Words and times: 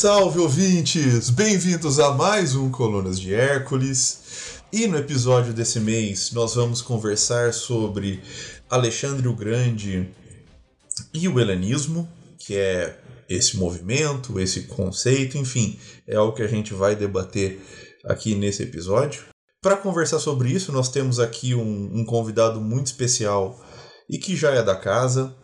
Salve 0.00 0.38
ouvintes! 0.38 1.28
Bem-vindos 1.28 2.00
a 2.00 2.10
mais 2.14 2.54
um 2.54 2.70
Colunas 2.70 3.20
de 3.20 3.34
Hércules. 3.34 4.62
E 4.72 4.86
no 4.86 4.96
episódio 4.96 5.52
desse 5.52 5.78
mês 5.78 6.32
nós 6.32 6.54
vamos 6.54 6.80
conversar 6.80 7.52
sobre 7.52 8.22
Alexandre 8.70 9.28
o 9.28 9.36
Grande 9.36 10.10
e 11.12 11.28
o 11.28 11.38
helenismo, 11.38 12.08
que 12.38 12.56
é 12.56 12.98
esse 13.28 13.58
movimento, 13.58 14.40
esse 14.40 14.62
conceito, 14.62 15.36
enfim, 15.36 15.78
é 16.08 16.16
algo 16.16 16.34
que 16.34 16.42
a 16.42 16.48
gente 16.48 16.72
vai 16.72 16.96
debater 16.96 17.60
aqui 18.06 18.34
nesse 18.34 18.62
episódio. 18.62 19.24
Para 19.60 19.76
conversar 19.76 20.18
sobre 20.18 20.48
isso, 20.48 20.72
nós 20.72 20.88
temos 20.88 21.20
aqui 21.20 21.54
um, 21.54 21.90
um 21.92 22.06
convidado 22.06 22.58
muito 22.58 22.86
especial 22.86 23.62
e 24.08 24.16
que 24.16 24.34
já 24.34 24.50
é 24.50 24.62
da 24.62 24.76
casa, 24.76 25.36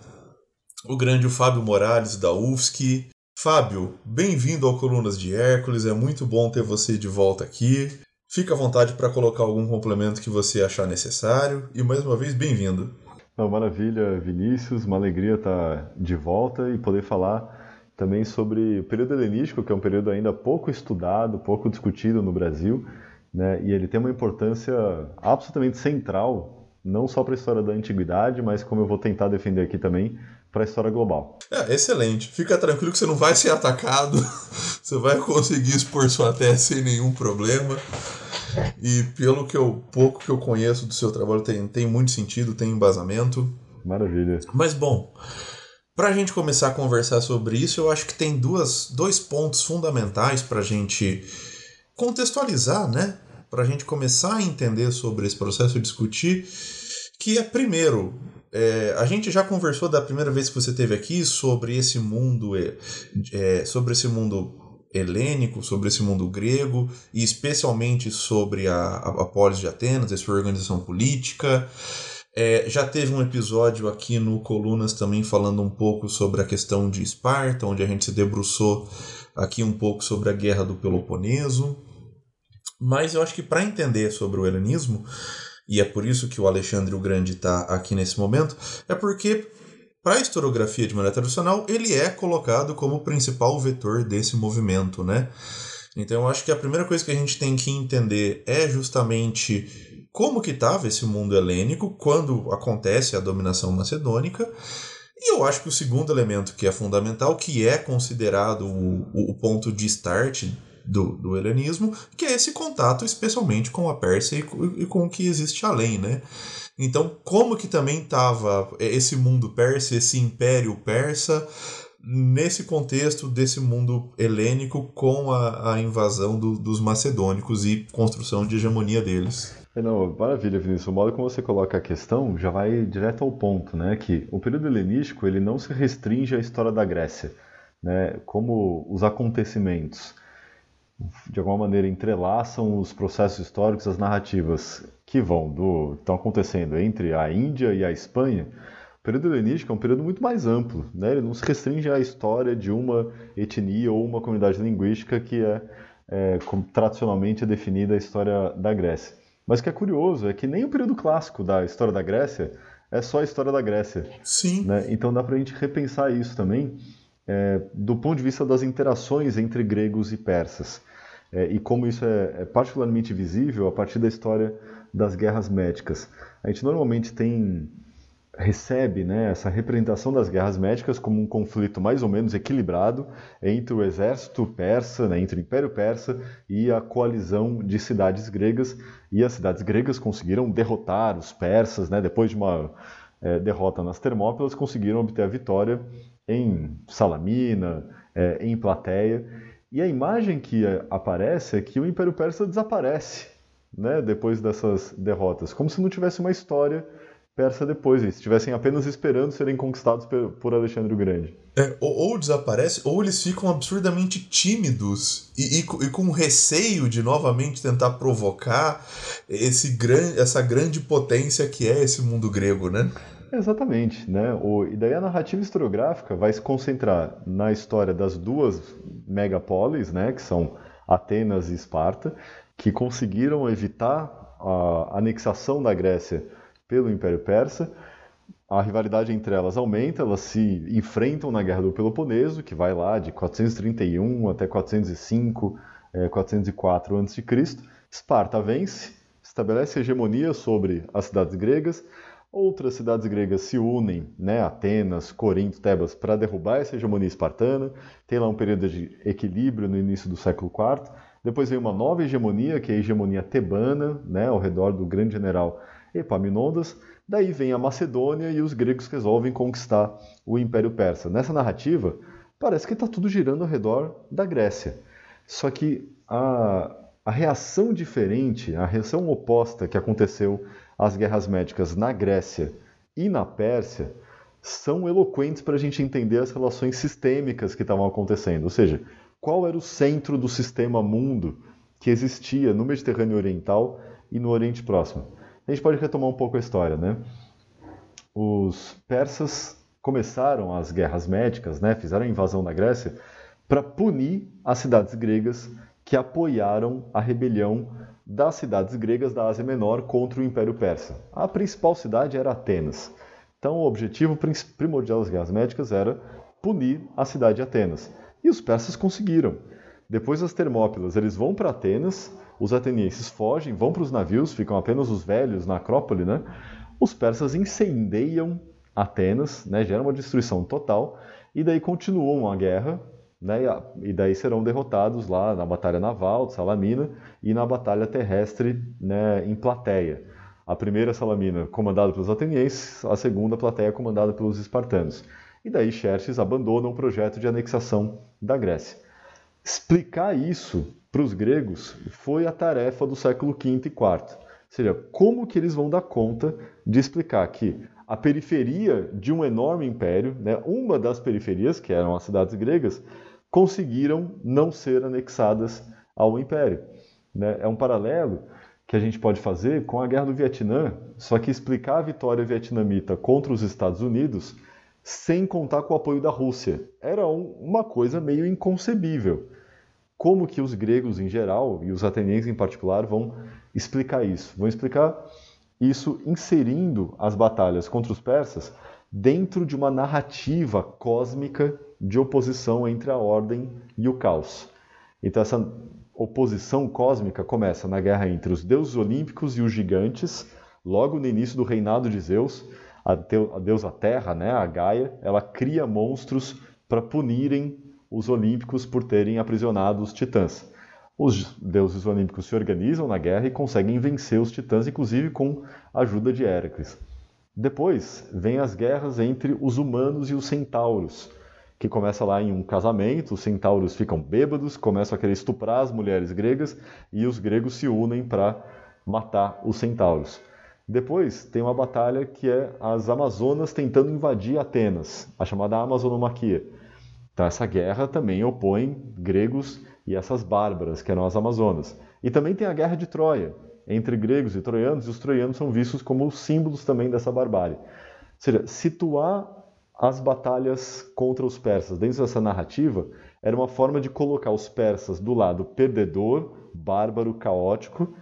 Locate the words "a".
27.34-27.36, 30.64-30.66, 46.08-46.12, 46.68-46.74, 50.60-50.64, 53.62-53.66, 54.36-54.42, 58.96-59.04, 68.66-68.74, 68.74-69.08, 69.22-69.24, 70.10-70.16, 76.40-76.46, 77.82-77.86, 80.30-80.32, 90.14-90.20, 96.52-96.56, 97.10-97.14, 103.16-103.20, 113.88-113.96, 125.32-125.74, 125.74-125.80, 131.76-131.80, 147.12-147.30, 147.84-147.92, 157.94-157.98, 163.20-163.24, 165.36-165.38, 173.68-173.72, 176.42-176.48, 186.70-186.80, 195.22-195.28, 199.82-199.86, 224.94-225.00, 234.40-234.98, 238.48-238.62, 262.74-262.78, 267.52-267.58, 276.06-276.74, 277.04-277.10, 278.54-278.66, 285.54-285.58, 295.46-295.52, 296.36-296.40, 302.04-302.08, 306.92-307.00, 311.12-311.26, 316.96-317.04, 332.30-332.36, 340.46-340.54, 342.84-342.94, 352.26-352.32, 357.86-357.96, 368.74-368.78, 369.78-369.86, 371.76-371.82, 392.90-392.96, 402.84-402.94, 404.30-404.46, 415.72-415.80, 424.96-424.98, 435.18-435.24, 442.46-442.52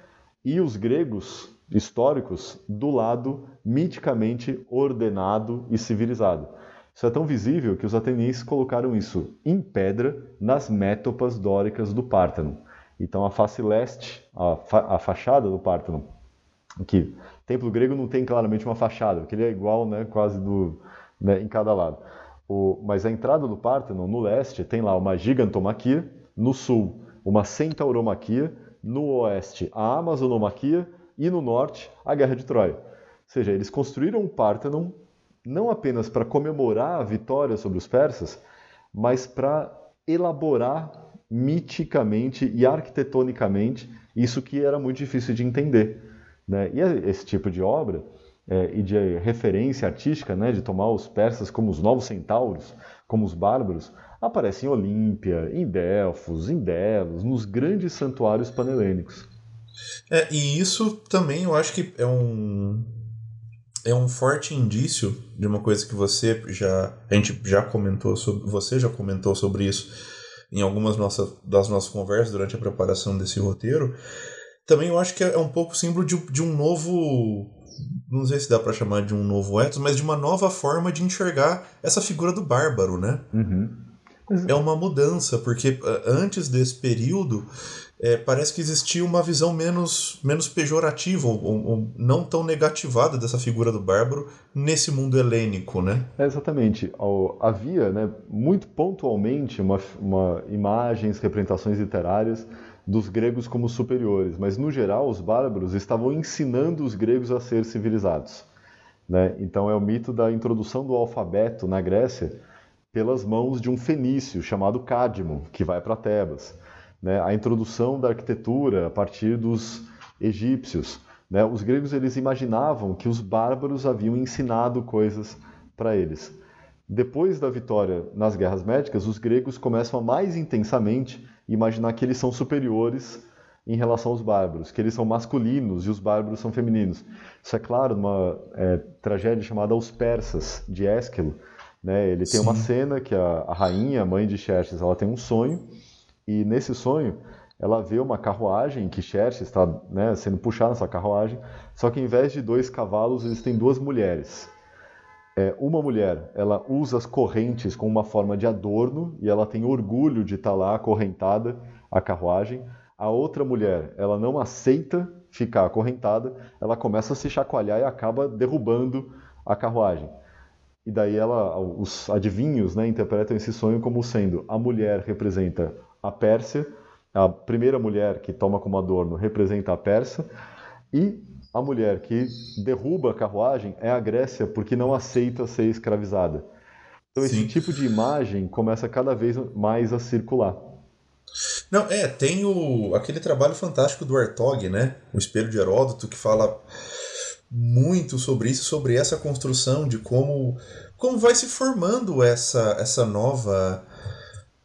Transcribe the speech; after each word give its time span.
e 0.44 0.60
os 0.60 0.76
gregos 0.76 1.50
históricos 1.70 2.62
do 2.68 2.90
lado 2.90 3.48
miticamente 3.64 4.64
ordenado 4.70 5.66
e 5.70 5.78
civilizado. 5.78 6.46
Isso 6.94 7.06
é 7.06 7.10
tão 7.10 7.24
visível 7.24 7.76
que 7.76 7.86
os 7.86 7.94
atenienses 7.94 8.42
colocaram 8.42 8.94
isso 8.94 9.36
em 9.44 9.60
pedra 9.60 10.30
nas 10.40 10.70
métopas 10.70 11.38
dóricas 11.38 11.92
do 11.92 12.02
Pártano. 12.02 12.58
Então 13.00 13.24
a 13.24 13.30
face 13.30 13.60
leste, 13.60 14.24
a, 14.36 14.56
fa 14.56 14.86
a 14.94 14.98
fachada 14.98 15.50
do 15.50 15.58
Pártano, 15.58 16.04
que 16.86 17.16
templo 17.46 17.70
grego 17.70 17.96
não 17.96 18.06
tem 18.06 18.24
claramente 18.24 18.64
uma 18.64 18.76
fachada, 18.76 19.20
porque 19.20 19.34
ele 19.34 19.44
é 19.44 19.50
igual, 19.50 19.86
né, 19.88 20.04
quase 20.04 20.38
do, 20.38 20.80
né, 21.24 21.40
em 21.40 21.48
cada 21.48 21.72
lado. 21.72 21.96
O, 22.46 22.78
mas 22.84 23.06
a 23.06 23.10
entrada 23.10 23.48
do 23.48 23.56
Pártano, 23.56 24.06
no 24.06 24.20
leste, 24.20 24.62
tem 24.62 24.82
lá 24.82 24.94
uma 24.94 25.16
gigantomaquia, 25.16 26.06
no 26.36 26.52
sul, 26.52 27.00
uma 27.24 27.44
centauromaquia, 27.44 28.52
no 28.82 29.04
oeste, 29.20 29.70
a 29.72 29.96
amazonomaquia 29.96 30.86
e 31.16 31.30
no 31.30 31.40
norte, 31.40 31.90
a 32.04 32.14
Guerra 32.14 32.36
de 32.36 32.44
Troia. 32.44 32.74
Ou 32.74 32.80
seja, 33.26 33.52
eles 33.52 33.70
construíram 33.70 34.22
o 34.22 34.28
Pártano 34.28 34.92
não 35.46 35.70
apenas 35.70 36.10
para 36.10 36.24
comemorar 36.24 37.00
a 37.00 37.04
vitória 37.04 37.56
sobre 37.56 37.78
os 37.78 37.86
persas, 37.86 38.42
mas 38.92 39.26
para 39.26 39.72
elaborar 40.06 40.92
miticamente 41.30 42.50
e 42.54 42.66
arquitetonicamente 42.66 43.90
isso 44.14 44.42
que 44.42 44.62
era 44.62 44.78
muito 44.78 44.98
difícil 44.98 45.34
de 45.34 45.42
entender. 45.42 46.02
Né? 46.46 46.70
E 46.74 46.80
esse 47.08 47.24
tipo 47.24 47.50
de 47.50 47.62
obra 47.62 48.02
é, 48.48 48.70
e 48.74 48.82
de 48.82 49.18
referência 49.18 49.88
artística, 49.88 50.36
né, 50.36 50.52
de 50.52 50.62
tomar 50.62 50.90
os 50.90 51.08
persas 51.08 51.50
como 51.50 51.70
os 51.70 51.80
novos 51.80 52.04
centauros, 52.04 52.74
como 53.06 53.24
os 53.24 53.34
bárbaros, 53.34 53.92
aparece 54.20 54.66
em 54.66 54.68
Olímpia, 54.68 55.50
em 55.52 55.66
Delfos, 55.66 56.48
em 56.48 56.58
Delos, 56.58 57.22
nos 57.22 57.44
grandes 57.44 57.92
santuários 57.92 58.50
panelênicos. 58.50 59.28
É, 60.10 60.32
e 60.32 60.58
isso 60.58 60.96
também 61.08 61.44
eu 61.44 61.54
acho 61.54 61.72
que 61.72 61.92
é 61.98 62.06
um, 62.06 62.84
é 63.84 63.94
um 63.94 64.08
forte 64.08 64.54
indício 64.54 65.16
de 65.36 65.46
uma 65.46 65.60
coisa 65.60 65.84
que 65.84 65.94
você 65.94 66.42
já 66.48 66.96
a 67.10 67.14
gente 67.14 67.40
já 67.44 67.60
comentou 67.60 68.16
sobre 68.16 68.48
você 68.48 68.78
já 68.78 68.88
comentou 68.88 69.34
sobre 69.34 69.64
isso 69.64 69.92
em 70.52 70.62
algumas 70.62 70.96
das 71.44 71.68
nossas 71.68 71.88
conversas 71.88 72.30
durante 72.30 72.54
a 72.54 72.58
preparação 72.58 73.18
desse 73.18 73.40
roteiro 73.40 73.96
também 74.64 74.88
eu 74.88 74.98
acho 74.98 75.14
que 75.14 75.24
é 75.24 75.36
um 75.36 75.48
pouco 75.48 75.76
símbolo 75.76 76.06
de, 76.06 76.16
de 76.30 76.40
um 76.40 76.56
novo 76.56 77.50
não 78.10 78.24
sei 78.26 78.40
se 78.40 78.48
dá 78.48 78.58
para 78.58 78.72
chamar 78.72 79.02
de 79.04 79.14
um 79.14 79.24
novo 79.24 79.60
ethos 79.60 79.78
mas 79.78 79.96
de 79.96 80.02
uma 80.02 80.16
nova 80.16 80.50
forma 80.50 80.92
de 80.92 81.02
enxergar 81.02 81.66
essa 81.82 82.00
figura 82.00 82.32
do 82.32 82.42
bárbaro 82.42 82.98
né 82.98 83.20
uhum. 83.32 83.68
é 84.48 84.54
uma 84.54 84.76
mudança 84.76 85.38
porque 85.38 85.78
antes 86.06 86.48
desse 86.48 86.74
período 86.74 87.46
é, 88.00 88.16
parece 88.16 88.52
que 88.52 88.60
existia 88.60 89.04
uma 89.04 89.22
visão 89.22 89.52
menos, 89.52 90.20
menos 90.22 90.48
pejorativa 90.48 91.26
ou, 91.26 91.42
ou, 91.42 91.92
não 91.96 92.24
tão 92.24 92.44
negativada 92.44 93.16
dessa 93.16 93.38
figura 93.38 93.70
do 93.70 93.80
bárbaro 93.80 94.28
nesse 94.54 94.90
mundo 94.90 95.18
helênico, 95.18 95.80
né? 95.80 96.04
É, 96.18 96.26
exatamente. 96.26 96.92
Havia, 97.40 97.90
né, 97.90 98.10
muito 98.28 98.66
pontualmente, 98.66 99.62
uma, 99.62 99.80
uma 99.98 100.42
imagens, 100.48 101.18
representações 101.18 101.78
literárias 101.78 102.46
dos 102.86 103.08
gregos 103.08 103.48
como 103.48 103.68
superiores, 103.68 104.36
mas 104.36 104.58
no 104.58 104.70
geral 104.70 105.08
os 105.08 105.20
bárbaros 105.20 105.74
estavam 105.74 106.12
ensinando 106.12 106.84
os 106.84 106.94
gregos 106.94 107.30
a 107.30 107.40
ser 107.40 107.64
civilizados. 107.64 108.44
Né? 109.08 109.34
Então 109.38 109.70
é 109.70 109.74
o 109.74 109.80
mito 109.80 110.12
da 110.12 110.30
introdução 110.30 110.84
do 110.84 110.94
alfabeto 110.94 111.66
na 111.66 111.80
Grécia 111.80 112.40
pelas 112.92 113.24
mãos 113.24 113.60
de 113.60 113.70
um 113.70 113.76
fenício 113.76 114.42
chamado 114.42 114.80
Cádimo, 114.80 115.44
que 115.50 115.64
vai 115.64 115.80
para 115.80 115.96
Tebas. 115.96 116.58
Né? 117.02 117.20
A 117.20 117.34
introdução 117.34 117.98
da 117.98 118.08
arquitetura 118.08 118.86
a 118.86 118.90
partir 118.90 119.36
dos 119.36 119.82
egípcios. 120.20 121.00
Né? 121.30 121.44
Os 121.44 121.62
gregos 121.62 121.92
eles 121.92 122.16
imaginavam 122.16 122.94
que 122.94 123.08
os 123.08 123.20
bárbaros 123.20 123.86
haviam 123.86 124.16
ensinado 124.16 124.82
coisas 124.82 125.36
para 125.76 125.96
eles. 125.96 126.32
Depois 126.88 127.40
da 127.40 127.48
vitória 127.48 128.04
nas 128.14 128.36
guerras 128.36 128.62
médicas, 128.62 129.06
os 129.06 129.18
gregos 129.18 129.56
começam 129.56 129.98
a 129.98 130.02
mais 130.02 130.36
intensamente 130.36 131.26
imaginar 131.48 131.92
que 131.92 132.04
eles 132.04 132.16
são 132.16 132.32
superiores 132.32 133.22
em 133.66 133.76
relação 133.76 134.12
aos 134.12 134.20
bárbaros, 134.20 134.70
que 134.70 134.80
eles 134.80 134.92
são 134.92 135.04
masculinos 135.04 135.86
e 135.86 135.90
os 135.90 135.98
bárbaros 135.98 136.40
são 136.40 136.52
femininos. 136.52 137.04
Isso 137.42 137.56
é 137.56 137.58
claro 137.58 137.96
numa 137.96 138.38
é, 138.54 138.76
tragédia 139.00 139.42
chamada 139.42 139.74
Os 139.74 139.90
Persas, 139.90 140.62
de 140.68 140.86
Ésquilo. 140.86 141.34
Né? 141.82 142.08
Ele 142.08 142.24
tem 142.24 142.40
Sim. 142.40 142.40
uma 142.40 142.54
cena 142.54 143.00
que 143.00 143.14
a, 143.14 143.44
a, 143.46 143.54
rainha, 143.54 144.02
a 144.02 144.06
mãe 144.06 144.26
de 144.26 144.36
Xerxes, 144.36 144.80
ela 144.80 144.94
tem 144.94 145.08
um 145.08 145.16
sonho, 145.16 145.66
e 146.26 146.44
nesse 146.44 146.74
sonho 146.74 147.18
ela 147.58 147.82
vê 147.82 147.98
uma 147.98 148.18
carruagem 148.18 148.88
que 148.88 149.00
Xerxes 149.00 149.42
está 149.42 149.66
né, 149.88 150.14
sendo 150.14 150.36
puxado 150.36 150.70
nessa 150.70 150.88
carruagem, 150.88 151.38
só 151.74 151.90
que 151.90 152.00
em 152.00 152.06
vez 152.06 152.32
de 152.32 152.42
dois 152.42 152.68
cavalos, 152.68 153.24
eles 153.24 153.40
têm 153.42 153.56
duas 153.56 153.78
mulheres. 153.78 154.50
É, 155.36 155.52
uma 155.58 155.82
mulher, 155.82 156.30
ela 156.34 156.64
usa 156.68 156.96
as 156.96 157.06
correntes 157.06 157.74
como 157.74 157.90
uma 157.90 158.04
forma 158.04 158.36
de 158.36 158.46
adorno 158.46 159.16
e 159.20 159.28
ela 159.28 159.44
tem 159.44 159.64
orgulho 159.64 160.22
de 160.22 160.36
estar 160.36 160.50
tá 160.50 160.56
lá 160.56 160.74
acorrentada 160.76 161.58
à 161.90 162.00
carruagem. 162.00 162.64
A 162.96 163.08
outra 163.08 163.44
mulher, 163.44 163.92
ela 163.96 164.16
não 164.16 164.38
aceita 164.38 165.12
ficar 165.30 165.66
acorrentada, 165.66 166.36
ela 166.60 166.76
começa 166.76 167.12
a 167.12 167.16
se 167.16 167.28
chacoalhar 167.28 167.80
e 167.80 167.84
acaba 167.84 168.28
derrubando 168.28 169.12
a 169.44 169.56
carruagem. 169.56 170.08
E 170.86 170.92
daí 170.92 171.16
ela, 171.16 171.58
os 171.58 172.08
adivinhos 172.08 172.76
né, 172.76 172.86
interpretam 172.86 173.36
esse 173.36 173.52
sonho 173.52 173.80
como 173.80 174.02
sendo 174.04 174.44
a 174.46 174.56
mulher 174.56 175.00
representa 175.00 175.74
a 176.00 176.12
Pérsia, 176.12 176.64
a 177.12 177.28
primeira 177.28 177.78
mulher 177.78 178.20
que 178.20 178.32
toma 178.32 178.60
como 178.60 178.78
adorno 178.78 179.16
representa 179.16 179.72
a 179.72 179.76
Pérsia, 179.76 180.24
e 180.92 181.20
a 181.54 181.62
mulher 181.62 182.00
que 182.00 182.26
derruba 182.64 183.12
a 183.12 183.14
carruagem 183.14 183.76
é 183.80 183.88
a 183.88 184.00
Grécia 184.00 184.44
porque 184.44 184.74
não 184.74 184.92
aceita 184.92 185.46
ser 185.46 185.66
escravizada. 185.66 186.44
Então 187.12 187.22
Sim. 187.22 187.36
esse 187.36 187.46
tipo 187.46 187.72
de 187.72 187.86
imagem 187.86 188.48
começa 188.48 188.88
cada 188.88 189.14
vez 189.14 189.36
mais 189.54 189.92
a 189.92 190.00
circular. 190.00 190.56
Não, 191.70 191.86
é, 191.88 192.08
tem 192.08 192.44
o, 192.44 192.94
aquele 192.96 193.20
trabalho 193.20 193.54
fantástico 193.54 194.04
do 194.04 194.16
Artog, 194.16 194.68
né? 194.68 194.96
O 195.12 195.18
Espelho 195.18 195.48
de 195.48 195.56
Heródoto, 195.56 196.08
que 196.08 196.16
fala 196.16 196.60
muito 197.48 198.18
sobre 198.18 198.50
isso, 198.50 198.64
sobre 198.64 198.96
essa 198.96 199.16
construção 199.16 199.86
de 199.86 199.98
como, 199.98 200.58
como 200.96 201.18
vai 201.18 201.36
se 201.36 201.46
formando 201.46 202.20
essa, 202.20 202.76
essa 202.80 203.06
nova 203.06 203.86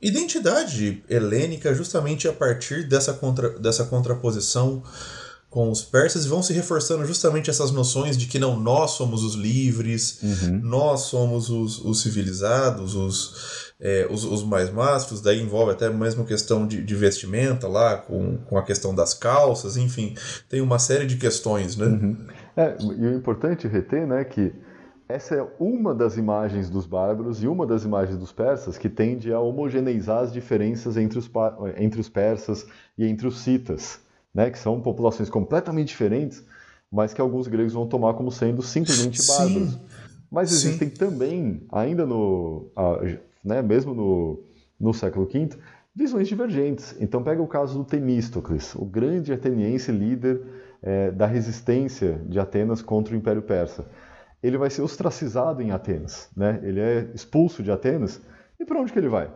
identidade 0.02 1.04
helênica 1.08 1.74
justamente 1.74 2.28
a 2.28 2.34
partir 2.34 2.88
dessa, 2.88 3.14
contra, 3.14 3.50
dessa 3.60 3.86
contraposição 3.86 4.82
com 5.50 5.72
os 5.72 5.82
persas 5.82 6.26
e 6.26 6.30
vão 6.30 6.44
se 6.44 6.54
reforçando 6.54 7.04
justamente 7.06 7.50
essas 7.50 7.72
noções 7.72 8.16
de 8.16 8.28
que 8.28 8.38
não 8.38 8.60
nós 8.60 8.92
somos 8.92 9.24
os 9.24 9.34
livres, 9.34 10.22
uhum. 10.22 10.62
nós 10.64 11.02
somos 11.02 11.50
os, 11.50 11.84
os 11.84 12.04
civilizados, 12.04 12.94
os, 12.96 13.74
é, 13.80 14.08
os, 14.12 14.24
os, 14.24 14.44
mais 14.44 14.70
mastros, 14.70 15.22
daí 15.22 15.42
envolve 15.42 15.72
até 15.72 15.90
mesmo 15.90 16.24
questão 16.24 16.68
de, 16.68 16.84
de, 16.84 16.96
vestimenta 16.96 17.68
lá, 17.68 17.98
com, 17.98 18.38
com 18.38 18.58
a 18.60 18.64
questão 18.64 18.94
das 18.94 19.16
calças, 19.16 19.76
enfim, 19.76 20.14
tem 20.48 20.62
uma 20.62 20.78
série 20.78 21.08
de 21.08 21.18
questões, 21.18 21.76
né? 21.76 21.88
Uhum. 21.88 22.28
É, 22.56 22.78
e 22.80 23.08
o 23.08 23.16
importante 23.16 23.68
reter, 23.68 24.06
né, 24.06 24.24
que 24.26 24.54
essa 25.08 25.34
é 25.34 25.48
uma 25.60 25.96
das 25.96 26.16
imagens 26.16 26.70
dos 26.70 26.86
bárbaros 26.86 27.42
e 27.42 27.48
uma 27.48 27.66
das 27.66 27.84
imagens 27.84 28.20
dos 28.20 28.32
persas 28.32 28.78
que 28.78 28.88
tende 28.88 29.34
a 29.34 29.40
homogeneizar 29.40 30.20
as 30.20 30.32
diferenças 30.32 30.96
entre 30.96 31.18
os, 31.18 31.28
entre 31.78 32.00
os 32.00 32.08
persas 32.08 32.68
e 32.96 33.08
entre 33.08 33.26
os 33.28 33.40
citas 33.40 34.00
né, 34.40 34.50
que 34.50 34.58
são 34.58 34.80
populações 34.80 35.30
completamente 35.30 35.90
diferentes, 35.90 36.42
mas 36.90 37.14
que 37.14 37.20
alguns 37.20 37.46
gregos 37.46 37.74
vão 37.74 37.86
tomar 37.86 38.14
como 38.14 38.32
sendo 38.32 38.62
simplesmente 38.62 39.22
bárbaros. 39.28 39.72
Sim. 39.72 39.80
Mas 40.32 40.54
existem 40.54 40.88
Sim. 40.88 40.96
também, 40.96 41.62
ainda 41.70 42.06
no, 42.06 42.68
né, 43.44 43.62
mesmo 43.62 43.94
no, 43.94 44.40
no 44.80 44.94
século 44.94 45.26
V, 45.26 45.50
visões 45.94 46.26
divergentes. 46.30 46.96
Então 47.02 47.22
pega 47.22 47.42
o 47.42 47.48
caso 47.48 47.80
do 47.80 47.84
Temístocles, 47.84 48.74
o 48.76 48.86
grande 48.86 49.34
ateniense 49.34 49.92
líder 49.92 50.42
é, 50.82 51.12
da 51.12 51.26
resistência 51.26 52.22
de 52.26 52.40
Atenas 52.40 52.82
contra 52.82 53.14
o 53.14 53.18
Império 53.18 53.42
Persa. 53.42 53.86
Ele 54.42 54.58
vai 54.58 54.70
ser 54.70 54.84
ostracizado 54.84 55.62
em 55.62 55.72
Atenas, 55.72 56.30
né? 56.34 56.62
Ele 56.64 56.80
é 56.80 57.10
expulso 57.14 57.62
de 57.62 57.70
Atenas 57.72 58.22
e 58.58 58.64
para 58.64 58.80
onde 58.80 58.94
que 58.94 59.00
ele 59.00 59.10
vai? 59.10 59.30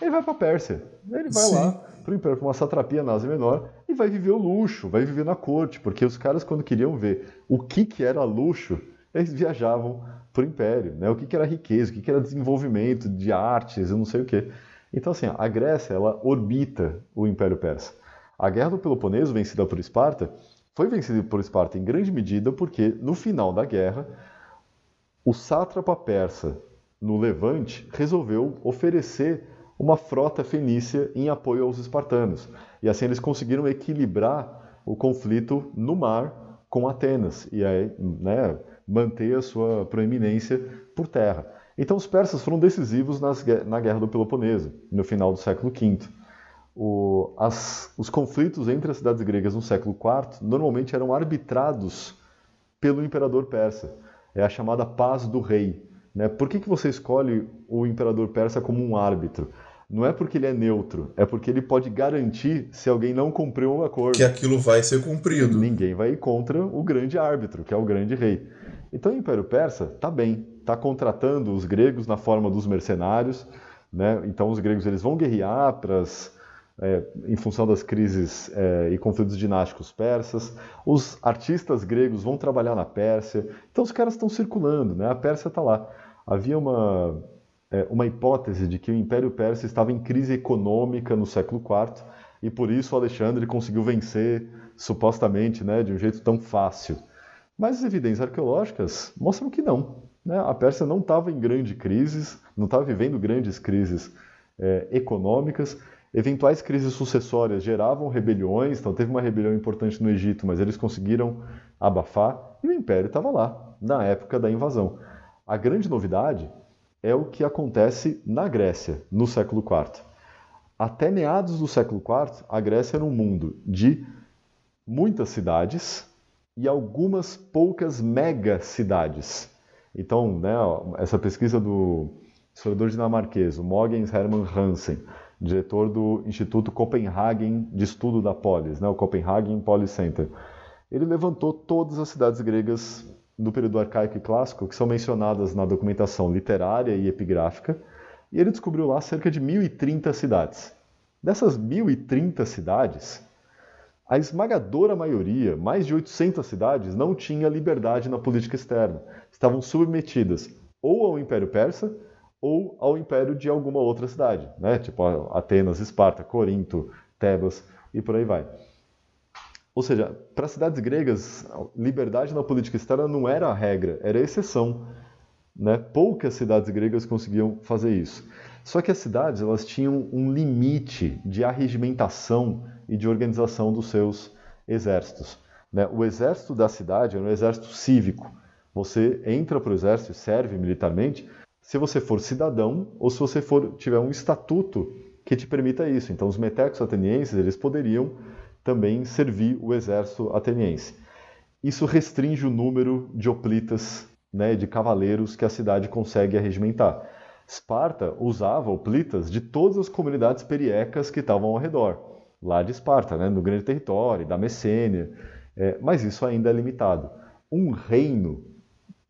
Ele 0.00 0.10
vai 0.10 0.22
para 0.22 0.32
a 0.32 0.36
Pérsia. 0.36 0.82
Ele 1.10 1.30
vai 1.30 1.42
Sim. 1.42 1.54
lá 1.54 1.72
para 2.04 2.12
o 2.12 2.14
Império, 2.14 2.38
para 2.38 2.46
uma 2.46 2.54
satrapia 2.54 3.02
na 3.02 3.12
Ásia 3.12 3.28
Menor 3.28 3.68
e 3.86 3.92
vai 3.92 4.08
viver 4.08 4.30
o 4.30 4.38
luxo, 4.38 4.88
vai 4.88 5.04
viver 5.04 5.24
na 5.24 5.36
corte, 5.36 5.78
porque 5.78 6.04
os 6.04 6.16
caras, 6.16 6.42
quando 6.42 6.62
queriam 6.62 6.96
ver 6.96 7.42
o 7.46 7.58
que, 7.58 7.84
que 7.84 8.02
era 8.02 8.24
luxo, 8.24 8.80
eles 9.12 9.32
viajavam 9.32 10.02
para 10.32 10.42
o 10.42 10.46
Império, 10.46 10.94
né? 10.94 11.10
o 11.10 11.16
que, 11.16 11.26
que 11.26 11.36
era 11.36 11.44
riqueza, 11.44 11.90
o 11.90 11.94
que, 11.94 12.00
que 12.00 12.10
era 12.10 12.20
desenvolvimento 12.20 13.08
de 13.08 13.32
artes, 13.32 13.90
eu 13.90 13.96
não 13.98 14.04
sei 14.04 14.22
o 14.22 14.24
que. 14.24 14.50
Então, 14.92 15.10
assim, 15.10 15.26
a 15.26 15.48
Grécia, 15.48 15.94
ela 15.94 16.18
orbita 16.22 17.00
o 17.14 17.26
Império 17.26 17.56
Persa. 17.56 17.92
A 18.38 18.48
Guerra 18.48 18.70
do 18.70 18.78
Peloponeso, 18.78 19.34
vencida 19.34 19.66
por 19.66 19.78
Esparta, 19.78 20.32
foi 20.74 20.88
vencida 20.88 21.22
por 21.22 21.40
Esparta 21.40 21.76
em 21.76 21.84
grande 21.84 22.12
medida 22.12 22.52
porque, 22.52 22.96
no 23.00 23.14
final 23.14 23.52
da 23.52 23.64
guerra, 23.64 24.06
o 25.24 25.34
sátrapa 25.34 25.94
persa 25.94 26.56
no 27.00 27.18
Levante 27.18 27.88
resolveu 27.92 28.56
oferecer 28.62 29.44
uma 29.78 29.96
frota 29.96 30.42
fenícia 30.42 31.10
em 31.14 31.28
apoio 31.28 31.64
aos 31.64 31.78
espartanos. 31.78 32.48
E 32.82 32.88
assim 32.88 33.04
eles 33.04 33.20
conseguiram 33.20 33.68
equilibrar 33.68 34.80
o 34.84 34.96
conflito 34.96 35.70
no 35.74 35.94
mar 35.94 36.64
com 36.68 36.88
Atenas 36.88 37.48
e 37.52 37.64
aí, 37.64 37.92
né, 37.98 38.58
manter 38.86 39.36
a 39.36 39.42
sua 39.42 39.86
proeminência 39.86 40.58
por 40.96 41.06
terra. 41.06 41.46
Então 41.76 41.96
os 41.96 42.06
persas 42.06 42.42
foram 42.42 42.58
decisivos 42.58 43.20
nas, 43.20 43.44
na 43.66 43.78
Guerra 43.78 44.00
do 44.00 44.08
Peloponeso, 44.08 44.72
no 44.90 45.04
final 45.04 45.32
do 45.32 45.38
século 45.38 45.72
V. 45.72 45.98
O, 46.74 47.34
as, 47.38 47.92
os 47.96 48.10
conflitos 48.10 48.68
entre 48.68 48.90
as 48.90 48.98
cidades 48.98 49.22
gregas 49.22 49.54
no 49.54 49.62
século 49.62 49.94
IV 49.94 50.38
normalmente 50.42 50.94
eram 50.94 51.14
arbitrados 51.14 52.16
pelo 52.80 53.04
imperador 53.04 53.46
persa. 53.46 53.96
É 54.34 54.42
a 54.42 54.48
chamada 54.48 54.84
paz 54.84 55.26
do 55.26 55.40
rei. 55.40 55.88
Né? 56.14 56.28
Por 56.28 56.48
que, 56.48 56.60
que 56.60 56.68
você 56.68 56.88
escolhe 56.88 57.48
o 57.68 57.86
imperador 57.86 58.28
persa 58.28 58.60
como 58.60 58.82
um 58.82 58.96
árbitro? 58.96 59.50
Não 59.90 60.04
é 60.04 60.12
porque 60.12 60.36
ele 60.36 60.46
é 60.46 60.52
neutro, 60.52 61.12
é 61.16 61.24
porque 61.24 61.50
ele 61.50 61.62
pode 61.62 61.88
garantir 61.88 62.68
se 62.72 62.90
alguém 62.90 63.14
não 63.14 63.30
cumpriu 63.30 63.72
um 63.72 63.82
acordo. 63.82 64.16
Que 64.16 64.24
aquilo 64.24 64.58
vai 64.58 64.82
ser 64.82 65.02
cumprido. 65.02 65.56
Ninguém 65.56 65.94
vai 65.94 66.10
ir 66.10 66.18
contra 66.18 66.62
o 66.62 66.82
grande 66.82 67.18
árbitro, 67.18 67.64
que 67.64 67.72
é 67.72 67.76
o 67.76 67.84
grande 67.84 68.14
rei. 68.14 68.46
Então 68.92 69.12
o 69.12 69.16
Império 69.16 69.44
Persa 69.44 69.84
está 69.84 70.10
bem, 70.10 70.46
está 70.60 70.76
contratando 70.76 71.54
os 71.54 71.64
gregos 71.64 72.06
na 72.06 72.18
forma 72.18 72.50
dos 72.50 72.66
mercenários. 72.66 73.46
Né? 73.90 74.20
Então 74.26 74.50
os 74.50 74.58
gregos 74.58 74.84
eles 74.84 75.00
vão 75.00 75.16
guerrear 75.16 75.72
pras, 75.80 76.36
é, 76.82 77.02
em 77.26 77.36
função 77.36 77.66
das 77.66 77.82
crises 77.82 78.50
é, 78.54 78.90
e 78.92 78.98
conflitos 78.98 79.38
dinásticos 79.38 79.90
persas. 79.90 80.54
Os 80.84 81.16
artistas 81.22 81.82
gregos 81.82 82.22
vão 82.22 82.36
trabalhar 82.36 82.74
na 82.74 82.84
Pérsia. 82.84 83.48
Então 83.72 83.82
os 83.82 83.92
caras 83.92 84.12
estão 84.12 84.28
circulando, 84.28 84.94
né? 84.94 85.10
a 85.10 85.14
Pérsia 85.14 85.48
está 85.48 85.62
lá. 85.62 85.88
Havia 86.26 86.58
uma 86.58 87.24
é, 87.70 87.86
uma 87.90 88.06
hipótese 88.06 88.66
de 88.66 88.78
que 88.78 88.90
o 88.90 88.94
Império 88.94 89.30
Persa 89.30 89.66
estava 89.66 89.92
em 89.92 89.98
crise 89.98 90.32
econômica 90.32 91.14
no 91.14 91.26
século 91.26 91.60
IV 91.60 92.02
e 92.42 92.50
por 92.50 92.70
isso 92.70 92.96
Alexandre 92.96 93.46
conseguiu 93.46 93.82
vencer, 93.82 94.48
supostamente, 94.76 95.64
né, 95.64 95.82
de 95.82 95.92
um 95.92 95.98
jeito 95.98 96.20
tão 96.20 96.38
fácil. 96.38 96.96
Mas 97.58 97.78
as 97.78 97.84
evidências 97.84 98.20
arqueológicas 98.20 99.12
mostram 99.18 99.50
que 99.50 99.60
não. 99.60 100.04
Né? 100.24 100.38
A 100.38 100.54
Pérsia 100.54 100.86
não 100.86 101.00
estava 101.00 101.30
em 101.32 101.40
grandes 101.40 101.76
crises, 101.76 102.40
não 102.56 102.66
estava 102.66 102.84
vivendo 102.84 103.18
grandes 103.18 103.58
crises 103.58 104.14
é, 104.58 104.86
econômicas. 104.92 105.76
Eventuais 106.14 106.62
crises 106.62 106.92
sucessórias 106.92 107.62
geravam 107.62 108.08
rebeliões, 108.08 108.78
então 108.78 108.94
teve 108.94 109.10
uma 109.10 109.20
rebelião 109.20 109.52
importante 109.52 110.02
no 110.02 110.08
Egito, 110.08 110.46
mas 110.46 110.60
eles 110.60 110.76
conseguiram 110.76 111.42
abafar 111.78 112.58
e 112.62 112.68
o 112.68 112.72
Império 112.72 113.08
estava 113.08 113.30
lá, 113.30 113.76
na 113.80 114.04
época 114.04 114.38
da 114.38 114.50
invasão. 114.50 114.98
A 115.46 115.56
grande 115.56 115.88
novidade 115.88 116.50
é 117.02 117.14
o 117.14 117.26
que 117.26 117.44
acontece 117.44 118.22
na 118.26 118.48
Grécia, 118.48 119.02
no 119.10 119.26
século 119.26 119.62
IV. 119.62 120.02
Até 120.78 121.10
meados 121.10 121.58
do 121.58 121.66
século 121.66 122.00
IV, 122.00 122.44
a 122.48 122.60
Grécia 122.60 122.96
era 122.96 123.04
um 123.04 123.10
mundo 123.10 123.56
de 123.66 124.06
muitas 124.86 125.28
cidades 125.28 126.08
e 126.56 126.66
algumas 126.66 127.36
poucas 127.36 128.00
megacidades. 128.00 129.50
Então, 129.94 130.38
né, 130.38 130.54
essa 130.98 131.18
pesquisa 131.18 131.60
do 131.60 132.08
historiador 132.54 132.90
dinamarquês, 132.90 133.58
o 133.58 133.64
Mogens 133.64 134.12
Hermann 134.12 134.44
Hansen, 134.44 134.98
diretor 135.40 135.88
do 135.88 136.22
Instituto 136.26 136.72
Copenhagen 136.72 137.68
de 137.72 137.84
Estudo 137.84 138.20
da 138.20 138.34
Polis, 138.34 138.80
né, 138.80 138.88
o 138.88 138.94
Copenhagen 138.94 139.60
Polis 139.60 139.90
Center, 139.90 140.28
ele 140.90 141.04
levantou 141.04 141.52
todas 141.52 141.98
as 141.98 142.08
cidades 142.08 142.40
gregas 142.40 143.06
do 143.38 143.52
período 143.52 143.78
arcaico 143.78 144.16
e 144.16 144.20
clássico, 144.20 144.66
que 144.66 144.74
são 144.74 144.86
mencionadas 144.86 145.54
na 145.54 145.64
documentação 145.64 146.32
literária 146.32 146.94
e 146.94 147.06
epigráfica, 147.06 147.80
e 148.32 148.40
ele 148.40 148.50
descobriu 148.50 148.86
lá 148.86 149.00
cerca 149.00 149.30
de 149.30 149.40
1.030 149.40 150.12
cidades. 150.12 150.74
Dessas 151.22 151.58
1.030 151.58 152.44
cidades, 152.44 153.24
a 154.08 154.18
esmagadora 154.18 154.96
maioria, 154.96 155.56
mais 155.56 155.86
de 155.86 155.94
800 155.94 156.44
cidades, 156.44 156.94
não 156.94 157.14
tinha 157.14 157.48
liberdade 157.48 158.08
na 158.08 158.18
política 158.18 158.56
externa. 158.56 159.02
Estavam 159.30 159.62
submetidas 159.62 160.50
ou 160.82 161.06
ao 161.06 161.18
Império 161.18 161.48
Persa 161.48 161.94
ou 162.40 162.76
ao 162.80 162.96
império 162.96 163.34
de 163.34 163.48
alguma 163.48 163.80
outra 163.80 164.06
cidade, 164.06 164.48
né? 164.58 164.78
tipo 164.78 165.02
Atenas, 165.32 165.80
Esparta, 165.80 166.22
Corinto, 166.22 166.90
Tebas 167.18 167.64
e 167.92 168.00
por 168.00 168.14
aí 168.14 168.24
vai. 168.24 168.46
Ou 169.78 169.82
seja, 169.82 170.10
para 170.34 170.46
as 170.46 170.50
cidades 170.50 170.80
gregas, 170.80 171.46
liberdade 171.76 172.34
na 172.34 172.42
política 172.42 172.76
externa 172.76 173.06
não 173.06 173.28
era 173.28 173.46
a 173.46 173.54
regra, 173.54 174.00
era 174.02 174.18
a 174.18 174.20
exceção. 174.20 174.88
Né? 175.54 175.78
Poucas 175.78 176.34
cidades 176.34 176.68
gregas 176.68 177.06
conseguiam 177.06 177.60
fazer 177.62 177.94
isso. 177.94 178.28
Só 178.64 178.82
que 178.82 178.90
as 178.90 178.98
cidades 178.98 179.40
elas 179.40 179.64
tinham 179.64 180.08
um 180.12 180.32
limite 180.32 181.20
de 181.24 181.44
arregimentação 181.44 182.64
e 182.88 182.96
de 182.96 183.08
organização 183.08 183.72
dos 183.72 183.88
seus 183.88 184.36
exércitos. 184.66 185.38
Né? 185.72 185.88
O 185.92 186.04
exército 186.04 186.56
da 186.56 186.68
cidade 186.68 187.16
era 187.16 187.24
um 187.24 187.30
exército 187.30 187.68
cívico. 187.68 188.34
Você 188.74 189.22
entra 189.26 189.60
para 189.60 189.70
o 189.70 189.74
exército 189.74 190.10
e 190.10 190.14
serve 190.16 190.58
militarmente 190.58 191.30
se 191.62 191.78
você 191.78 192.00
for 192.00 192.18
cidadão 192.18 192.88
ou 192.98 193.10
se 193.10 193.20
você 193.20 193.40
for 193.40 193.76
tiver 193.76 194.00
um 194.00 194.10
estatuto 194.10 194.92
que 195.24 195.36
te 195.36 195.46
permita 195.46 195.88
isso. 195.88 196.10
Então, 196.10 196.26
os 196.26 196.36
metecos 196.36 196.82
atenienses 196.82 197.38
eles 197.38 197.56
poderiam 197.56 198.16
também 198.62 199.04
servir 199.04 199.58
o 199.60 199.74
exército 199.74 200.30
ateniense. 200.34 200.94
Isso 201.62 201.86
restringe 201.86 202.46
o 202.46 202.50
número 202.50 203.10
de 203.14 203.28
hoplitas, 203.28 204.08
né, 204.32 204.54
de 204.54 204.66
cavaleiros 204.66 205.34
que 205.34 205.44
a 205.44 205.48
cidade 205.48 205.88
consegue 205.88 206.36
arregimentar. 206.36 207.02
Esparta 207.46 208.14
usava 208.20 208.70
hoplitas 208.70 209.30
de 209.30 209.40
todas 209.40 209.78
as 209.78 209.88
comunidades 209.88 210.42
periecas 210.42 211.10
que 211.10 211.20
estavam 211.20 211.48
ao 211.48 211.56
redor, 211.56 212.26
lá 212.42 212.62
de 212.62 212.72
Esparta, 212.72 213.16
né, 213.16 213.28
no 213.28 213.42
grande 213.42 213.64
território, 213.64 214.26
da 214.26 214.36
Messênia, 214.36 215.10
é, 215.56 215.78
mas 215.80 216.04
isso 216.04 216.24
ainda 216.26 216.50
é 216.50 216.52
limitado. 216.52 217.10
Um 217.50 217.70
reino 217.70 218.44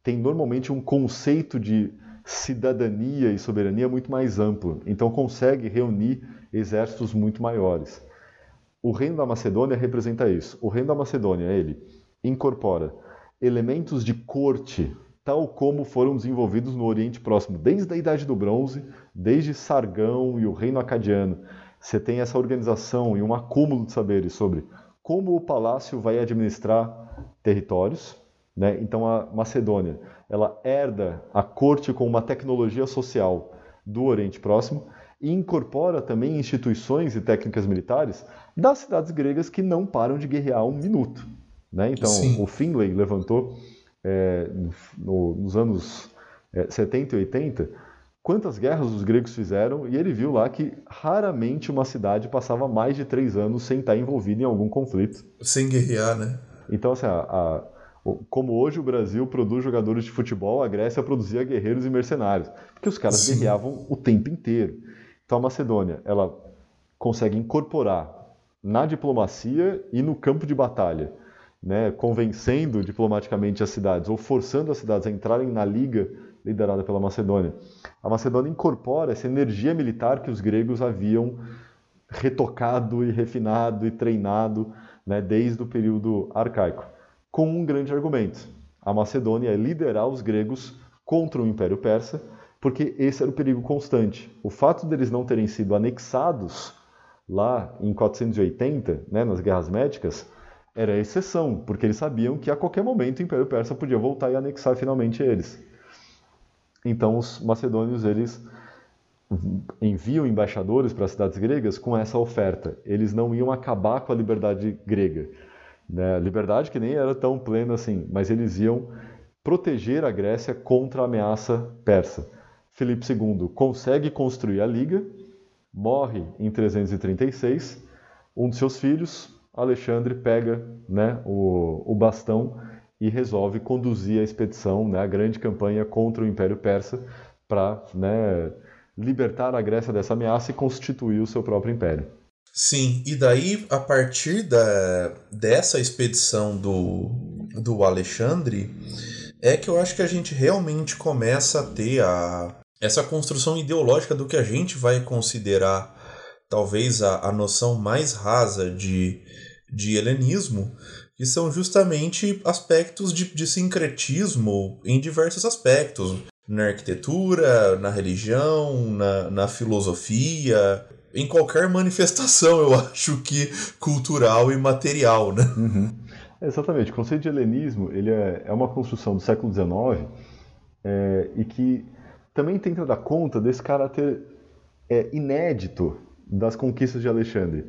tem 0.03 0.17
normalmente 0.17 0.73
um 0.73 0.81
conceito 0.81 1.59
de 1.59 1.93
cidadania 2.25 3.33
e 3.33 3.39
soberania 3.39 3.89
muito 3.89 4.11
mais 4.11 4.39
amplo, 4.39 4.81
então 4.87 5.11
consegue 5.11 5.69
reunir 5.69 6.23
exércitos 6.53 7.13
muito 7.13 7.43
maiores. 7.43 8.07
O 8.83 8.93
reino 8.93 9.17
da 9.17 9.27
Macedônia 9.27 9.77
representa 9.77 10.29
isso. 10.29 10.59
O 10.61 10.69
reino 10.69 10.89
da 10.89 10.95
Macedônia, 10.95 11.47
ele 11.47 11.83
incorpora 12.23 12.95
elementos 13.41 14.05
de 14.05 14.15
corte, 14.15 14.97
tal 15.25 15.49
como 15.49 15.85
foram 15.85 16.17
desenvolvidos 16.17 16.75
no 16.75 16.85
Oriente 16.85 17.21
Próximo, 17.21 17.59
desde 17.59 17.93
a 17.93 17.97
Idade 17.97 18.25
do 18.25 18.37
Bronze, 18.37 18.85
desde 19.15 19.53
Sargão 19.53 20.39
e 20.39 20.47
o 20.47 20.53
reino 20.53 20.79
acadiano. 20.79 21.41
Você 21.81 21.99
tem 22.01 22.21
essa 22.21 22.39
organização 22.39 23.17
e 23.17 23.23
um 23.23 23.35
acúmulo 23.35 23.87
de 23.87 23.93
saberes 23.93 24.33
sobre 24.33 24.65
como 25.03 25.35
o 25.35 25.41
palácio 25.41 26.01
vai 26.01 26.19
administrar 26.19 27.35
territórios. 27.43 28.17
Né? 28.57 28.81
Então 28.81 29.07
a 29.07 29.27
Macedônia 29.27 30.01
ela 30.29 30.61
herda 30.65 31.23
a 31.33 31.43
corte 31.43 31.93
com 31.93 32.07
uma 32.07 32.21
tecnologia 32.21 32.87
social 32.87 33.53
do 33.87 34.05
Oriente 34.05 34.39
Próximo 34.39 34.87
e 35.21 35.31
incorpora 35.31 36.01
também 36.01 36.39
instituições 36.39 37.17
e 37.17 37.21
técnicas 37.21 37.67
militares 37.67 38.25
das 38.57 38.79
cidades 38.79 39.11
gregas 39.11 39.51
que 39.51 39.63
não 39.63 39.85
param 39.85 40.19
de 40.19 40.27
guerrear 40.27 40.65
um 40.65 40.73
minuto. 40.73 41.27
Né? 41.73 41.91
Então, 41.91 42.11
Sim. 42.11 42.41
o 42.41 42.47
Finlay 42.47 42.93
levantou 42.95 43.59
é, 44.05 44.49
no, 44.97 45.35
nos 45.35 45.57
anos 45.57 46.11
é, 46.53 46.71
70 46.71 47.17
e 47.17 47.19
80 47.19 47.71
quantas 48.23 48.59
guerras 48.59 48.91
os 48.91 49.05
gregos 49.05 49.35
fizeram 49.35 49.89
e 49.89 49.97
ele 49.97 50.13
viu 50.13 50.33
lá 50.33 50.49
que 50.49 50.73
raramente 50.87 51.71
uma 51.71 51.85
cidade 51.85 52.29
passava 52.29 52.69
mais 52.69 52.95
de 52.95 53.05
três 53.05 53.37
anos 53.37 53.63
sem 53.63 53.81
estar 53.81 53.97
envolvida 53.97 54.43
em 54.43 54.45
algum 54.45 54.69
conflito. 54.69 55.25
Sem 55.41 55.69
guerrear, 55.69 56.17
né? 56.17 56.39
Então, 56.71 56.93
assim, 56.93 57.07
a, 57.07 57.21
a 57.21 57.65
como 58.31 58.53
hoje 58.55 58.81
o 58.81 58.83
Brasil 58.83 59.27
produz 59.27 59.65
jogadores 59.65 60.05
de 60.05 60.11
futebol, 60.11 60.63
a 60.63 60.69
Grécia 60.69 61.03
produzia 61.03 61.43
guerreiros 61.45 61.85
e 61.85 61.91
mercenários, 61.91 62.51
porque 62.75 62.89
os 62.89 62.97
caras 62.97 63.19
Sim. 63.19 63.35
guerreavam 63.35 63.87
o 63.89 63.97
tempo 63.97 64.31
inteiro. 64.31 64.79
Então 65.29 65.37
a 65.37 65.43
Macedônia, 65.43 66.01
ela 66.07 66.35
consegue 66.99 67.37
incorporar 67.37 68.11
na 68.63 68.87
diplomacia 68.87 69.87
e 69.93 70.01
no 70.01 70.15
campo 70.15 70.47
de 70.47 70.55
batalha, 70.55 71.13
né, 71.63 71.91
convencendo 71.91 72.83
diplomaticamente 72.83 73.63
as 73.63 73.69
cidades 73.69 74.09
ou 74.09 74.17
forçando 74.17 74.73
as 74.73 74.79
cidades 74.79 75.07
a 75.07 75.11
entrarem 75.11 75.47
na 75.47 75.67
liga 75.67 76.11
liderada 76.43 76.83
pela 76.83 76.99
Macedônia. 76.99 77.55
A 78.03 78.09
Macedônia 78.09 78.49
incorpora 78.49 79.13
essa 79.13 79.27
energia 79.27 79.75
militar 79.75 80.23
que 80.23 80.31
os 80.31 80.41
gregos 80.41 80.81
haviam 80.81 81.35
retocado 82.09 83.05
e 83.05 83.11
refinado 83.11 83.87
e 83.87 83.91
treinado 83.91 84.73
né, 85.07 85.21
desde 85.21 85.63
o 85.63 85.67
período 85.67 86.31
arcaico 86.35 86.87
com 87.31 87.47
um 87.51 87.67
grande 87.67 87.93
argumento. 87.93 88.49
A 88.81 88.95
Macedônia 88.95 89.51
é 89.51 89.57
liderar 89.57 90.09
os 90.09 90.23
gregos 90.23 90.75
contra 91.05 91.43
o 91.43 91.47
Império 91.47 91.77
Persa, 91.77 92.23
porque 92.61 92.95
esse 92.99 93.23
era 93.23 93.31
o 93.31 93.35
perigo 93.35 93.63
constante. 93.63 94.31
O 94.43 94.51
fato 94.51 94.87
deles 94.87 95.11
não 95.11 95.25
terem 95.25 95.47
sido 95.47 95.75
anexados 95.75 96.75
lá 97.29 97.75
em 97.81 97.93
480, 97.93 99.03
né, 99.11 99.25
nas 99.25 99.41
guerras 99.41 99.69
médicas, 99.69 100.29
era 100.75 100.97
exceção, 100.97 101.57
porque 101.67 101.87
eles 101.87 101.97
sabiam 101.97 102.39
que 102.39 102.51
a 102.51 102.57
qualquer 102.57 102.83
momento 102.83 103.19
o 103.19 103.23
Império 103.23 103.47
Persa 103.47 103.75
podia 103.75 103.99
voltar 103.99 104.31
e 104.31 104.37
anexar 104.37 104.77
finalmente 104.77 105.23
eles. 105.23 105.63
Então 106.85 107.19
os 107.19 107.41
macedônios 107.41 108.05
eles 108.05 108.41
enviam 109.83 110.27
embaixadores 110.27 110.93
para 110.93 111.05
as 111.05 111.11
cidades 111.11 111.37
gregas 111.37 111.77
com 111.77 111.97
essa 111.97 112.17
oferta. 112.17 112.79
Eles 112.85 113.13
não 113.13 113.35
iam 113.35 113.53
acabar 113.53 114.01
com 114.01 114.13
a 114.13 114.15
liberdade 114.15 114.79
grega, 114.87 115.29
né? 115.89 116.19
Liberdade 116.19 116.71
que 116.71 116.81
nem 116.81 116.95
era 116.95 117.15
tão 117.15 117.39
plena 117.39 117.75
assim, 117.75 118.07
mas 118.11 118.31
eles 118.31 118.59
iam 118.59 118.89
proteger 119.45 120.05
a 120.05 120.11
Grécia 120.11 120.55
contra 120.55 121.03
a 121.03 121.05
ameaça 121.05 121.71
persa. 121.85 122.38
Filipe 122.79 123.05
II 123.13 123.49
consegue 123.57 124.09
construir 124.09 124.61
a 124.61 124.67
liga, 124.67 125.03
morre 125.75 126.25
em 126.39 126.49
336. 126.49 127.83
Um 128.37 128.49
de 128.49 128.55
seus 128.55 128.79
filhos, 128.79 129.29
Alexandre, 129.53 130.15
pega 130.15 130.65
né, 130.89 131.21
o, 131.25 131.83
o 131.85 131.93
bastão 131.97 132.57
e 133.01 133.09
resolve 133.09 133.59
conduzir 133.59 134.21
a 134.21 134.23
expedição, 134.23 134.87
né, 134.89 135.01
a 135.01 135.09
grande 135.09 135.41
campanha 135.41 135.85
contra 135.85 136.23
o 136.23 136.27
Império 136.27 136.57
Persa, 136.57 137.05
para 137.49 137.85
né, 137.93 138.53
libertar 138.97 139.57
a 139.57 139.61
Grécia 139.61 139.93
dessa 139.93 140.13
ameaça 140.13 140.53
e 140.53 140.55
constituir 140.55 141.21
o 141.21 141.27
seu 141.27 141.43
próprio 141.43 141.75
império. 141.75 142.07
Sim, 142.53 143.03
e 143.05 143.17
daí, 143.17 143.67
a 143.71 143.81
partir 143.81 144.45
da, 144.45 145.15
dessa 145.33 145.81
expedição 145.81 146.57
do, 146.57 147.11
do 147.61 147.83
Alexandre, 147.83 148.71
é 149.43 149.57
que 149.57 149.69
eu 149.69 149.81
acho 149.81 149.97
que 149.97 150.03
a 150.03 150.07
gente 150.07 150.33
realmente 150.33 150.97
começa 150.97 151.61
a 151.61 151.67
ter 151.67 152.01
a, 152.03 152.55
essa 152.81 153.03
construção 153.03 153.57
ideológica 153.57 154.15
do 154.15 154.27
que 154.27 154.37
a 154.37 154.43
gente 154.43 154.77
vai 154.77 155.01
considerar 155.01 155.97
talvez 156.49 157.03
a, 157.03 157.29
a 157.29 157.33
noção 157.33 157.75
mais 157.75 158.15
rasa 158.15 158.71
de, 158.71 159.21
de 159.73 159.97
helenismo, 159.97 160.75
que 161.17 161.27
são 161.27 161.51
justamente 161.51 162.41
aspectos 162.45 163.13
de, 163.13 163.35
de 163.35 163.47
sincretismo 163.47 164.81
em 164.85 165.01
diversos 165.01 165.45
aspectos. 165.45 166.17
Na 166.49 166.69
arquitetura, 166.69 167.79
na 167.79 167.91
religião, 167.91 168.91
na, 168.91 169.31
na 169.31 169.49
filosofia, 169.49 170.87
em 171.13 171.27
qualquer 171.27 171.69
manifestação, 171.69 172.61
eu 172.61 172.75
acho 172.79 173.21
que 173.23 173.51
cultural 173.79 174.51
e 174.51 174.57
material, 174.57 175.35
né? 175.35 175.45
Uhum. 175.57 175.95
Exatamente. 176.41 176.93
O 176.93 176.95
conceito 176.95 177.23
de 177.23 177.29
helenismo 177.29 177.91
ele 177.93 178.11
é, 178.11 178.45
é 178.47 178.53
uma 178.53 178.69
construção 178.69 179.17
do 179.17 179.21
século 179.21 179.53
XIX 179.53 180.09
é, 180.85 181.31
e 181.37 181.45
que 181.45 181.85
também 182.39 182.57
tenta 182.57 182.87
dar 182.87 182.99
conta 182.99 183.41
desse 183.41 183.61
caráter 183.61 184.23
é, 184.89 185.09
inédito 185.13 185.97
das 186.25 186.55
conquistas 186.55 187.03
de 187.03 187.09
Alexandre. 187.09 187.67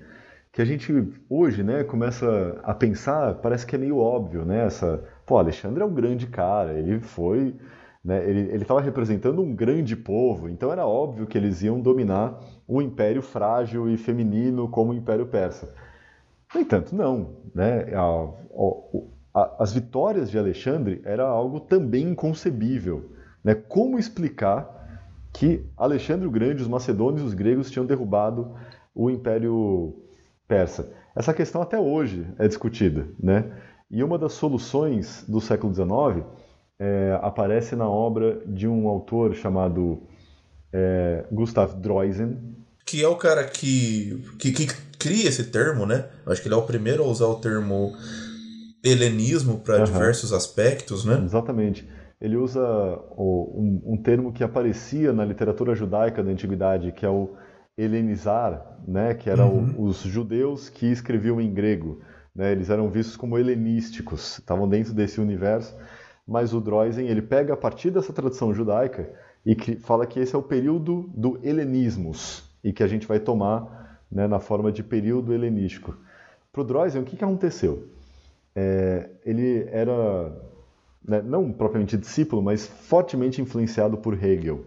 Que 0.51 0.61
a 0.61 0.65
gente 0.65 1.11
hoje 1.27 1.63
né, 1.63 1.83
começa 1.83 2.59
a 2.63 2.71
pensar, 2.75 3.33
parece 3.35 3.65
que 3.65 3.73
é 3.73 3.79
meio 3.79 3.97
óbvio, 3.97 4.45
né? 4.45 4.67
Essa, 4.67 5.03
pô, 5.25 5.39
Alexandre 5.39 5.81
é 5.81 5.85
um 5.85 5.93
grande 5.93 6.27
cara, 6.27 6.73
ele 6.73 6.99
foi 6.99 7.55
né? 8.05 8.29
Ele 8.29 8.61
estava 8.61 8.79
representando 8.79 9.41
um 9.41 9.55
grande 9.55 9.95
povo, 9.95 10.47
então 10.47 10.71
era 10.71 10.85
óbvio 10.85 11.25
que 11.25 11.37
eles 11.37 11.63
iam 11.63 11.81
dominar 11.81 12.39
um 12.67 12.79
império 12.79 13.23
frágil 13.23 13.89
e 13.89 13.97
feminino 13.97 14.69
como 14.69 14.91
o 14.91 14.95
Império 14.95 15.25
Persa. 15.25 15.73
No 16.53 16.61
entanto, 16.61 16.95
não. 16.95 17.37
Né? 17.55 17.87
A, 17.95 19.39
a, 19.39 19.63
as 19.63 19.73
vitórias 19.73 20.29
de 20.29 20.37
Alexandre 20.37 21.01
era 21.03 21.23
algo 21.23 21.59
também 21.59 22.09
inconcebível. 22.09 23.17
Né? 23.43 23.55
Como 23.55 23.99
explicar 23.99 24.77
que 25.33 25.65
Alexandre 25.77 26.27
o 26.27 26.31
Grande, 26.31 26.61
os 26.61 26.67
macedônios 26.67 27.21
e 27.21 27.25
os 27.25 27.33
gregos 27.33 27.69
tinham 27.69 27.85
derrubado 27.85 28.55
o 28.93 29.09
Império 29.09 29.95
Persa? 30.47 30.91
Essa 31.15 31.33
questão 31.33 31.61
até 31.61 31.79
hoje 31.79 32.25
é 32.37 32.47
discutida. 32.47 33.07
Né? 33.21 33.51
E 33.89 34.03
uma 34.03 34.17
das 34.17 34.33
soluções 34.33 35.23
do 35.27 35.39
século 35.39 35.73
XIX 35.73 36.25
é, 36.79 37.19
aparece 37.21 37.75
na 37.75 37.87
obra 37.89 38.41
de 38.45 38.67
um 38.67 38.87
autor 38.87 39.35
chamado 39.35 40.01
é 40.71 41.25
Gustav 41.31 41.75
Droysen. 41.75 42.37
Que 42.85 43.03
é 43.03 43.07
o 43.07 43.15
cara 43.15 43.43
que, 43.43 44.23
que, 44.39 44.51
que 44.51 44.67
cria 44.97 45.27
esse 45.27 45.45
termo, 45.45 45.85
né? 45.85 46.05
Acho 46.25 46.41
que 46.41 46.47
ele 46.47 46.55
é 46.55 46.57
o 46.57 46.63
primeiro 46.63 47.03
a 47.03 47.07
usar 47.07 47.27
o 47.27 47.35
termo 47.35 47.95
helenismo 48.83 49.59
para 49.59 49.79
uhum. 49.79 49.83
diversos 49.83 50.33
aspectos, 50.33 51.05
né? 51.05 51.21
Exatamente. 51.23 51.87
Ele 52.21 52.35
usa 52.35 52.61
um, 53.17 53.81
um, 53.85 53.97
termo 53.97 54.33
que 54.33 54.43
aparecia 54.43 55.13
na 55.13 55.23
literatura 55.23 55.73
judaica 55.73 56.21
da 56.21 56.29
antiguidade, 56.29 56.91
que 56.91 57.05
é 57.05 57.09
o 57.09 57.35
helenizar, 57.77 58.77
né? 58.85 59.13
Que 59.13 59.29
eram 59.29 59.53
uhum. 59.53 59.85
os 59.85 60.01
judeus 60.01 60.67
que 60.67 60.85
escreviam 60.85 61.39
em 61.39 61.53
grego. 61.53 62.01
Né? 62.35 62.51
Eles 62.51 62.69
eram 62.69 62.89
vistos 62.89 63.15
como 63.15 63.37
helenísticos, 63.37 64.39
estavam 64.39 64.67
dentro 64.67 64.93
desse 64.93 65.21
universo. 65.21 65.75
Mas 66.27 66.53
o 66.53 66.59
Droysen 66.59 67.07
ele 67.07 67.21
pega 67.21 67.53
a 67.53 67.57
partir 67.57 67.89
dessa 67.89 68.13
tradição 68.13 68.53
judaica 68.53 69.09
e 69.45 69.55
que 69.55 69.77
fala 69.77 70.05
que 70.05 70.19
esse 70.19 70.35
é 70.35 70.37
o 70.37 70.43
período 70.43 71.09
do 71.15 71.39
helenismos 71.41 72.43
e 72.63 72.73
que 72.73 72.83
a 72.83 72.87
gente 72.87 73.07
vai 73.07 73.19
tomar 73.19 73.99
né, 74.11 74.27
na 74.27 74.39
forma 74.39 74.71
de 74.71 74.83
período 74.83 75.33
helenístico. 75.33 75.97
Para 76.51 76.61
o 76.61 76.65
Droysen, 76.65 77.01
o 77.01 77.05
que, 77.05 77.15
que 77.15 77.23
aconteceu? 77.23 77.87
É, 78.55 79.09
ele 79.25 79.67
era 79.71 80.48
né, 81.05 81.21
não 81.21 81.51
propriamente 81.51 81.97
discípulo, 81.97 82.41
mas 82.41 82.65
fortemente 82.65 83.41
influenciado 83.41 83.97
por 83.97 84.13
Hegel. 84.13 84.65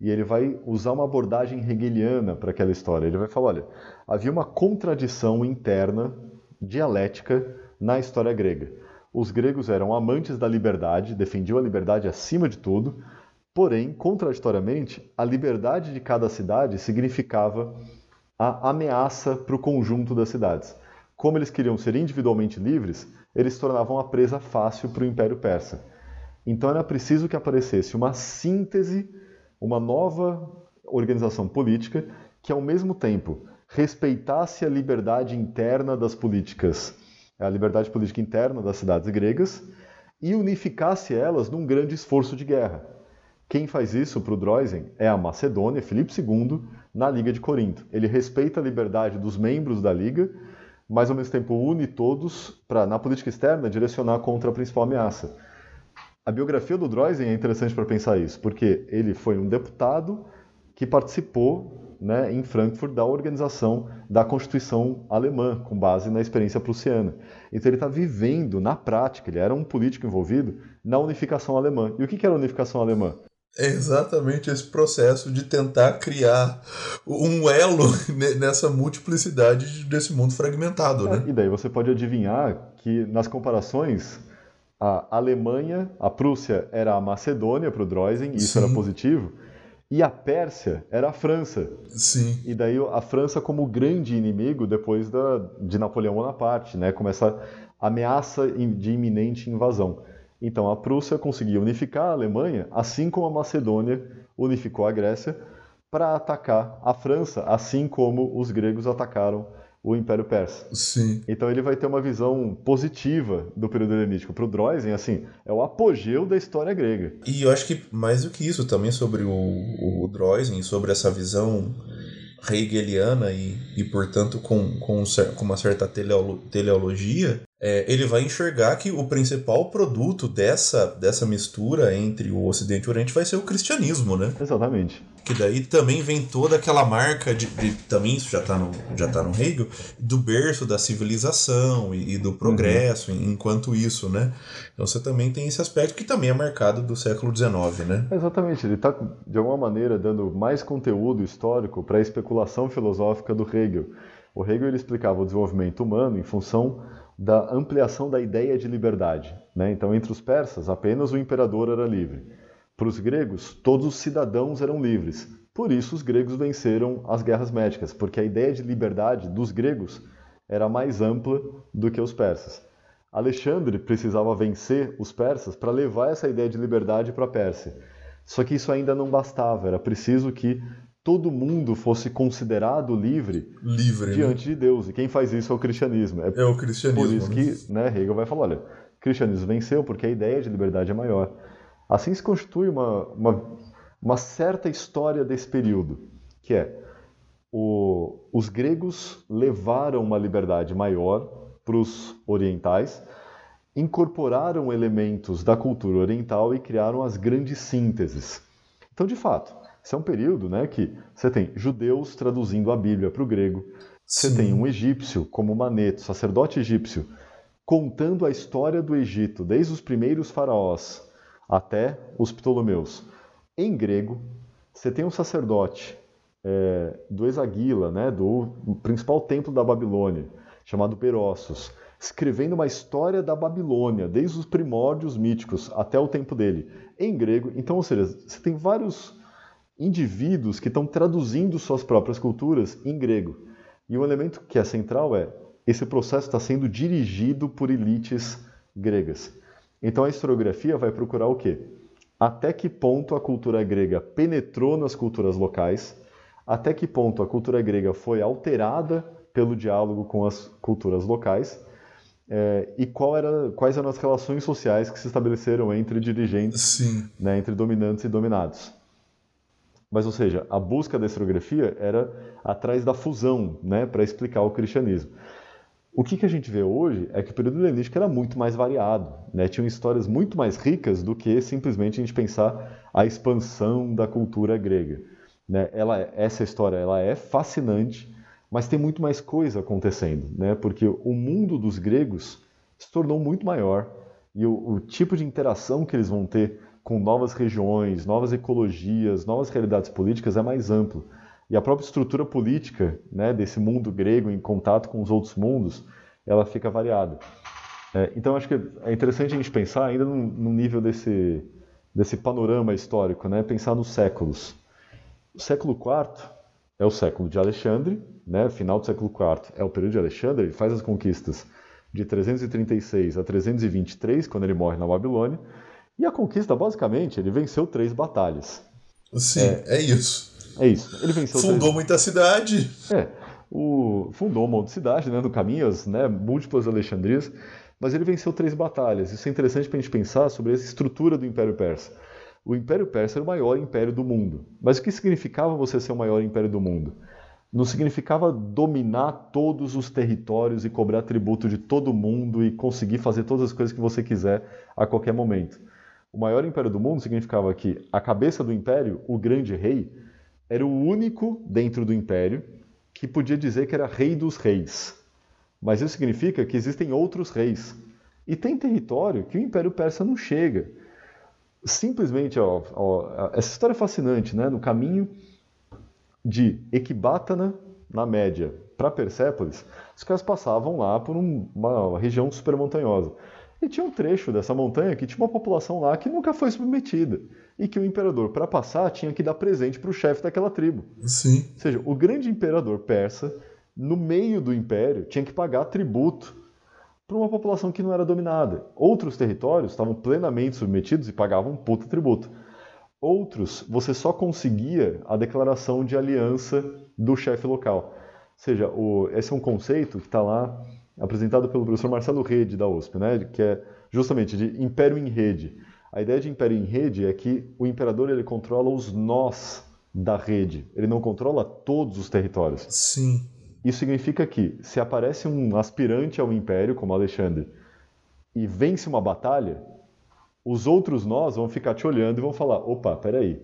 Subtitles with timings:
[0.00, 3.06] E ele vai usar uma abordagem hegeliana para aquela história.
[3.06, 3.64] Ele vai falar: olha,
[4.06, 6.14] havia uma contradição interna,
[6.60, 8.70] dialética, na história grega.
[9.12, 13.02] Os gregos eram amantes da liberdade, defendiam a liberdade acima de tudo,
[13.54, 17.74] porém, contraditoriamente, a liberdade de cada cidade significava
[18.38, 20.76] a ameaça para o conjunto das cidades.
[21.16, 25.36] Como eles queriam ser individualmente livres, eles se tornavam a presa fácil para o Império
[25.36, 25.84] Persa.
[26.46, 29.08] Então era preciso que aparecesse uma síntese,
[29.60, 30.50] uma nova
[30.84, 32.04] organização política
[32.42, 36.96] que, ao mesmo tempo, respeitasse a liberdade interna das políticas,
[37.38, 39.62] a liberdade política interna das cidades gregas,
[40.22, 42.86] e unificasse elas num grande esforço de guerra.
[43.48, 46.62] Quem faz isso para o Droysen é a Macedônia, Filipe II,
[46.94, 47.86] na Liga de Corinto.
[47.92, 50.30] Ele respeita a liberdade dos membros da Liga,
[50.88, 55.36] mas ao mesmo tempo une todos para, na política externa, direcionar contra a principal ameaça.
[56.24, 60.24] A biografia do Droysen é interessante para pensar isso, porque ele foi um deputado
[60.74, 67.14] que participou né, em Frankfurt da organização da Constituição alemã, com base na experiência prussiana.
[67.52, 71.94] Então ele está vivendo na prática, ele era um político envolvido na unificação alemã.
[71.98, 73.14] E o que era a unificação alemã?
[73.58, 76.60] É exatamente esse processo de tentar criar
[77.06, 77.84] um elo
[78.38, 81.22] nessa multiplicidade desse mundo fragmentado, né?
[81.26, 84.20] É, e daí você pode adivinhar que nas comparações
[84.78, 88.64] a Alemanha, a Prússia era a Macedônia para o Droysen, isso Sim.
[88.64, 89.32] era positivo,
[89.90, 91.70] e a Pérsia era a França.
[91.88, 92.40] Sim.
[92.44, 96.92] E daí a França como grande inimigo depois da, de Napoleão Bonaparte, né?
[96.92, 97.40] como essa
[97.80, 100.02] ameaça de iminente invasão.
[100.40, 104.02] Então a Prússia conseguia unificar a Alemanha, assim como a Macedônia
[104.36, 105.36] unificou a Grécia,
[105.90, 109.46] para atacar a França, assim como os gregos atacaram
[109.82, 110.66] o Império Persa.
[110.74, 111.22] Sim.
[111.28, 114.32] Então ele vai ter uma visão positiva do período helenístico.
[114.32, 117.14] Para o Droysen, assim, é o apogeu da história grega.
[117.24, 121.08] E eu acho que mais do que isso também sobre o, o Droysen, sobre essa
[121.08, 121.72] visão
[122.50, 125.04] hegeliana e, e portanto, com, com,
[125.36, 131.94] com uma certa teleologia, é, ele vai enxergar que o principal produto dessa, dessa mistura
[131.94, 134.30] entre o Ocidente e o Oriente vai ser o cristianismo, né?
[134.38, 135.02] Exatamente.
[135.24, 139.08] Que daí também vem toda aquela marca de, de também isso já está no já
[139.08, 139.66] tá no Hegel,
[139.98, 143.32] do berço da civilização e, e do progresso, uhum.
[143.32, 144.32] enquanto isso, né?
[144.74, 148.06] Então você também tem esse aspecto que também é marcado do século XIX, né?
[148.12, 148.94] Exatamente, ele está
[149.26, 153.86] de alguma maneira dando mais conteúdo histórico para a especulação filosófica do Hegel.
[154.34, 156.82] O Hegel ele explicava o desenvolvimento humano em função
[157.18, 159.34] da ampliação da ideia de liberdade.
[159.54, 159.70] Né?
[159.70, 162.26] Então, entre os persas, apenas o imperador era livre.
[162.76, 165.26] Para os gregos, todos os cidadãos eram livres.
[165.54, 170.02] Por isso, os gregos venceram as guerras médicas, porque a ideia de liberdade dos gregos
[170.46, 171.40] era mais ampla
[171.72, 172.64] do que os persas.
[173.10, 177.74] Alexandre precisava vencer os persas para levar essa ideia de liberdade para a Pérsia.
[178.26, 180.60] Só que isso ainda não bastava, era preciso que
[181.06, 184.12] todo mundo fosse considerado livre, livre né?
[184.12, 184.54] diante né?
[184.54, 184.88] de Deus.
[184.88, 186.20] E quem faz isso é o cristianismo.
[186.20, 187.00] É, é o cristianismo.
[187.00, 187.34] Por isso né?
[187.36, 190.94] que né, Hegel vai falar, olha, o cristianismo venceu porque a ideia de liberdade é
[190.94, 191.30] maior.
[191.88, 193.44] Assim se constitui uma, uma,
[194.02, 196.08] uma certa história desse período,
[196.42, 196.76] que é
[197.52, 201.20] o, os gregos levaram uma liberdade maior
[201.64, 203.00] para os orientais,
[203.76, 208.42] incorporaram elementos da cultura oriental e criaram as grandes sínteses.
[208.92, 209.54] Então, de fato,
[209.86, 213.64] esse é um período né, que você tem judeus traduzindo a Bíblia para o grego,
[214.04, 217.06] você tem um egípcio como Maneto, sacerdote egípcio,
[217.64, 221.08] contando a história do Egito, desde os primeiros faraós
[221.48, 223.04] até os Ptolomeus.
[223.56, 224.20] Em grego,
[224.74, 225.96] você tem um sacerdote
[226.42, 228.48] é, do Exaguila, né, do
[228.82, 230.26] principal templo da Babilônia,
[230.64, 231.70] chamado Perossos,
[232.00, 236.68] escrevendo uma história da Babilônia, desde os primórdios míticos até o tempo dele,
[236.98, 237.52] em grego.
[237.54, 239.14] Então, ou seja, você tem vários
[239.78, 243.36] indivíduos que estão traduzindo suas próprias culturas em grego.
[243.88, 245.28] E um elemento que é central é
[245.66, 248.38] esse processo está sendo dirigido por elites
[248.74, 249.32] gregas.
[249.82, 251.58] Então a historiografia vai procurar o quê?
[252.18, 255.96] até que ponto a cultura grega penetrou nas culturas locais,
[256.46, 261.62] até que ponto a cultura grega foi alterada pelo diálogo com as culturas locais
[262.28, 266.80] é, e era, quais eram as relações sociais que se estabeleceram entre dirigentes,
[267.20, 268.72] né, entre dominantes e dominados.
[269.90, 272.12] Mas, ou seja, a busca da historiografia era
[272.44, 275.12] atrás da fusão, né, para explicar o cristianismo.
[275.96, 278.54] O que, que a gente vê hoje é que o período helenístico era muito mais
[278.54, 279.48] variado, né?
[279.48, 284.58] tinham histórias muito mais ricas do que simplesmente a gente pensar a expansão da cultura
[284.58, 285.00] grega.
[285.48, 285.70] Né?
[285.72, 288.14] Ela, essa história ela é fascinante,
[288.50, 290.54] mas tem muito mais coisa acontecendo, né?
[290.54, 292.44] porque o mundo dos gregos
[292.76, 293.90] se tornou muito maior
[294.34, 299.26] e o, o tipo de interação que eles vão ter com novas regiões, novas ecologias,
[299.26, 301.04] novas realidades políticas é mais amplo.
[301.50, 305.84] E a própria estrutura política né, desse mundo grego em contato com os outros mundos,
[306.24, 307.18] ela fica variada.
[307.92, 311.42] É, então acho que é interessante a gente pensar ainda no, no, nível desse,
[311.92, 314.54] desse panorama histórico, né, pensar nos séculos.
[315.34, 316.24] O século IV
[316.78, 320.44] é o século de Alexandre, né, final do século IV é o período de Alexandre,
[320.44, 321.48] ele faz as conquistas
[321.92, 325.40] de 336 a 323, quando ele morre na Babilônia,
[325.98, 328.62] e a conquista, basicamente, ele venceu três batalhas.
[329.14, 330.34] Sim, é, é isso.
[330.58, 331.02] É isso.
[331.02, 331.40] Ele venceu.
[331.40, 331.74] Fundou três...
[331.74, 332.70] muita cidade.
[332.90, 333.08] É.
[333.50, 334.10] O...
[334.12, 337.30] Fundou um monte de cidade, né, no caminho, as né, múltiplas Alexandrias,
[337.80, 339.12] mas ele venceu três batalhas.
[339.12, 341.92] Isso é interessante para a gente pensar sobre essa estrutura do Império Persa.
[342.44, 344.46] O Império Persa era o maior império do mundo.
[344.60, 346.94] Mas o que significava você ser o maior império do mundo?
[347.52, 353.24] Não significava dominar todos os territórios e cobrar tributo de todo mundo e conseguir fazer
[353.24, 354.44] todas as coisas que você quiser
[354.76, 355.58] a qualquer momento.
[356.12, 359.92] O maior império do mundo significava que a cabeça do império, o grande rei,
[360.48, 362.42] era o único dentro do império
[362.94, 364.98] que podia dizer que era rei dos reis.
[365.60, 367.76] Mas isso significa que existem outros reis.
[368.26, 370.70] E tem território que o Império Persa não chega.
[371.64, 374.48] Simplesmente, ó, ó, essa história é fascinante, né?
[374.48, 375.08] No caminho
[376.24, 377.54] de Equibátana,
[377.88, 379.64] na média, para Persépolis,
[379.96, 383.12] os caras passavam lá por um, uma região super montanhosa.
[383.60, 387.20] E tinha um trecho dessa montanha que tinha uma população lá que nunca foi submetida.
[387.58, 390.84] E que o imperador, para passar, tinha que dar presente para o chefe daquela tribo.
[391.02, 391.48] Sim.
[391.54, 393.34] Ou seja, o grande imperador persa,
[393.76, 396.36] no meio do império, tinha que pagar tributo
[397.06, 398.66] para uma população que não era dominada.
[398.74, 402.28] Outros territórios estavam plenamente submetidos e pagavam um puta tributo.
[403.00, 406.64] Outros, você só conseguia a declaração de aliança
[406.98, 407.94] do chefe local.
[407.94, 408.02] Ou
[408.36, 410.60] seja, o, esse é um conceito que está lá
[410.98, 415.56] apresentado pelo professor Marcelo Rede da USP, né, que é justamente de império em rede.
[415.92, 420.16] A ideia de império em rede é que o imperador ele controla os nós da
[420.16, 422.66] rede, ele não controla todos os territórios.
[422.68, 423.26] Sim.
[423.64, 427.48] Isso significa que se aparece um aspirante ao império, como Alexandre,
[428.34, 429.60] e vence uma batalha,
[430.44, 433.42] os outros nós vão ficar te olhando e vão falar: opa, peraí.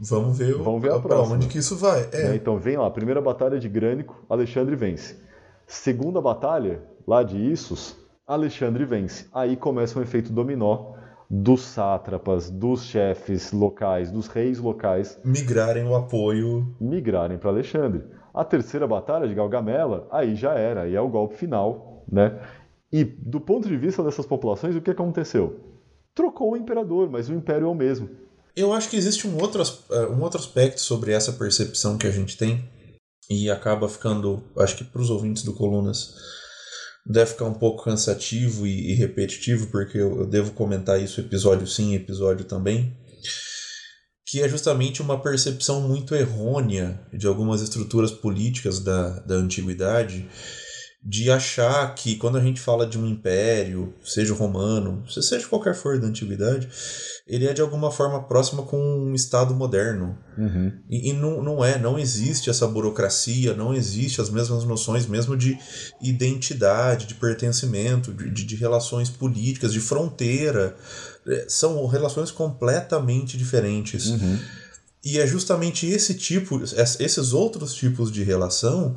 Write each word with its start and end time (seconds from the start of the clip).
Vamos 0.00 0.38
ver, 0.38 0.54
Vamos 0.54 0.80
ver 0.80 0.92
a, 0.92 0.98
próxima. 0.98 1.36
onde 1.36 1.46
que 1.46 1.58
isso 1.58 1.76
vai. 1.76 2.08
É. 2.10 2.30
Né? 2.30 2.36
Então 2.36 2.58
vem 2.58 2.76
lá, 2.76 2.90
primeira 2.90 3.20
batalha 3.20 3.60
de 3.60 3.68
Grânico, 3.68 4.24
Alexandre 4.28 4.74
vence. 4.74 5.16
Segunda 5.66 6.20
batalha, 6.20 6.82
lá 7.06 7.22
de 7.22 7.36
Issus, 7.36 7.96
Alexandre 8.26 8.84
vence. 8.84 9.26
Aí 9.32 9.56
começa 9.56 9.98
um 9.98 10.02
efeito 10.02 10.32
dominó 10.32 10.94
dos 11.28 11.62
sátrapas, 11.62 12.50
dos 12.50 12.84
chefes 12.84 13.52
locais, 13.52 14.10
dos 14.10 14.26
reis 14.26 14.58
locais 14.58 15.18
migrarem 15.24 15.84
o 15.84 15.94
apoio, 15.94 16.74
migrarem 16.80 17.38
para 17.38 17.50
Alexandre. 17.50 18.02
A 18.34 18.44
terceira 18.44 18.86
batalha 18.86 19.28
de 19.28 19.34
Galgamela, 19.34 20.08
aí 20.10 20.34
já 20.34 20.54
era, 20.54 20.82
aí 20.82 20.94
é 20.94 21.00
o 21.00 21.08
golpe 21.08 21.36
final, 21.36 22.04
né? 22.10 22.40
E 22.92 23.04
do 23.04 23.40
ponto 23.40 23.68
de 23.68 23.76
vista 23.76 24.02
dessas 24.02 24.26
populações, 24.26 24.74
o 24.74 24.80
que 24.80 24.90
aconteceu? 24.90 25.60
Trocou 26.14 26.52
o 26.52 26.56
imperador, 26.56 27.08
mas 27.08 27.28
o 27.28 27.34
império 27.34 27.66
é 27.66 27.70
o 27.70 27.74
mesmo. 27.74 28.08
Eu 28.56 28.72
acho 28.72 28.90
que 28.90 28.96
existe 28.96 29.28
um 29.28 29.40
outro, 29.40 29.62
eh, 29.62 30.06
um 30.08 30.20
outro 30.20 30.40
aspecto 30.40 30.80
sobre 30.80 31.12
essa 31.12 31.32
percepção 31.32 31.96
que 31.96 32.06
a 32.06 32.10
gente 32.10 32.36
tem 32.36 32.68
e 33.30 33.48
acaba 33.48 33.88
ficando, 33.88 34.42
acho 34.58 34.76
que 34.76 34.84
para 34.84 35.00
os 35.00 35.08
ouvintes 35.08 35.44
do 35.44 35.54
Colunas, 35.54 36.14
deve 37.06 37.32
ficar 37.32 37.46
um 37.46 37.54
pouco 37.54 37.84
cansativo 37.84 38.66
e, 38.66 38.92
e 38.92 38.94
repetitivo, 38.94 39.68
porque 39.68 39.98
eu, 39.98 40.20
eu, 40.20 40.26
devo 40.26 40.52
comentar 40.52 41.00
isso 41.00 41.20
episódio 41.20 41.66
sim, 41.66 41.94
episódio 41.94 42.44
também, 42.44 42.96
que 44.26 44.42
é 44.42 44.48
justamente 44.48 45.02
uma 45.02 45.20
percepção 45.20 45.80
muito 45.80 46.14
errônea 46.14 47.00
de 47.12 47.26
algumas 47.26 47.62
estruturas 47.62 48.10
políticas 48.12 48.78
da, 48.78 49.18
da 49.20 49.34
antiguidade, 49.34 50.28
de 51.02 51.30
achar 51.30 51.94
que 51.94 52.16
quando 52.16 52.36
a 52.36 52.42
gente 52.42 52.60
fala 52.60 52.86
de 52.86 52.98
um 52.98 53.06
império, 53.06 53.94
seja 54.04 54.34
romano, 54.34 55.02
seja 55.08 55.48
qualquer 55.48 55.74
for 55.74 55.98
da 55.98 56.06
antiguidade, 56.06 56.68
ele 57.26 57.46
é 57.46 57.54
de 57.54 57.62
alguma 57.62 57.90
forma 57.90 58.22
próximo 58.24 58.64
com 58.64 58.76
um 58.76 59.14
Estado 59.14 59.54
moderno. 59.54 60.18
Uhum. 60.36 60.72
E, 60.90 61.08
e, 61.08 61.12
não, 61.14 61.42
não 61.42 61.64
é, 61.64 61.78
não 61.78 61.98
existe 61.98 62.50
essa 62.50 62.66
burocracia, 62.66 63.54
não 63.54 63.72
existe 63.72 64.20
as 64.20 64.28
mesmas 64.28 64.64
noções 64.64 65.06
mesmo 65.06 65.34
de 65.34 65.58
identidade, 66.02 67.06
de 67.06 67.14
pertencimento, 67.14 68.12
de, 68.12 68.30
de, 68.30 68.44
de 68.44 68.56
relações 68.56 69.08
políticas, 69.08 69.72
de 69.72 69.80
fronteira. 69.80 70.76
É, 71.26 71.46
são 71.48 71.86
relações 71.86 72.30
completamente 72.30 73.38
diferentes. 73.38 74.08
Uhum. 74.08 74.38
E 75.02 75.18
é 75.18 75.26
justamente 75.26 75.86
esse 75.86 76.12
tipo, 76.12 76.60
esses 76.62 77.32
outros 77.32 77.72
tipos 77.74 78.12
de 78.12 78.22
relação 78.22 78.94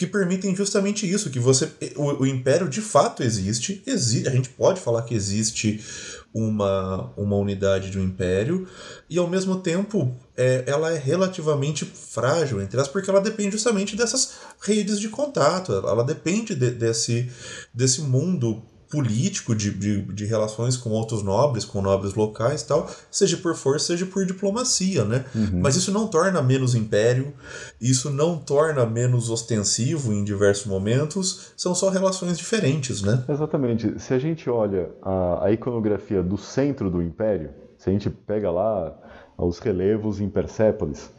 que 0.00 0.06
permitem 0.06 0.56
justamente 0.56 1.06
isso, 1.06 1.28
que 1.28 1.38
você 1.38 1.70
o, 1.94 2.22
o 2.22 2.26
império 2.26 2.70
de 2.70 2.80
fato 2.80 3.22
existe, 3.22 3.82
existe, 3.86 4.26
a 4.26 4.30
gente 4.30 4.48
pode 4.48 4.80
falar 4.80 5.02
que 5.02 5.14
existe 5.14 5.78
uma, 6.32 7.12
uma 7.18 7.36
unidade 7.36 7.90
de 7.90 7.98
um 7.98 8.02
império, 8.02 8.66
e 9.10 9.18
ao 9.18 9.28
mesmo 9.28 9.60
tempo 9.60 10.16
é, 10.34 10.64
ela 10.66 10.90
é 10.90 10.96
relativamente 10.96 11.84
frágil, 11.84 12.62
entre 12.62 12.80
as 12.80 12.88
porque 12.88 13.10
ela 13.10 13.20
depende 13.20 13.50
justamente 13.50 13.94
dessas 13.94 14.36
redes 14.62 14.98
de 14.98 15.10
contato, 15.10 15.70
ela 15.70 16.02
depende 16.02 16.54
de, 16.54 16.70
desse, 16.70 17.30
desse 17.74 18.00
mundo 18.00 18.62
político 18.90 19.54
de, 19.54 19.70
de, 19.70 20.02
de, 20.02 20.26
relações 20.26 20.76
com 20.76 20.90
outros 20.90 21.22
nobres, 21.22 21.64
com 21.64 21.80
nobres 21.80 22.14
locais 22.14 22.64
tal, 22.64 22.90
seja 23.08 23.36
por 23.36 23.54
força, 23.54 23.86
seja 23.86 24.04
por 24.04 24.26
diplomacia, 24.26 25.04
né? 25.04 25.24
Uhum. 25.32 25.60
Mas 25.62 25.76
isso 25.76 25.92
não 25.92 26.08
torna 26.08 26.42
menos 26.42 26.74
império, 26.74 27.32
isso 27.80 28.10
não 28.10 28.36
torna 28.36 28.84
menos 28.84 29.30
ostensivo 29.30 30.12
em 30.12 30.24
diversos 30.24 30.66
momentos, 30.66 31.52
são 31.56 31.72
só 31.72 31.88
relações 31.88 32.36
diferentes, 32.36 33.00
né? 33.00 33.24
Exatamente. 33.28 34.00
Se 34.00 34.12
a 34.12 34.18
gente 34.18 34.50
olha 34.50 34.90
a, 35.00 35.46
a 35.46 35.52
iconografia 35.52 36.20
do 36.20 36.36
centro 36.36 36.90
do 36.90 37.00
império, 37.00 37.50
Se 37.78 37.88
a 37.88 37.92
gente 37.92 38.10
pega 38.10 38.50
lá 38.50 38.94
os 39.38 39.58
relevos 39.58 40.20
em 40.20 40.28
Persépolis, 40.28 41.10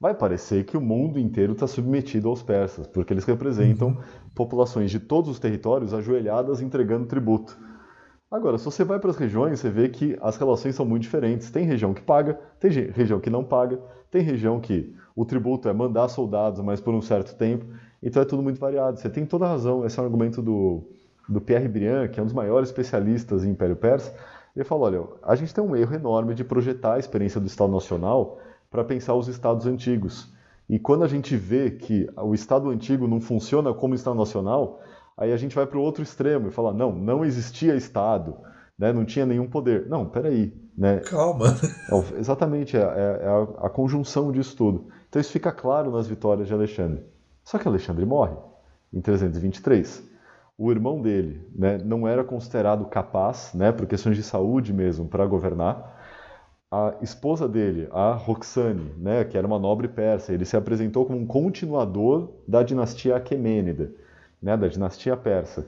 vai 0.00 0.14
parecer 0.14 0.64
que 0.64 0.76
o 0.76 0.80
mundo 0.80 1.18
inteiro 1.18 1.52
está 1.52 1.66
submetido 1.66 2.28
aos 2.28 2.42
persas, 2.42 2.86
porque 2.86 3.12
eles 3.12 3.24
representam 3.24 3.88
uhum. 3.88 3.96
Populações 4.34 4.90
de 4.90 5.00
todos 5.00 5.30
os 5.30 5.38
territórios 5.38 5.92
ajoelhadas 5.92 6.60
entregando 6.60 7.06
tributo. 7.06 7.58
Agora, 8.30 8.58
se 8.58 8.64
você 8.64 8.84
vai 8.84 9.00
para 9.00 9.10
as 9.10 9.16
regiões, 9.16 9.58
você 9.58 9.68
vê 9.68 9.88
que 9.88 10.16
as 10.20 10.36
relações 10.36 10.76
são 10.76 10.86
muito 10.86 11.02
diferentes. 11.02 11.50
Tem 11.50 11.64
região 11.64 11.92
que 11.92 12.00
paga, 12.00 12.38
tem 12.60 12.70
região 12.70 13.18
que 13.18 13.28
não 13.28 13.42
paga, 13.42 13.80
tem 14.08 14.22
região 14.22 14.60
que 14.60 14.94
o 15.16 15.24
tributo 15.24 15.68
é 15.68 15.72
mandar 15.72 16.08
soldados, 16.08 16.60
mas 16.60 16.80
por 16.80 16.94
um 16.94 17.02
certo 17.02 17.36
tempo. 17.36 17.66
Então 18.00 18.22
é 18.22 18.24
tudo 18.24 18.42
muito 18.42 18.60
variado. 18.60 19.00
Você 19.00 19.10
tem 19.10 19.26
toda 19.26 19.46
a 19.46 19.48
razão. 19.48 19.84
Esse 19.84 19.98
é 19.98 20.02
um 20.02 20.04
argumento 20.04 20.40
do, 20.40 20.84
do 21.28 21.40
Pierre 21.40 21.66
Briand, 21.66 22.08
que 22.08 22.20
é 22.20 22.22
um 22.22 22.26
dos 22.26 22.34
maiores 22.34 22.68
especialistas 22.68 23.44
em 23.44 23.50
Império 23.50 23.74
Persa. 23.74 24.14
Ele 24.54 24.64
fala: 24.64 24.86
olha, 24.86 25.04
a 25.22 25.34
gente 25.34 25.52
tem 25.52 25.62
um 25.62 25.74
erro 25.74 25.94
enorme 25.94 26.34
de 26.34 26.44
projetar 26.44 26.94
a 26.94 26.98
experiência 26.98 27.40
do 27.40 27.48
Estado 27.48 27.72
Nacional 27.72 28.38
para 28.70 28.84
pensar 28.84 29.14
os 29.14 29.26
Estados 29.26 29.66
antigos. 29.66 30.32
E 30.70 30.78
quando 30.78 31.02
a 31.02 31.08
gente 31.08 31.36
vê 31.36 31.68
que 31.72 32.08
o 32.16 32.32
Estado 32.32 32.70
antigo 32.70 33.08
não 33.08 33.20
funciona 33.20 33.74
como 33.74 33.92
Estado 33.92 34.16
Nacional, 34.16 34.80
aí 35.16 35.32
a 35.32 35.36
gente 35.36 35.52
vai 35.52 35.66
para 35.66 35.76
o 35.76 35.82
outro 35.82 36.00
extremo 36.00 36.46
e 36.46 36.52
fala: 36.52 36.72
não, 36.72 36.92
não 36.92 37.24
existia 37.24 37.74
Estado, 37.74 38.36
né? 38.78 38.92
não 38.92 39.04
tinha 39.04 39.26
nenhum 39.26 39.48
poder. 39.48 39.88
Não, 39.88 40.08
peraí. 40.08 40.54
Né? 40.78 41.00
Calma. 41.00 41.46
É, 41.90 42.18
exatamente, 42.20 42.76
é, 42.76 42.80
é, 42.80 43.18
é 43.24 43.26
a, 43.26 43.66
a 43.66 43.68
conjunção 43.68 44.30
disso 44.30 44.56
tudo. 44.56 44.86
Então 45.08 45.20
isso 45.20 45.32
fica 45.32 45.50
claro 45.50 45.90
nas 45.90 46.06
vitórias 46.06 46.46
de 46.46 46.54
Alexandre. 46.54 47.04
Só 47.42 47.58
que 47.58 47.66
Alexandre 47.66 48.06
morre 48.06 48.36
em 48.92 49.00
323 49.00 50.08
o 50.62 50.70
irmão 50.70 51.00
dele 51.00 51.40
né, 51.56 51.78
não 51.78 52.06
era 52.06 52.22
considerado 52.22 52.84
capaz, 52.84 53.52
né, 53.54 53.72
por 53.72 53.86
questões 53.86 54.14
de 54.14 54.22
saúde 54.22 54.74
mesmo, 54.74 55.08
para 55.08 55.24
governar. 55.24 55.98
A 56.72 56.94
esposa 57.02 57.48
dele, 57.48 57.88
a 57.90 58.12
Roxane, 58.12 58.92
né, 58.96 59.24
que 59.24 59.36
era 59.36 59.44
uma 59.44 59.58
nobre 59.58 59.88
persa, 59.88 60.32
ele 60.32 60.44
se 60.44 60.56
apresentou 60.56 61.04
como 61.04 61.18
um 61.18 61.26
continuador 61.26 62.30
da 62.46 62.62
dinastia 62.62 63.16
Aquemênida, 63.16 63.90
né, 64.40 64.56
da 64.56 64.68
dinastia 64.68 65.16
persa. 65.16 65.66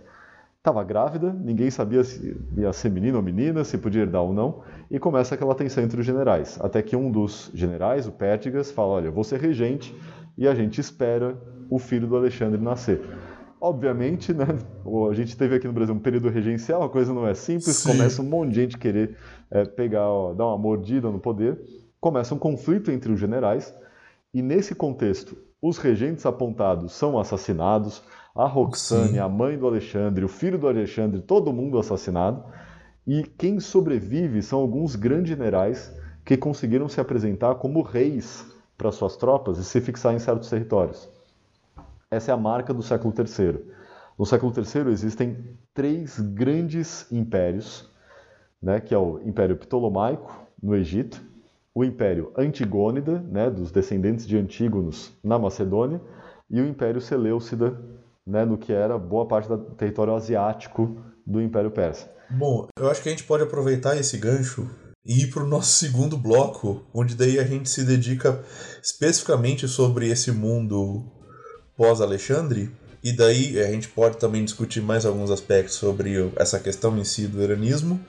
Estava 0.59 0.85
grávida, 0.85 1.33
ninguém 1.33 1.73
sabia 1.73 2.05
se 2.05 2.37
ia 2.57 2.73
ser 2.73 2.89
menino 2.89 3.17
ou 3.17 3.23
menina, 3.23 3.65
se 3.65 3.77
podia 3.79 4.03
herdar 4.03 4.23
ou 4.23 4.33
não, 4.33 4.63
e 4.89 4.97
começa 5.01 5.35
aquela 5.35 5.57
tensão 5.57 5.83
entre 5.83 5.99
os 5.99 6.07
generais. 6.07 6.57
Até 6.63 6.81
que 6.81 6.95
um 6.95 7.11
dos 7.11 7.51
generais, 7.53 8.07
o 8.07 8.13
Pértigas, 8.13 8.71
fala: 8.71 8.93
Olha, 8.93 9.11
vou 9.11 9.25
ser 9.25 9.41
regente 9.41 9.93
e 10.39 10.47
a 10.47 10.55
gente 10.55 10.81
espera 10.81 11.37
o 11.69 11.81
filho 11.81 12.07
do 12.07 12.17
Alexandre 12.17 12.61
nascer. 12.61 13.03
Obviamente, 13.65 14.35
né, 14.35 14.45
a 15.09 15.15
gente 15.15 15.37
teve 15.37 15.55
aqui 15.55 15.69
no 15.69 15.73
Brasil 15.73 15.95
um 15.95 15.99
período 16.01 16.29
regencial, 16.29 16.83
a 16.83 16.89
coisa 16.89 17.15
não 17.15 17.25
é 17.25 17.33
simples, 17.33 17.77
Sim. 17.77 17.93
começa 17.93 18.21
um 18.21 18.25
monte 18.25 18.49
de 18.49 18.57
gente 18.57 18.77
querer 18.77 19.17
é, 19.49 19.65
pegar, 19.65 20.09
ó, 20.09 20.35
dar 20.35 20.47
uma 20.47 20.59
mordida 20.59 21.09
no 21.09 21.21
poder, 21.21 21.61
começa 22.01 22.35
um 22.35 22.39
conflito 22.41 22.91
entre 22.91 23.13
os 23.13 23.21
generais, 23.21 23.73
e 24.35 24.43
nesse 24.43 24.75
contexto, 24.75 25.37
os 25.63 25.79
regentes 25.79 26.27
apontados 26.27 26.93
são 26.93 27.17
assassinados, 27.17 28.03
a 28.35 28.49
Roxane, 28.49 29.13
Sim. 29.13 29.19
a 29.21 29.29
mãe 29.29 29.57
do 29.57 29.69
Alexandre, 29.69 30.25
o 30.25 30.29
filho 30.29 30.59
do 30.59 30.67
Alexandre, 30.67 31.21
todo 31.21 31.53
mundo 31.53 31.79
assassinado, 31.79 32.43
e 33.07 33.23
quem 33.23 33.61
sobrevive 33.61 34.43
são 34.43 34.59
alguns 34.59 34.97
grandes 34.97 35.29
generais 35.29 35.97
que 36.25 36.37
conseguiram 36.37 36.89
se 36.89 37.01
apresentar 37.01 37.55
como 37.55 37.81
reis 37.81 38.45
para 38.77 38.91
suas 38.91 39.17
tropas 39.17 39.59
e 39.59 39.65
se 39.65 39.81
fixar 39.81 40.13
em 40.13 40.19
certos 40.19 40.51
territórios. 40.51 41.09
Essa 42.13 42.31
é 42.31 42.35
a 42.35 42.37
marca 42.37 42.75
do 42.75 42.83
século 42.83 43.15
III. 43.17 43.59
No 44.19 44.27
século 44.27 44.53
III 44.55 44.93
existem 44.93 45.57
três 45.73 46.21
grandes 46.21 47.11
impérios, 47.11 47.89
né, 48.63 48.81
que 48.81 48.95
é 48.95 48.99
o 48.99 49.19
Império 49.25 49.57
Ptolomaico, 49.57 50.47
no 50.63 50.77
Egito, 50.77 51.23
o 51.75 51.83
Império 51.83 52.31
Antigônida, 52.37 53.19
né, 53.19 53.49
dos 53.49 53.73
descendentes 53.73 54.27
de 54.27 54.37
Antígonos 54.37 55.11
na 55.25 55.39
Macedônia, 55.39 56.03
e 56.51 56.61
o 56.61 56.67
Império 56.67 57.01
Seleucida, 57.01 57.81
né, 58.27 58.45
no 58.45 58.59
que 58.59 58.75
era 58.75 58.99
boa 58.99 59.27
parte 59.27 59.49
do 59.49 59.57
território 59.57 60.15
asiático 60.15 61.03
do 61.27 61.41
Império 61.41 61.71
Persa. 61.71 62.11
Bom, 62.29 62.69
eu 62.79 62.91
acho 62.91 63.03
que 63.03 63.09
a 63.09 63.13
gente 63.13 63.25
pode 63.25 63.43
aproveitar 63.43 63.97
esse 63.97 64.19
gancho 64.19 64.69
e 65.03 65.23
ir 65.23 65.31
para 65.31 65.45
o 65.45 65.49
nosso 65.49 65.73
segundo 65.79 66.19
bloco, 66.19 66.85
onde 66.93 67.15
daí 67.15 67.39
a 67.39 67.45
gente 67.45 67.71
se 67.71 67.83
dedica 67.85 68.45
especificamente 68.83 69.67
sobre 69.67 70.09
esse 70.09 70.31
mundo 70.31 71.11
pós-Alexandre, 71.77 72.71
e 73.05 73.11
daí 73.11 73.61
a 73.61 73.69
gente 73.69 73.89
pode 73.89 74.17
também 74.17 74.45
discutir 74.45 74.81
mais 74.81 75.05
alguns 75.05 75.29
aspectos 75.29 75.75
sobre 75.75 76.31
essa 76.37 76.61
questão 76.61 76.97
em 76.97 77.03
si 77.03 77.27
do 77.27 77.43
iranismo. 77.43 78.01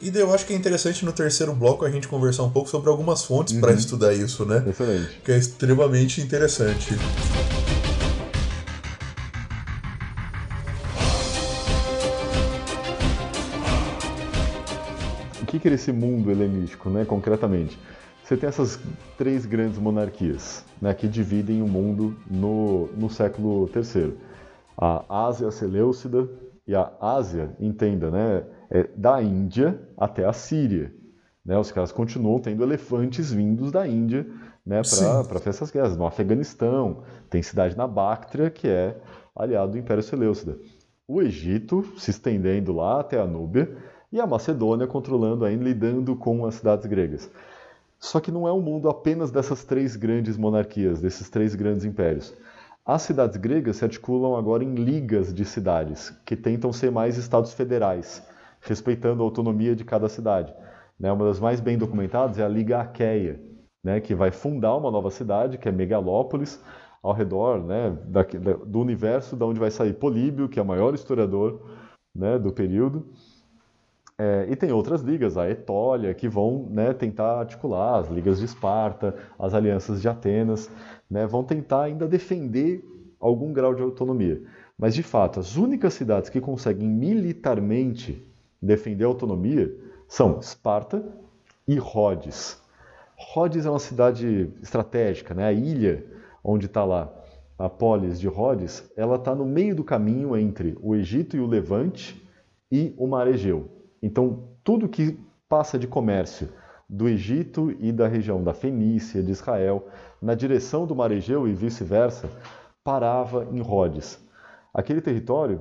E 0.00 0.10
daí 0.10 0.22
eu 0.22 0.32
acho 0.32 0.46
que 0.46 0.54
é 0.54 0.56
interessante 0.56 1.04
no 1.04 1.12
terceiro 1.12 1.52
bloco 1.52 1.84
a 1.84 1.90
gente 1.90 2.08
conversar 2.08 2.44
um 2.44 2.50
pouco 2.50 2.70
sobre 2.70 2.88
algumas 2.88 3.24
fontes 3.24 3.52
uhum. 3.52 3.60
para 3.60 3.72
estudar 3.72 4.14
isso, 4.14 4.46
né? 4.46 4.64
Excelente. 4.66 5.20
Que 5.22 5.32
é 5.32 5.36
extremamente 5.36 6.22
interessante. 6.22 6.94
O 15.42 15.46
que, 15.46 15.58
que 15.58 15.68
é 15.68 15.72
esse 15.72 15.92
mundo 15.92 16.30
helenístico, 16.30 16.88
né, 16.88 17.04
concretamente? 17.04 17.78
Você 18.28 18.36
tem 18.36 18.46
essas 18.46 18.78
três 19.16 19.46
grandes 19.46 19.78
monarquias 19.78 20.62
né, 20.82 20.92
que 20.92 21.08
dividem 21.08 21.62
o 21.62 21.66
mundo 21.66 22.14
no, 22.30 22.88
no 22.88 23.08
século 23.08 23.70
III. 23.74 24.18
A 24.76 25.28
Ásia 25.28 25.50
Seleucida 25.50 26.28
e 26.66 26.74
a 26.74 26.92
Ásia, 27.00 27.56
entenda, 27.58 28.10
né, 28.10 28.44
é 28.68 28.86
da 28.94 29.22
Índia 29.22 29.80
até 29.96 30.26
a 30.26 30.34
Síria. 30.34 30.92
Né, 31.42 31.58
os 31.58 31.72
caras 31.72 31.90
continuam 31.90 32.38
tendo 32.38 32.62
elefantes 32.62 33.32
vindos 33.32 33.72
da 33.72 33.88
Índia 33.88 34.26
né, 34.66 34.82
para 35.26 35.40
essas 35.48 35.70
guerras. 35.70 35.96
No 35.96 36.04
Afeganistão, 36.04 37.04
tem 37.30 37.42
cidade 37.42 37.78
na 37.78 37.86
Bactria, 37.86 38.50
que 38.50 38.68
é 38.68 38.94
aliado 39.34 39.72
do 39.72 39.78
Império 39.78 40.02
Seleucida. 40.02 40.58
O 41.08 41.22
Egito 41.22 41.82
se 41.96 42.10
estendendo 42.10 42.74
lá 42.74 43.00
até 43.00 43.18
a 43.18 43.26
Núbia 43.26 43.74
e 44.12 44.20
a 44.20 44.26
Macedônia 44.26 44.86
controlando 44.86 45.46
ainda, 45.46 45.64
lidando 45.64 46.14
com 46.14 46.44
as 46.44 46.56
cidades 46.56 46.84
gregas. 46.84 47.30
Só 47.98 48.20
que 48.20 48.30
não 48.30 48.46
é 48.46 48.52
um 48.52 48.62
mundo 48.62 48.88
apenas 48.88 49.30
dessas 49.30 49.64
três 49.64 49.96
grandes 49.96 50.36
monarquias, 50.36 51.00
desses 51.00 51.28
três 51.28 51.54
grandes 51.54 51.84
impérios. 51.84 52.34
As 52.86 53.02
cidades 53.02 53.36
gregas 53.36 53.76
se 53.76 53.84
articulam 53.84 54.36
agora 54.36 54.64
em 54.64 54.74
ligas 54.74 55.34
de 55.34 55.44
cidades, 55.44 56.10
que 56.24 56.36
tentam 56.36 56.72
ser 56.72 56.90
mais 56.90 57.18
estados 57.18 57.52
federais, 57.52 58.26
respeitando 58.60 59.22
a 59.22 59.26
autonomia 59.26 59.76
de 59.76 59.84
cada 59.84 60.08
cidade. 60.08 60.54
Né? 60.98 61.12
Uma 61.12 61.26
das 61.26 61.38
mais 61.38 61.60
bem 61.60 61.76
documentadas 61.76 62.38
é 62.38 62.44
a 62.44 62.48
Liga 62.48 62.80
Aqueia, 62.80 63.40
né? 63.84 64.00
que 64.00 64.14
vai 64.14 64.30
fundar 64.30 64.76
uma 64.76 64.90
nova 64.90 65.10
cidade, 65.10 65.58
que 65.58 65.68
é 65.68 65.72
Megalópolis, 65.72 66.62
ao 67.02 67.12
redor 67.12 67.62
né? 67.62 67.96
do 68.66 68.80
universo 68.80 69.36
da 69.36 69.44
onde 69.44 69.60
vai 69.60 69.70
sair 69.70 69.92
Políbio, 69.92 70.48
que 70.48 70.58
é 70.58 70.62
o 70.62 70.66
maior 70.66 70.94
historiador 70.94 71.60
né? 72.14 72.38
do 72.38 72.52
período, 72.52 73.06
é, 74.20 74.48
e 74.50 74.56
tem 74.56 74.72
outras 74.72 75.00
ligas, 75.00 75.38
a 75.38 75.48
Etólia, 75.48 76.12
que 76.12 76.28
vão 76.28 76.66
né, 76.70 76.92
tentar 76.92 77.38
articular, 77.38 78.00
as 78.00 78.08
ligas 78.08 78.40
de 78.40 78.46
Esparta, 78.46 79.14
as 79.38 79.54
alianças 79.54 80.02
de 80.02 80.08
Atenas, 80.08 80.68
né, 81.08 81.24
vão 81.24 81.44
tentar 81.44 81.84
ainda 81.84 82.08
defender 82.08 82.84
algum 83.20 83.52
grau 83.52 83.74
de 83.74 83.82
autonomia. 83.82 84.42
Mas, 84.76 84.94
de 84.94 85.04
fato, 85.04 85.38
as 85.38 85.56
únicas 85.56 85.94
cidades 85.94 86.30
que 86.30 86.40
conseguem 86.40 86.88
militarmente 86.88 88.26
defender 88.60 89.04
a 89.04 89.08
autonomia 89.08 89.72
são 90.08 90.40
Esparta 90.40 91.00
e 91.66 91.76
Rhodes. 91.76 92.60
Rhodes 93.16 93.66
é 93.66 93.70
uma 93.70 93.78
cidade 93.78 94.52
estratégica, 94.60 95.32
né? 95.32 95.44
a 95.44 95.52
ilha 95.52 96.04
onde 96.42 96.66
está 96.66 96.84
lá 96.84 97.12
a 97.56 97.68
polis 97.68 98.20
de 98.20 98.28
Rhodes, 98.28 98.88
ela 98.96 99.16
está 99.16 99.34
no 99.34 99.44
meio 99.44 99.74
do 99.74 99.82
caminho 99.82 100.36
entre 100.36 100.76
o 100.80 100.94
Egito 100.94 101.36
e 101.36 101.40
o 101.40 101.46
Levante 101.46 102.24
e 102.70 102.94
o 102.96 103.06
Mar 103.06 103.26
Egeu. 103.26 103.77
Então, 104.02 104.48
tudo 104.62 104.88
que 104.88 105.18
passa 105.48 105.78
de 105.78 105.86
comércio 105.86 106.48
do 106.88 107.08
Egito 107.08 107.74
e 107.78 107.92
da 107.92 108.08
região 108.08 108.42
da 108.42 108.54
Fenícia, 108.54 109.22
de 109.22 109.30
Israel, 109.30 109.86
na 110.20 110.34
direção 110.34 110.86
do 110.86 110.96
Mar 110.96 111.10
Egeu 111.10 111.46
e 111.46 111.52
vice-versa, 111.52 112.28
parava 112.82 113.46
em 113.52 113.60
Rhodes. 113.60 114.18
Aquele 114.72 115.00
território 115.00 115.60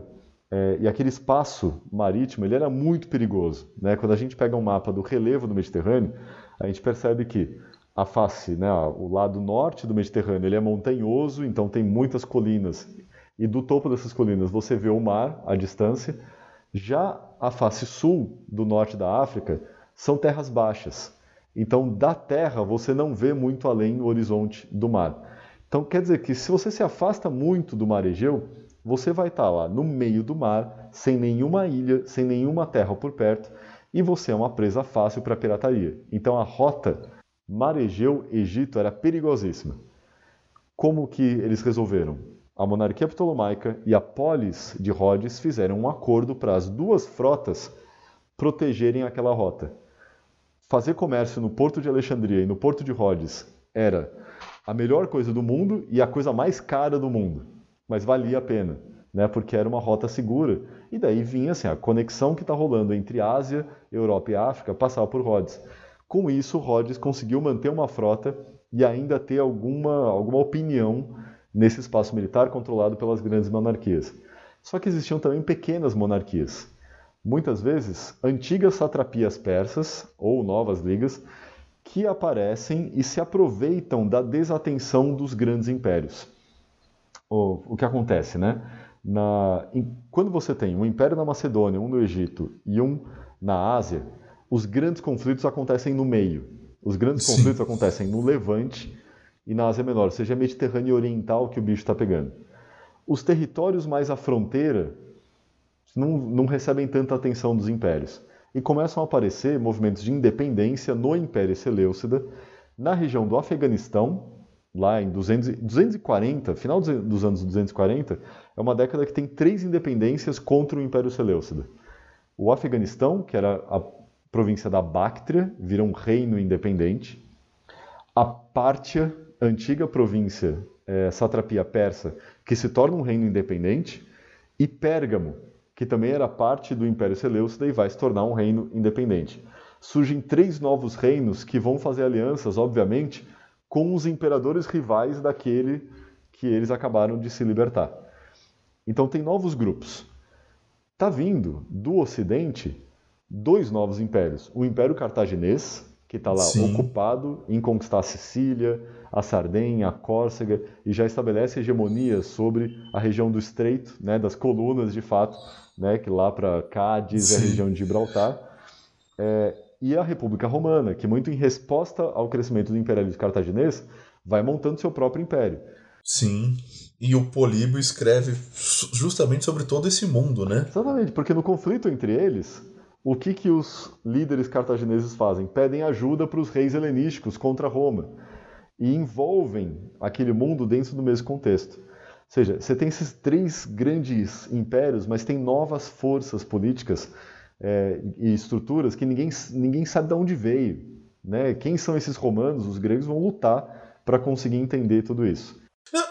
é, 0.50 0.78
e 0.80 0.88
aquele 0.88 1.10
espaço 1.10 1.82
marítimo 1.92 2.46
ele 2.46 2.56
era 2.56 2.70
muito 2.70 3.08
perigoso. 3.10 3.70
Né? 3.82 3.96
Quando 3.96 4.14
a 4.14 4.16
gente 4.16 4.36
pega 4.36 4.56
um 4.56 4.62
mapa 4.62 4.94
do 4.94 5.02
relevo 5.02 5.48
do 5.48 5.54
Mediterrâneo, 5.54 6.14
a 6.60 6.68
gente 6.68 6.82
percebe 6.82 7.26
que 7.26 7.60
a 7.96 8.06
face, 8.06 8.56
né, 8.56 8.72
o 8.72 9.12
lado 9.12 9.42
norte 9.42 9.88
do 9.88 9.94
Mediterrâneo, 9.94 10.48
ele 10.48 10.56
é 10.56 10.60
montanhoso, 10.60 11.44
então 11.44 11.68
tem 11.68 11.84
muitas 11.84 12.24
colinas. 12.24 12.88
E 13.38 13.48
do 13.48 13.62
topo 13.62 13.90
dessas 13.90 14.14
colinas 14.14 14.52
você 14.52 14.76
vê 14.76 14.90
o 14.90 15.00
mar 15.00 15.44
à 15.46 15.56
distância. 15.56 16.16
Já 16.74 17.20
a 17.40 17.52
face 17.52 17.86
sul 17.86 18.44
do 18.48 18.66
norte 18.66 18.98
da 18.98 19.22
África 19.22 19.62
são 19.96 20.18
terras 20.18 20.50
baixas. 20.50 21.16
Então, 21.56 21.92
da 21.92 22.14
terra 22.14 22.64
você 22.64 22.94
não 22.94 23.16
vê 23.16 23.34
muito 23.34 23.68
além 23.68 23.98
do 23.98 24.06
horizonte 24.06 24.68
do 24.72 24.88
mar. 24.88 25.16
Então, 25.68 25.84
quer 25.84 26.02
dizer 26.02 26.22
que 26.22 26.36
se 26.36 26.52
você 26.52 26.70
se 26.70 26.84
afasta 26.84 27.30
muito 27.30 27.76
do 27.76 27.88
mar 27.88 28.06
Egeu, 28.06 28.48
você 28.86 29.12
vai 29.12 29.28
estar 29.28 29.50
lá 29.50 29.68
no 29.68 29.84
meio 29.84 30.24
do 30.24 30.34
mar, 30.34 30.90
sem 30.92 31.18
nenhuma 31.18 31.68
ilha, 31.68 32.08
sem 32.08 32.24
nenhuma 32.24 32.66
terra 32.66 32.96
por 32.96 33.12
perto, 33.12 33.52
e 33.94 34.02
você 34.02 34.32
é 34.32 34.36
uma 34.36 34.50
presa 34.50 34.84
fácil 34.84 35.22
para 35.22 35.34
a 35.34 35.38
pirataria. 35.38 36.00
Então 36.12 36.38
a 36.38 36.44
rota 36.44 37.02
Mar-Egeu-Egito 37.50 38.78
era 38.78 38.92
perigosíssima. 38.92 39.76
Como 40.76 41.08
que 41.08 41.24
eles 41.24 41.62
resolveram? 41.62 42.37
A 42.58 42.66
monarquia 42.66 43.08
ptolomaica 43.08 43.78
e 43.86 43.94
a 43.94 44.02
polis 44.02 44.76
de 44.80 44.90
Rhodes 44.90 45.40
fizeram 45.40 45.80
um 45.80 45.88
acordo 45.88 46.34
para 46.34 46.56
as 46.56 46.68
duas 46.68 47.06
frotas 47.06 47.72
protegerem 48.36 49.04
aquela 49.04 49.32
rota. 49.32 49.72
Fazer 50.68 50.96
comércio 50.96 51.40
no 51.40 51.52
porto 51.52 51.80
de 51.80 51.88
Alexandria 51.88 52.42
e 52.42 52.48
no 52.48 52.56
porto 52.56 52.84
de 52.84 52.92
Rhodes 52.92 53.46
era 53.76 54.12
a 54.66 54.74
melhor 54.74 55.06
coisa 55.06 55.32
do 55.32 55.44
mundo 55.44 55.86
e 55.92 56.02
a 56.02 56.08
coisa 56.08 56.34
mais 56.34 56.60
cara 56.60 56.98
do 56.98 57.12
mundo, 57.12 57.46
mas 57.88 58.04
valia 58.04 58.40
a 58.40 58.42
pena, 58.42 58.80
né? 59.14 59.28
Porque 59.28 59.56
era 59.56 59.70
uma 59.70 59.80
rota 59.80 60.08
segura. 60.08 60.60
E 60.92 60.98
daí 60.98 61.22
vinha 61.22 61.52
assim, 61.52 61.68
a 61.68 61.76
conexão 61.76 62.34
que 62.34 62.42
está 62.42 62.56
rolando 62.56 62.92
entre 62.92 63.22
Ásia, 63.22 63.68
Europa 63.92 64.32
e 64.32 64.36
África 64.36 64.74
passava 64.74 65.06
por 65.06 65.22
Rhodes. 65.22 65.62
Com 66.08 66.28
isso, 66.28 66.58
Rhodes 66.58 66.98
conseguiu 66.98 67.40
manter 67.40 67.70
uma 67.70 67.88
frota 67.88 68.36
e 68.74 68.84
ainda 68.84 69.20
ter 69.20 69.38
alguma, 69.38 70.08
alguma 70.10 70.40
opinião 70.40 71.16
nesse 71.58 71.80
espaço 71.80 72.14
militar 72.16 72.52
controlado 72.52 72.96
pelas 72.96 73.20
grandes 73.20 73.50
monarquias. 73.50 74.14
Só 74.62 74.78
que 74.78 74.88
existiam 74.88 75.18
também 75.18 75.42
pequenas 75.42 75.96
monarquias. 75.96 76.72
Muitas 77.26 77.60
vezes, 77.60 78.16
antigas 78.24 78.76
satrapias 78.76 79.40
persas 79.40 80.08
ou 80.20 80.44
novas 80.44 80.82
ligas 80.82 81.20
que 81.84 82.06
aparecem 82.06 82.92
e 82.94 83.04
se 83.04 83.20
aproveitam 83.20 84.08
da 84.08 84.22
desatenção 84.22 85.16
dos 85.16 85.34
grandes 85.34 85.68
impérios. 85.68 86.28
O, 87.28 87.64
o 87.74 87.76
que 87.76 87.84
acontece, 87.84 88.38
né? 88.38 88.62
Na, 89.04 89.68
em, 89.74 89.98
quando 90.12 90.30
você 90.30 90.54
tem 90.54 90.76
um 90.76 90.86
império 90.86 91.18
na 91.18 91.26
Macedônia, 91.26 91.82
um 91.82 91.88
no 91.88 92.00
Egito 92.00 92.52
e 92.68 92.80
um 92.80 93.00
na 93.42 93.76
Ásia, 93.76 94.06
os 94.48 94.68
grandes 94.68 95.02
conflitos 95.02 95.44
acontecem 95.44 95.92
no 95.92 96.06
meio. 96.06 96.48
Os 96.84 96.96
grandes 96.98 97.26
Sim. 97.26 97.36
conflitos 97.36 97.62
acontecem 97.62 98.06
no 98.06 98.24
Levante 98.24 98.96
e 99.48 99.56
na 99.56 99.68
Ásia 99.68 99.84
Menor, 99.84 100.12
seja 100.12 100.36
Mediterrâneo 100.36 100.94
Oriental 100.94 101.48
que 101.48 101.58
o 101.58 101.62
bicho 101.64 101.82
está 101.82 101.96
pegando. 101.96 102.34
Os 103.08 103.24
territórios 103.24 103.88
mais 103.88 104.10
à 104.10 104.18
fronteira 104.18 104.94
não, 105.96 106.18
não 106.18 106.46
recebem 106.46 106.86
tanta 106.86 107.16
atenção 107.16 107.56
dos 107.56 107.70
impérios 107.70 108.22
e 108.54 108.62
começam 108.62 109.02
a 109.02 109.06
aparecer 109.06 109.58
movimentos 109.58 110.04
de 110.04 110.12
independência 110.12 110.94
no 110.94 111.16
Império 111.16 111.56
Seleucida, 111.56 112.26
na 112.78 112.94
região 112.94 113.26
do 113.26 113.38
Afeganistão, 113.38 114.34
lá 114.76 115.02
em 115.02 115.10
200, 115.10 115.56
240, 115.60 116.56
final 116.56 116.82
dos 116.82 117.24
anos 117.24 117.44
240, 117.44 118.20
é 118.56 118.62
uma 118.62 118.76
década 118.76 119.06
que 119.06 119.14
tem 119.14 119.26
três 119.26 119.64
independências 119.64 120.38
contra 120.38 120.78
o 120.78 120.82
Império 120.82 121.10
Seleucida. 121.10 121.66
O 122.38 122.52
Afeganistão, 122.52 123.24
que 123.24 123.38
era 123.38 123.64
a 123.70 123.82
província 124.32 124.70
da 124.70 124.82
Bactria, 124.82 125.54
vira 125.58 125.84
um 125.84 125.92
reino 125.92 126.38
independente. 126.38 127.26
A 128.16 128.26
Pártia, 128.26 129.16
antiga 129.42 129.88
província 129.88 130.58
é, 130.86 131.12
satrapia 131.12 131.64
persa, 131.66 132.16
que 132.46 132.56
se 132.56 132.70
torna 132.70 132.96
um 132.96 133.02
reino 133.02 133.26
independente. 133.26 134.08
E 134.60 134.68
Pérgamo, 134.68 135.36
que 135.76 135.86
também 135.86 136.12
era 136.12 136.28
parte 136.28 136.74
do 136.74 136.88
Império 136.88 137.16
Seleucida 137.16 137.68
e 137.68 137.72
vai 137.72 137.90
se 137.90 137.98
tornar 137.98 138.24
um 138.24 138.34
reino 138.34 138.70
independente. 138.74 139.46
Surgem 139.80 140.20
três 140.20 140.60
novos 140.60 140.96
reinos 140.96 141.44
que 141.44 141.60
vão 141.60 141.78
fazer 141.78 142.04
alianças, 142.04 142.58
obviamente, 142.58 143.28
com 143.70 143.94
os 143.94 144.06
imperadores 144.06 144.66
rivais 144.66 145.22
daquele 145.22 145.88
que 146.32 146.48
eles 146.48 146.72
acabaram 146.72 147.20
de 147.20 147.30
se 147.30 147.44
libertar. 147.44 147.92
Então 148.88 149.08
tem 149.08 149.22
novos 149.22 149.54
grupos. 149.54 150.06
Está 150.94 151.10
vindo 151.10 151.66
do 151.70 151.98
Ocidente 151.98 152.82
dois 153.30 153.70
novos 153.70 154.00
impérios. 154.00 154.50
O 154.56 154.64
Império 154.66 154.96
Cartaginês, 154.96 155.86
que 156.08 156.18
está 156.18 156.32
lá 156.32 156.44
Sim. 156.44 156.74
ocupado 156.74 157.44
em 157.50 157.60
conquistar 157.60 158.00
a 158.00 158.04
Sicília, 158.04 158.82
a 159.12 159.22
Sardenha, 159.22 159.88
a 159.88 159.92
Córcega, 159.92 160.62
e 160.86 160.94
já 160.94 161.06
estabelece 161.06 161.60
hegemonia 161.60 162.22
sobre 162.22 162.78
a 162.94 163.00
região 163.00 163.32
do 163.32 163.40
Estreito, 163.40 163.96
né, 164.00 164.20
das 164.20 164.36
colunas 164.36 164.94
de 164.94 165.02
fato, 165.02 165.38
né, 165.78 165.98
que 165.98 166.10
lá 166.10 166.32
para 166.32 166.62
Cádiz 166.64 167.32
é 167.32 167.38
a 167.38 167.40
região 167.40 167.70
de 167.72 167.76
Gibraltar, 167.78 168.40
é, 169.18 169.56
e 169.82 169.96
a 169.96 170.04
República 170.04 170.48
Romana, 170.48 170.94
que 170.96 171.08
muito 171.08 171.30
em 171.30 171.36
resposta 171.36 172.02
ao 172.02 172.30
crescimento 172.30 172.72
do 172.72 172.78
imperialismo 172.78 173.20
cartaginês, 173.20 173.84
vai 174.26 174.42
montando 174.42 174.82
seu 174.82 174.92
próprio 174.92 175.22
império. 175.22 175.60
Sim, 176.04 176.58
e 177.00 177.16
o 177.16 177.26
Políbio 177.26 177.80
escreve 177.80 178.34
justamente 178.94 179.46
sobre 179.46 179.66
todo 179.66 179.88
esse 179.88 180.06
mundo, 180.06 180.46
né? 180.46 180.66
Exatamente, 180.68 181.12
porque 181.12 181.34
no 181.34 181.44
conflito 181.44 181.90
entre 181.90 182.14
eles, 182.14 182.62
o 183.04 183.16
que, 183.16 183.34
que 183.34 183.50
os 183.50 183.92
líderes 184.06 184.48
cartagineses 184.48 185.16
fazem? 185.16 185.46
Pedem 185.46 185.84
ajuda 185.84 186.26
para 186.26 186.40
os 186.40 186.50
reis 186.50 186.74
helenísticos 186.74 187.38
contra 187.38 187.68
Roma 187.68 188.10
e 188.80 188.94
envolvem 188.94 189.78
aquele 190.00 190.32
mundo 190.32 190.66
dentro 190.66 190.96
do 190.96 191.02
mesmo 191.02 191.26
contexto. 191.26 191.78
Ou 191.78 192.30
seja, 192.30 192.60
você 192.60 192.76
tem 192.76 192.90
esses 192.90 193.14
três 193.14 193.66
grandes 193.66 194.52
impérios, 194.52 195.08
mas 195.08 195.24
tem 195.24 195.38
novas 195.38 195.88
forças 195.88 196.44
políticas 196.44 197.10
é, 197.60 198.02
e 198.18 198.34
estruturas 198.34 198.96
que 198.96 199.06
ninguém, 199.06 199.30
ninguém 199.52 199.86
sabe 199.86 200.10
de 200.10 200.14
onde 200.14 200.36
veio. 200.36 200.86
Né? 201.24 201.54
Quem 201.54 201.78
são 201.78 201.98
esses 201.98 202.16
romanos? 202.16 202.68
Os 202.68 202.78
gregos 202.78 203.06
vão 203.06 203.20
lutar 203.20 204.02
para 204.06 204.20
conseguir 204.20 204.58
entender 204.58 205.04
tudo 205.04 205.26
isso. 205.26 205.60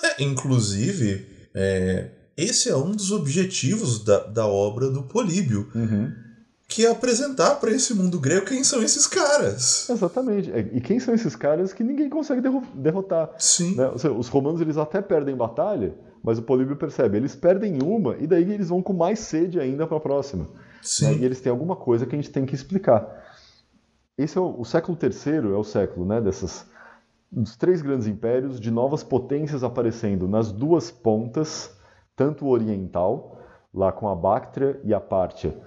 É, 0.03 0.23
inclusive, 0.23 1.27
é, 1.55 2.11
esse 2.37 2.69
é 2.69 2.77
um 2.77 2.93
dos 2.93 3.13
objetivos 3.13 4.05
da, 4.05 4.27
da 4.27 4.47
obra 4.47 4.91
do 4.91 5.05
Políbio. 5.05 5.71
Uhum. 5.75 6.13
Que 6.69 6.85
é 6.85 6.91
apresentar 6.91 7.57
para 7.57 7.71
esse 7.71 7.95
mundo 7.95 8.19
grego 8.19 8.47
quem 8.47 8.65
são 8.65 8.83
esses 8.83 9.07
caras. 9.07 9.89
Exatamente. 9.89 10.51
É, 10.51 10.69
e 10.73 10.81
quem 10.81 10.99
são 10.99 11.15
esses 11.15 11.37
caras 11.37 11.73
que 11.73 11.85
ninguém 11.85 12.11
consegue 12.11 12.43
derrotar. 12.75 13.31
Sim. 13.39 13.77
Né? 13.77 13.93
Seja, 13.97 14.13
os 14.13 14.29
romanos 14.29 14.61
eles 14.61 14.77
até 14.77 15.01
perdem 15.01 15.37
batalha, 15.37 15.95
mas 16.23 16.39
o 16.39 16.43
Políbio 16.43 16.77
percebe, 16.77 17.17
eles 17.17 17.37
perdem 17.37 17.79
uma 17.83 18.17
e 18.19 18.27
daí 18.27 18.53
eles 18.53 18.69
vão 18.69 18.83
com 18.83 18.93
mais 18.93 19.21
sede 19.21 19.61
ainda 19.61 19.87
para 19.87 19.97
a 19.97 20.01
próxima. 20.01 20.49
Sim. 20.83 21.07
Né? 21.07 21.19
E 21.19 21.25
eles 21.25 21.41
têm 21.41 21.51
alguma 21.51 21.77
coisa 21.77 22.05
que 22.05 22.17
a 22.17 22.19
gente 22.19 22.31
tem 22.31 22.45
que 22.45 22.55
explicar. 22.55 23.25
Esse 24.19 24.37
é 24.37 24.41
o, 24.41 24.61
o 24.61 24.65
século 24.65 24.99
III 25.01 25.53
é 25.53 25.57
o 25.57 25.65
século, 25.65 26.07
né, 26.07 26.21
dessas 26.21 26.67
dos 27.31 27.57
três 27.57 27.83
grandes 27.83 28.07
impérios, 28.07 28.59
de 28.59 28.71
novas 28.71 29.03
potências 29.03 29.63
aparecendo 29.63 30.29
nas 30.29 30.53
duas 30.53 30.91
pontas, 30.91 31.77
tanto 32.15 32.47
o 32.47 32.49
oriental, 32.49 33.41
lá 33.75 33.93
com 33.93 34.09
a 34.09 34.15
Bactria 34.15 34.81
e 34.85 34.95
a 34.95 35.01
Pártia, 35.01 35.61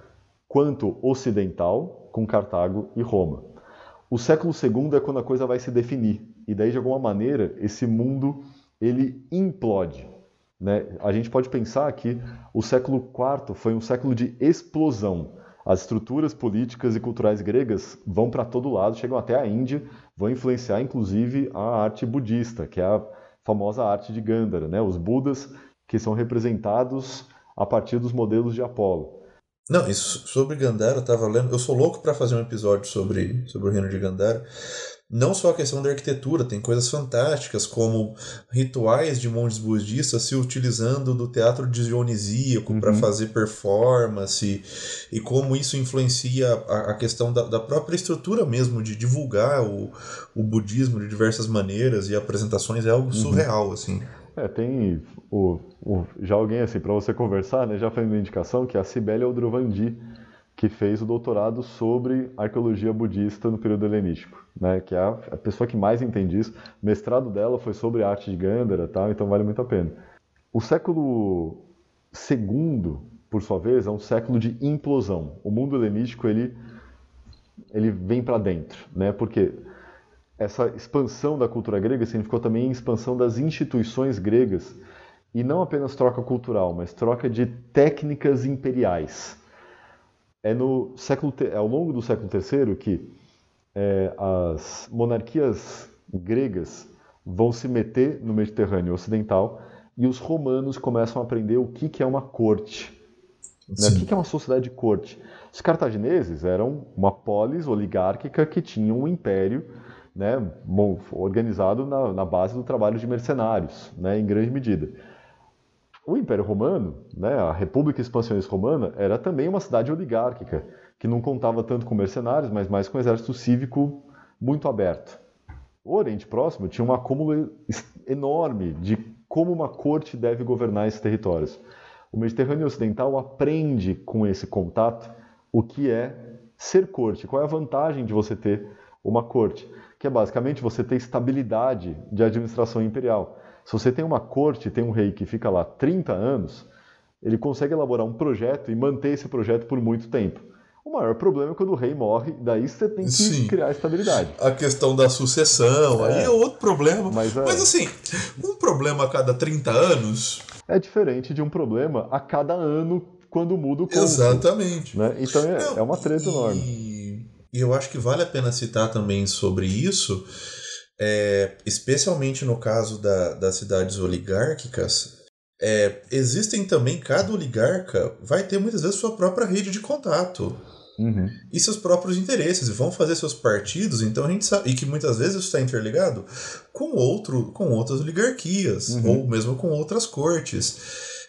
quanto 0.50 0.98
ocidental, 1.04 2.10
com 2.12 2.26
Cartago 2.26 2.90
e 2.96 3.04
Roma. 3.04 3.44
O 4.10 4.18
século 4.18 4.52
II 4.52 4.98
é 4.98 5.00
quando 5.00 5.20
a 5.20 5.24
coisa 5.24 5.46
vai 5.46 5.60
se 5.60 5.70
definir, 5.70 6.28
e 6.48 6.56
daí 6.56 6.72
de 6.72 6.78
alguma 6.78 6.98
maneira 6.98 7.56
esse 7.60 7.86
mundo 7.86 8.44
ele 8.82 9.24
implode. 9.32 10.10
Né? 10.60 10.88
A 11.02 11.12
gente 11.12 11.30
pode 11.30 11.48
pensar 11.50 11.92
que 11.94 12.20
o 12.52 12.64
século 12.64 13.12
IV 13.14 13.54
foi 13.54 13.76
um 13.76 13.80
século 13.80 14.16
de 14.16 14.36
explosão. 14.40 15.34
As 15.64 15.82
estruturas 15.82 16.34
políticas 16.34 16.96
e 16.96 17.00
culturais 17.00 17.42
gregas 17.42 17.96
vão 18.08 18.32
para 18.32 18.44
todo 18.44 18.74
lado, 18.74 18.98
chegam 18.98 19.20
até 19.20 19.36
a 19.36 19.46
Índia, 19.46 19.84
vão 20.18 20.32
influenciar 20.32 20.82
inclusive 20.82 21.52
a 21.54 21.84
arte 21.84 22.08
budista, 22.08 22.66
que 22.66 22.82
é 22.82 22.86
a 22.86 23.06
famosa 23.44 23.84
arte 23.84 24.12
de 24.12 24.20
Gandhara, 24.20 24.68
né? 24.68 24.82
os 24.82 24.98
Budas 24.98 25.54
que 25.88 26.00
são 26.00 26.14
representados 26.14 27.28
a 27.56 27.68
partir 27.68 28.00
dos 28.00 28.12
modelos 28.12 28.56
de 28.56 28.64
Apolo. 28.64 29.19
Não, 29.70 29.88
isso 29.88 30.24
sobre 30.26 30.56
Gandhara 30.56 30.96
eu 30.96 31.02
estava 31.02 31.28
lendo. 31.28 31.52
Eu 31.54 31.60
sou 31.60 31.76
louco 31.76 32.02
para 32.02 32.14
fazer 32.14 32.34
um 32.36 32.42
episódio 32.42 32.90
sobre, 32.90 33.44
sobre 33.46 33.70
o 33.70 33.72
reino 33.72 33.88
de 33.88 34.00
Gandhara, 34.00 34.44
não 35.12 35.34
só 35.34 35.50
a 35.50 35.54
questão 35.56 35.82
da 35.82 35.90
arquitetura, 35.90 36.44
tem 36.44 36.62
coisas 36.62 36.88
fantásticas 36.88 37.66
como 37.66 38.16
rituais 38.52 39.20
de 39.20 39.28
monges 39.28 39.58
budistas 39.58 40.22
se 40.22 40.36
utilizando 40.36 41.16
do 41.16 41.28
teatro 41.28 41.66
dionisíaco 41.66 42.74
uhum. 42.74 42.80
para 42.80 42.94
fazer 42.94 43.28
performance 43.28 44.64
e 45.12 45.20
como 45.20 45.56
isso 45.56 45.76
influencia 45.78 46.48
a, 46.68 46.92
a 46.92 46.94
questão 46.94 47.34
da, 47.34 47.42
da, 47.44 47.60
própria 47.60 47.96
estrutura 47.96 48.46
mesmo 48.46 48.84
de 48.84 48.96
divulgar 48.96 49.64
o, 49.64 49.92
o 50.36 50.44
budismo 50.44 51.00
de 51.00 51.08
diversas 51.08 51.48
maneiras 51.48 52.08
e 52.08 52.16
apresentações 52.16 52.86
é 52.86 52.92
algo 52.92 53.08
uhum. 53.08 53.14
surreal 53.14 53.72
assim. 53.72 54.04
É, 54.40 54.48
tem 54.48 55.02
o, 55.30 55.60
o, 55.82 56.06
já 56.22 56.36
alguém 56.36 56.60
assim 56.60 56.80
para 56.80 56.94
você 56.94 57.14
conversar, 57.14 57.68
né? 57.68 57.78
Já 57.78 57.92
fez 57.92 58.08
uma 58.08 58.18
indicação 58.18 58.66
que 58.66 58.78
é 58.78 58.80
a 58.80 58.84
Sibeli 58.84 59.24
Aldrovandi 59.24 59.98
que 60.60 60.68
fez 60.68 61.02
o 61.02 61.06
doutorado 61.06 61.64
sobre 61.64 62.32
arqueologia 62.36 62.92
budista 62.92 63.50
no 63.50 63.58
período 63.58 63.86
helenístico, 63.86 64.46
né, 64.60 64.82
que 64.82 64.94
é 64.94 65.00
a, 65.00 65.12
a 65.32 65.38
pessoa 65.38 65.66
que 65.66 65.78
mais 65.78 66.02
entende 66.02 66.38
isso. 66.38 66.54
O 66.84 66.86
mestrado 66.86 67.30
dela 67.30 67.58
foi 67.58 67.74
sobre 67.74 68.04
a 68.04 68.10
arte 68.10 68.30
de 68.30 68.36
Gandhara, 68.36 68.86
tá, 68.86 69.10
então 69.10 69.26
vale 69.26 69.46
muito 69.46 69.62
a 69.62 69.64
pena. 69.64 69.90
O 70.52 70.60
século 70.60 71.64
II, 72.30 72.98
por 73.30 73.42
sua 73.42 73.58
vez, 73.58 73.88
é 73.88 73.90
um 73.90 74.00
século 74.00 74.38
de 74.38 74.58
implosão. 74.60 75.38
O 75.46 75.50
mundo 75.50 75.78
helenístico 75.78 76.28
ele, 76.28 76.54
ele 77.74 77.90
vem 77.90 78.22
para 78.22 78.38
dentro, 78.38 78.86
né, 78.94 79.14
porque 79.14 79.54
essa 80.40 80.68
expansão 80.68 81.38
da 81.38 81.50
cultura 81.50 81.80
grega 81.80 82.06
significou 82.06 82.40
também 82.40 82.72
expansão 82.72 83.16
das 83.16 83.38
instituições 83.38 84.18
gregas 84.18 84.74
e 85.36 85.44
não 85.44 85.62
apenas 85.62 85.96
troca 85.96 86.22
cultural, 86.22 86.74
mas 86.74 86.94
troca 86.94 87.30
de 87.30 87.46
técnicas 87.46 88.46
imperiais. 88.46 89.38
é 90.42 90.54
no 90.54 90.94
século 90.96 91.34
é 91.42 91.56
ao 91.56 91.68
longo 91.68 91.92
do 91.92 92.02
século 92.02 92.30
III 92.34 92.76
que 92.78 93.12
é, 93.76 94.14
as 94.18 94.88
monarquias 94.92 95.90
gregas 96.12 96.88
vão 97.26 97.52
se 97.52 97.68
meter 97.68 98.22
no 98.24 98.34
Mediterrâneo 98.34 98.94
Ocidental 98.94 99.62
e 99.98 100.08
os 100.08 100.18
romanos 100.18 100.78
começam 100.78 101.22
a 101.22 101.26
aprender 101.26 101.58
o 101.58 101.68
que, 101.68 101.90
que 101.90 102.02
é 102.02 102.06
uma 102.06 102.22
corte. 102.22 102.98
Né? 103.68 103.90
O 103.90 103.96
que, 103.96 104.06
que 104.06 104.14
é 104.14 104.18
uma 104.18 104.24
sociedade 104.24 104.64
de 104.64 104.70
corte? 104.72 105.22
Os 105.54 105.62
cartagineses 105.62 106.44
eram 106.44 106.88
uma 106.96 107.12
polis 107.12 107.68
oligárquica 107.68 108.46
que 108.46 108.62
tinha 108.62 108.94
um 108.94 109.08
império 109.08 109.66
né, 110.16 110.52
organizado 111.12 111.86
na, 111.86 112.14
na, 112.14 112.26
base 112.26 112.54
do 112.54 112.64
trabalho 112.64 112.98
de 112.98 113.08
mercenários, 113.08 113.94
né, 113.98 114.20
em 114.20 114.26
grande 114.26 114.52
medida. 114.52 114.90
O 116.06 116.18
Império 116.18 116.44
Romano, 116.44 116.96
né, 117.16 117.34
a 117.36 117.52
República 117.52 118.02
Expansionista 118.02 118.52
Romana, 118.52 118.94
era 118.98 119.18
também 119.18 119.48
uma 119.48 119.60
cidade 119.60 119.92
oligárquica, 119.92 120.66
que 120.98 121.08
não 121.08 121.22
contava 121.22 121.64
tanto 121.64 121.86
com 121.86 121.96
mercenários, 121.96 122.52
mas 122.52 122.68
mais 122.68 122.88
com 122.88 122.98
um 122.98 123.02
exército 123.02 123.34
cívico 123.34 124.04
muito 124.40 124.68
aberto. 124.68 125.20
O 125.84 125.96
Oriente 125.96 126.28
Próximo 126.28 126.68
tinha 126.68 126.86
um 126.86 126.94
acúmulo 126.94 127.52
enorme 128.06 128.74
de 128.74 128.98
como 129.28 129.52
uma 129.52 129.70
corte 129.70 130.18
deve 130.18 130.44
governar 130.44 130.88
esses 130.88 131.00
territórios. 131.00 131.60
O 132.12 132.18
Mediterrâneo 132.18 132.66
Ocidental 132.66 133.18
aprende 133.18 133.94
com 133.94 134.26
esse 134.26 134.48
contato 134.48 135.10
o 135.52 135.62
que 135.62 135.90
é 135.90 136.16
ser 136.58 136.88
corte, 136.92 137.28
qual 137.28 137.42
é 137.42 137.46
a 137.46 137.48
vantagem 137.48 138.04
de 138.04 138.14
você 138.14 138.36
ter 138.36 138.68
uma 139.04 139.24
corte, 139.24 139.70
que 140.00 140.08
é 140.08 140.10
basicamente 140.10 140.62
você 140.62 140.82
ter 140.82 140.96
estabilidade 140.96 141.96
de 142.10 142.24
administração 142.24 142.82
imperial. 142.82 143.38
Se 143.66 143.74
você 143.74 143.92
tem 143.92 144.04
uma 144.04 144.20
corte, 144.20 144.72
tem 144.72 144.84
um 144.84 144.92
rei 144.92 145.12
que 145.12 145.26
fica 145.26 145.50
lá 145.50 145.66
30 145.66 146.14
anos, 146.14 146.66
ele 147.22 147.38
consegue 147.38 147.74
elaborar 147.74 148.06
um 148.06 148.14
projeto 148.14 148.72
e 148.72 148.76
manter 148.76 149.10
esse 149.10 149.28
projeto 149.28 149.66
por 149.68 149.80
muito 149.82 150.08
tempo. 150.08 150.40
O 150.86 150.94
maior 150.94 151.14
problema 151.16 151.52
é 151.52 151.54
quando 151.54 151.74
o 151.74 151.76
rei 151.76 151.94
morre, 151.94 152.34
daí 152.42 152.68
você 152.68 152.88
tem 152.88 153.06
que 153.06 153.12
Sim. 153.12 153.48
criar 153.48 153.70
estabilidade. 153.70 154.34
A 154.40 154.50
questão 154.52 154.96
da 154.96 155.10
sucessão, 155.10 156.06
é. 156.06 156.14
aí 156.14 156.24
é 156.24 156.30
outro 156.30 156.58
problema. 156.58 157.12
Mas, 157.12 157.36
é... 157.36 157.44
Mas 157.44 157.62
assim, 157.62 157.88
um 158.44 158.56
problema 158.56 159.04
a 159.04 159.10
cada 159.10 159.34
30 159.34 159.70
anos. 159.70 160.42
É 160.68 160.80
diferente 160.80 161.34
de 161.34 161.42
um 161.42 161.50
problema 161.50 162.08
a 162.10 162.20
cada 162.20 162.54
ano 162.54 163.06
quando 163.30 163.58
muda 163.58 163.84
o 163.84 163.88
cônsul. 163.88 164.04
Exatamente. 164.04 164.98
Né? 164.98 165.16
Então 165.20 165.44
é, 165.44 165.60
Não, 165.60 165.78
é 165.78 165.82
uma 165.82 165.98
treta 165.98 166.24
e... 166.24 166.30
enorme. 166.30 166.99
E 167.54 167.60
eu 167.60 167.74
acho 167.74 167.90
que 167.90 167.98
vale 167.98 168.24
a 168.24 168.28
pena 168.28 168.52
citar 168.52 168.92
também 168.92 169.26
sobre 169.26 169.66
isso, 169.66 170.26
é, 171.00 171.58
especialmente 171.66 172.46
no 172.46 172.60
caso 172.60 173.00
da, 173.00 173.34
das 173.34 173.56
cidades 173.56 173.98
oligárquicas, 173.98 175.20
é, 175.62 176.02
existem 176.12 176.66
também, 176.66 177.00
cada 177.00 177.34
oligarca 177.34 178.16
vai 178.22 178.44
ter 178.44 178.60
muitas 178.60 178.82
vezes 178.82 178.98
sua 178.98 179.16
própria 179.16 179.46
rede 179.46 179.72
de 179.72 179.80
contato. 179.80 180.56
Uhum. 180.98 181.30
E 181.52 181.60
seus 181.62 181.78
próprios 181.78 182.18
interesses, 182.18 182.68
e 182.68 182.74
vão 182.74 182.92
fazer 182.92 183.16
seus 183.16 183.34
partidos, 183.34 184.02
então 184.02 184.26
a 184.26 184.30
gente 184.30 184.44
sabe, 184.44 184.70
e 184.70 184.74
que 184.74 184.86
muitas 184.86 185.18
vezes 185.18 185.36
isso 185.36 185.46
está 185.46 185.62
interligado 185.62 186.26
com, 186.74 186.94
outro, 186.94 187.54
com 187.54 187.72
outras 187.72 188.02
oligarquias, 188.02 188.90
uhum. 188.90 189.08
ou 189.08 189.28
mesmo 189.28 189.56
com 189.56 189.70
outras 189.70 190.06
cortes. 190.06 190.78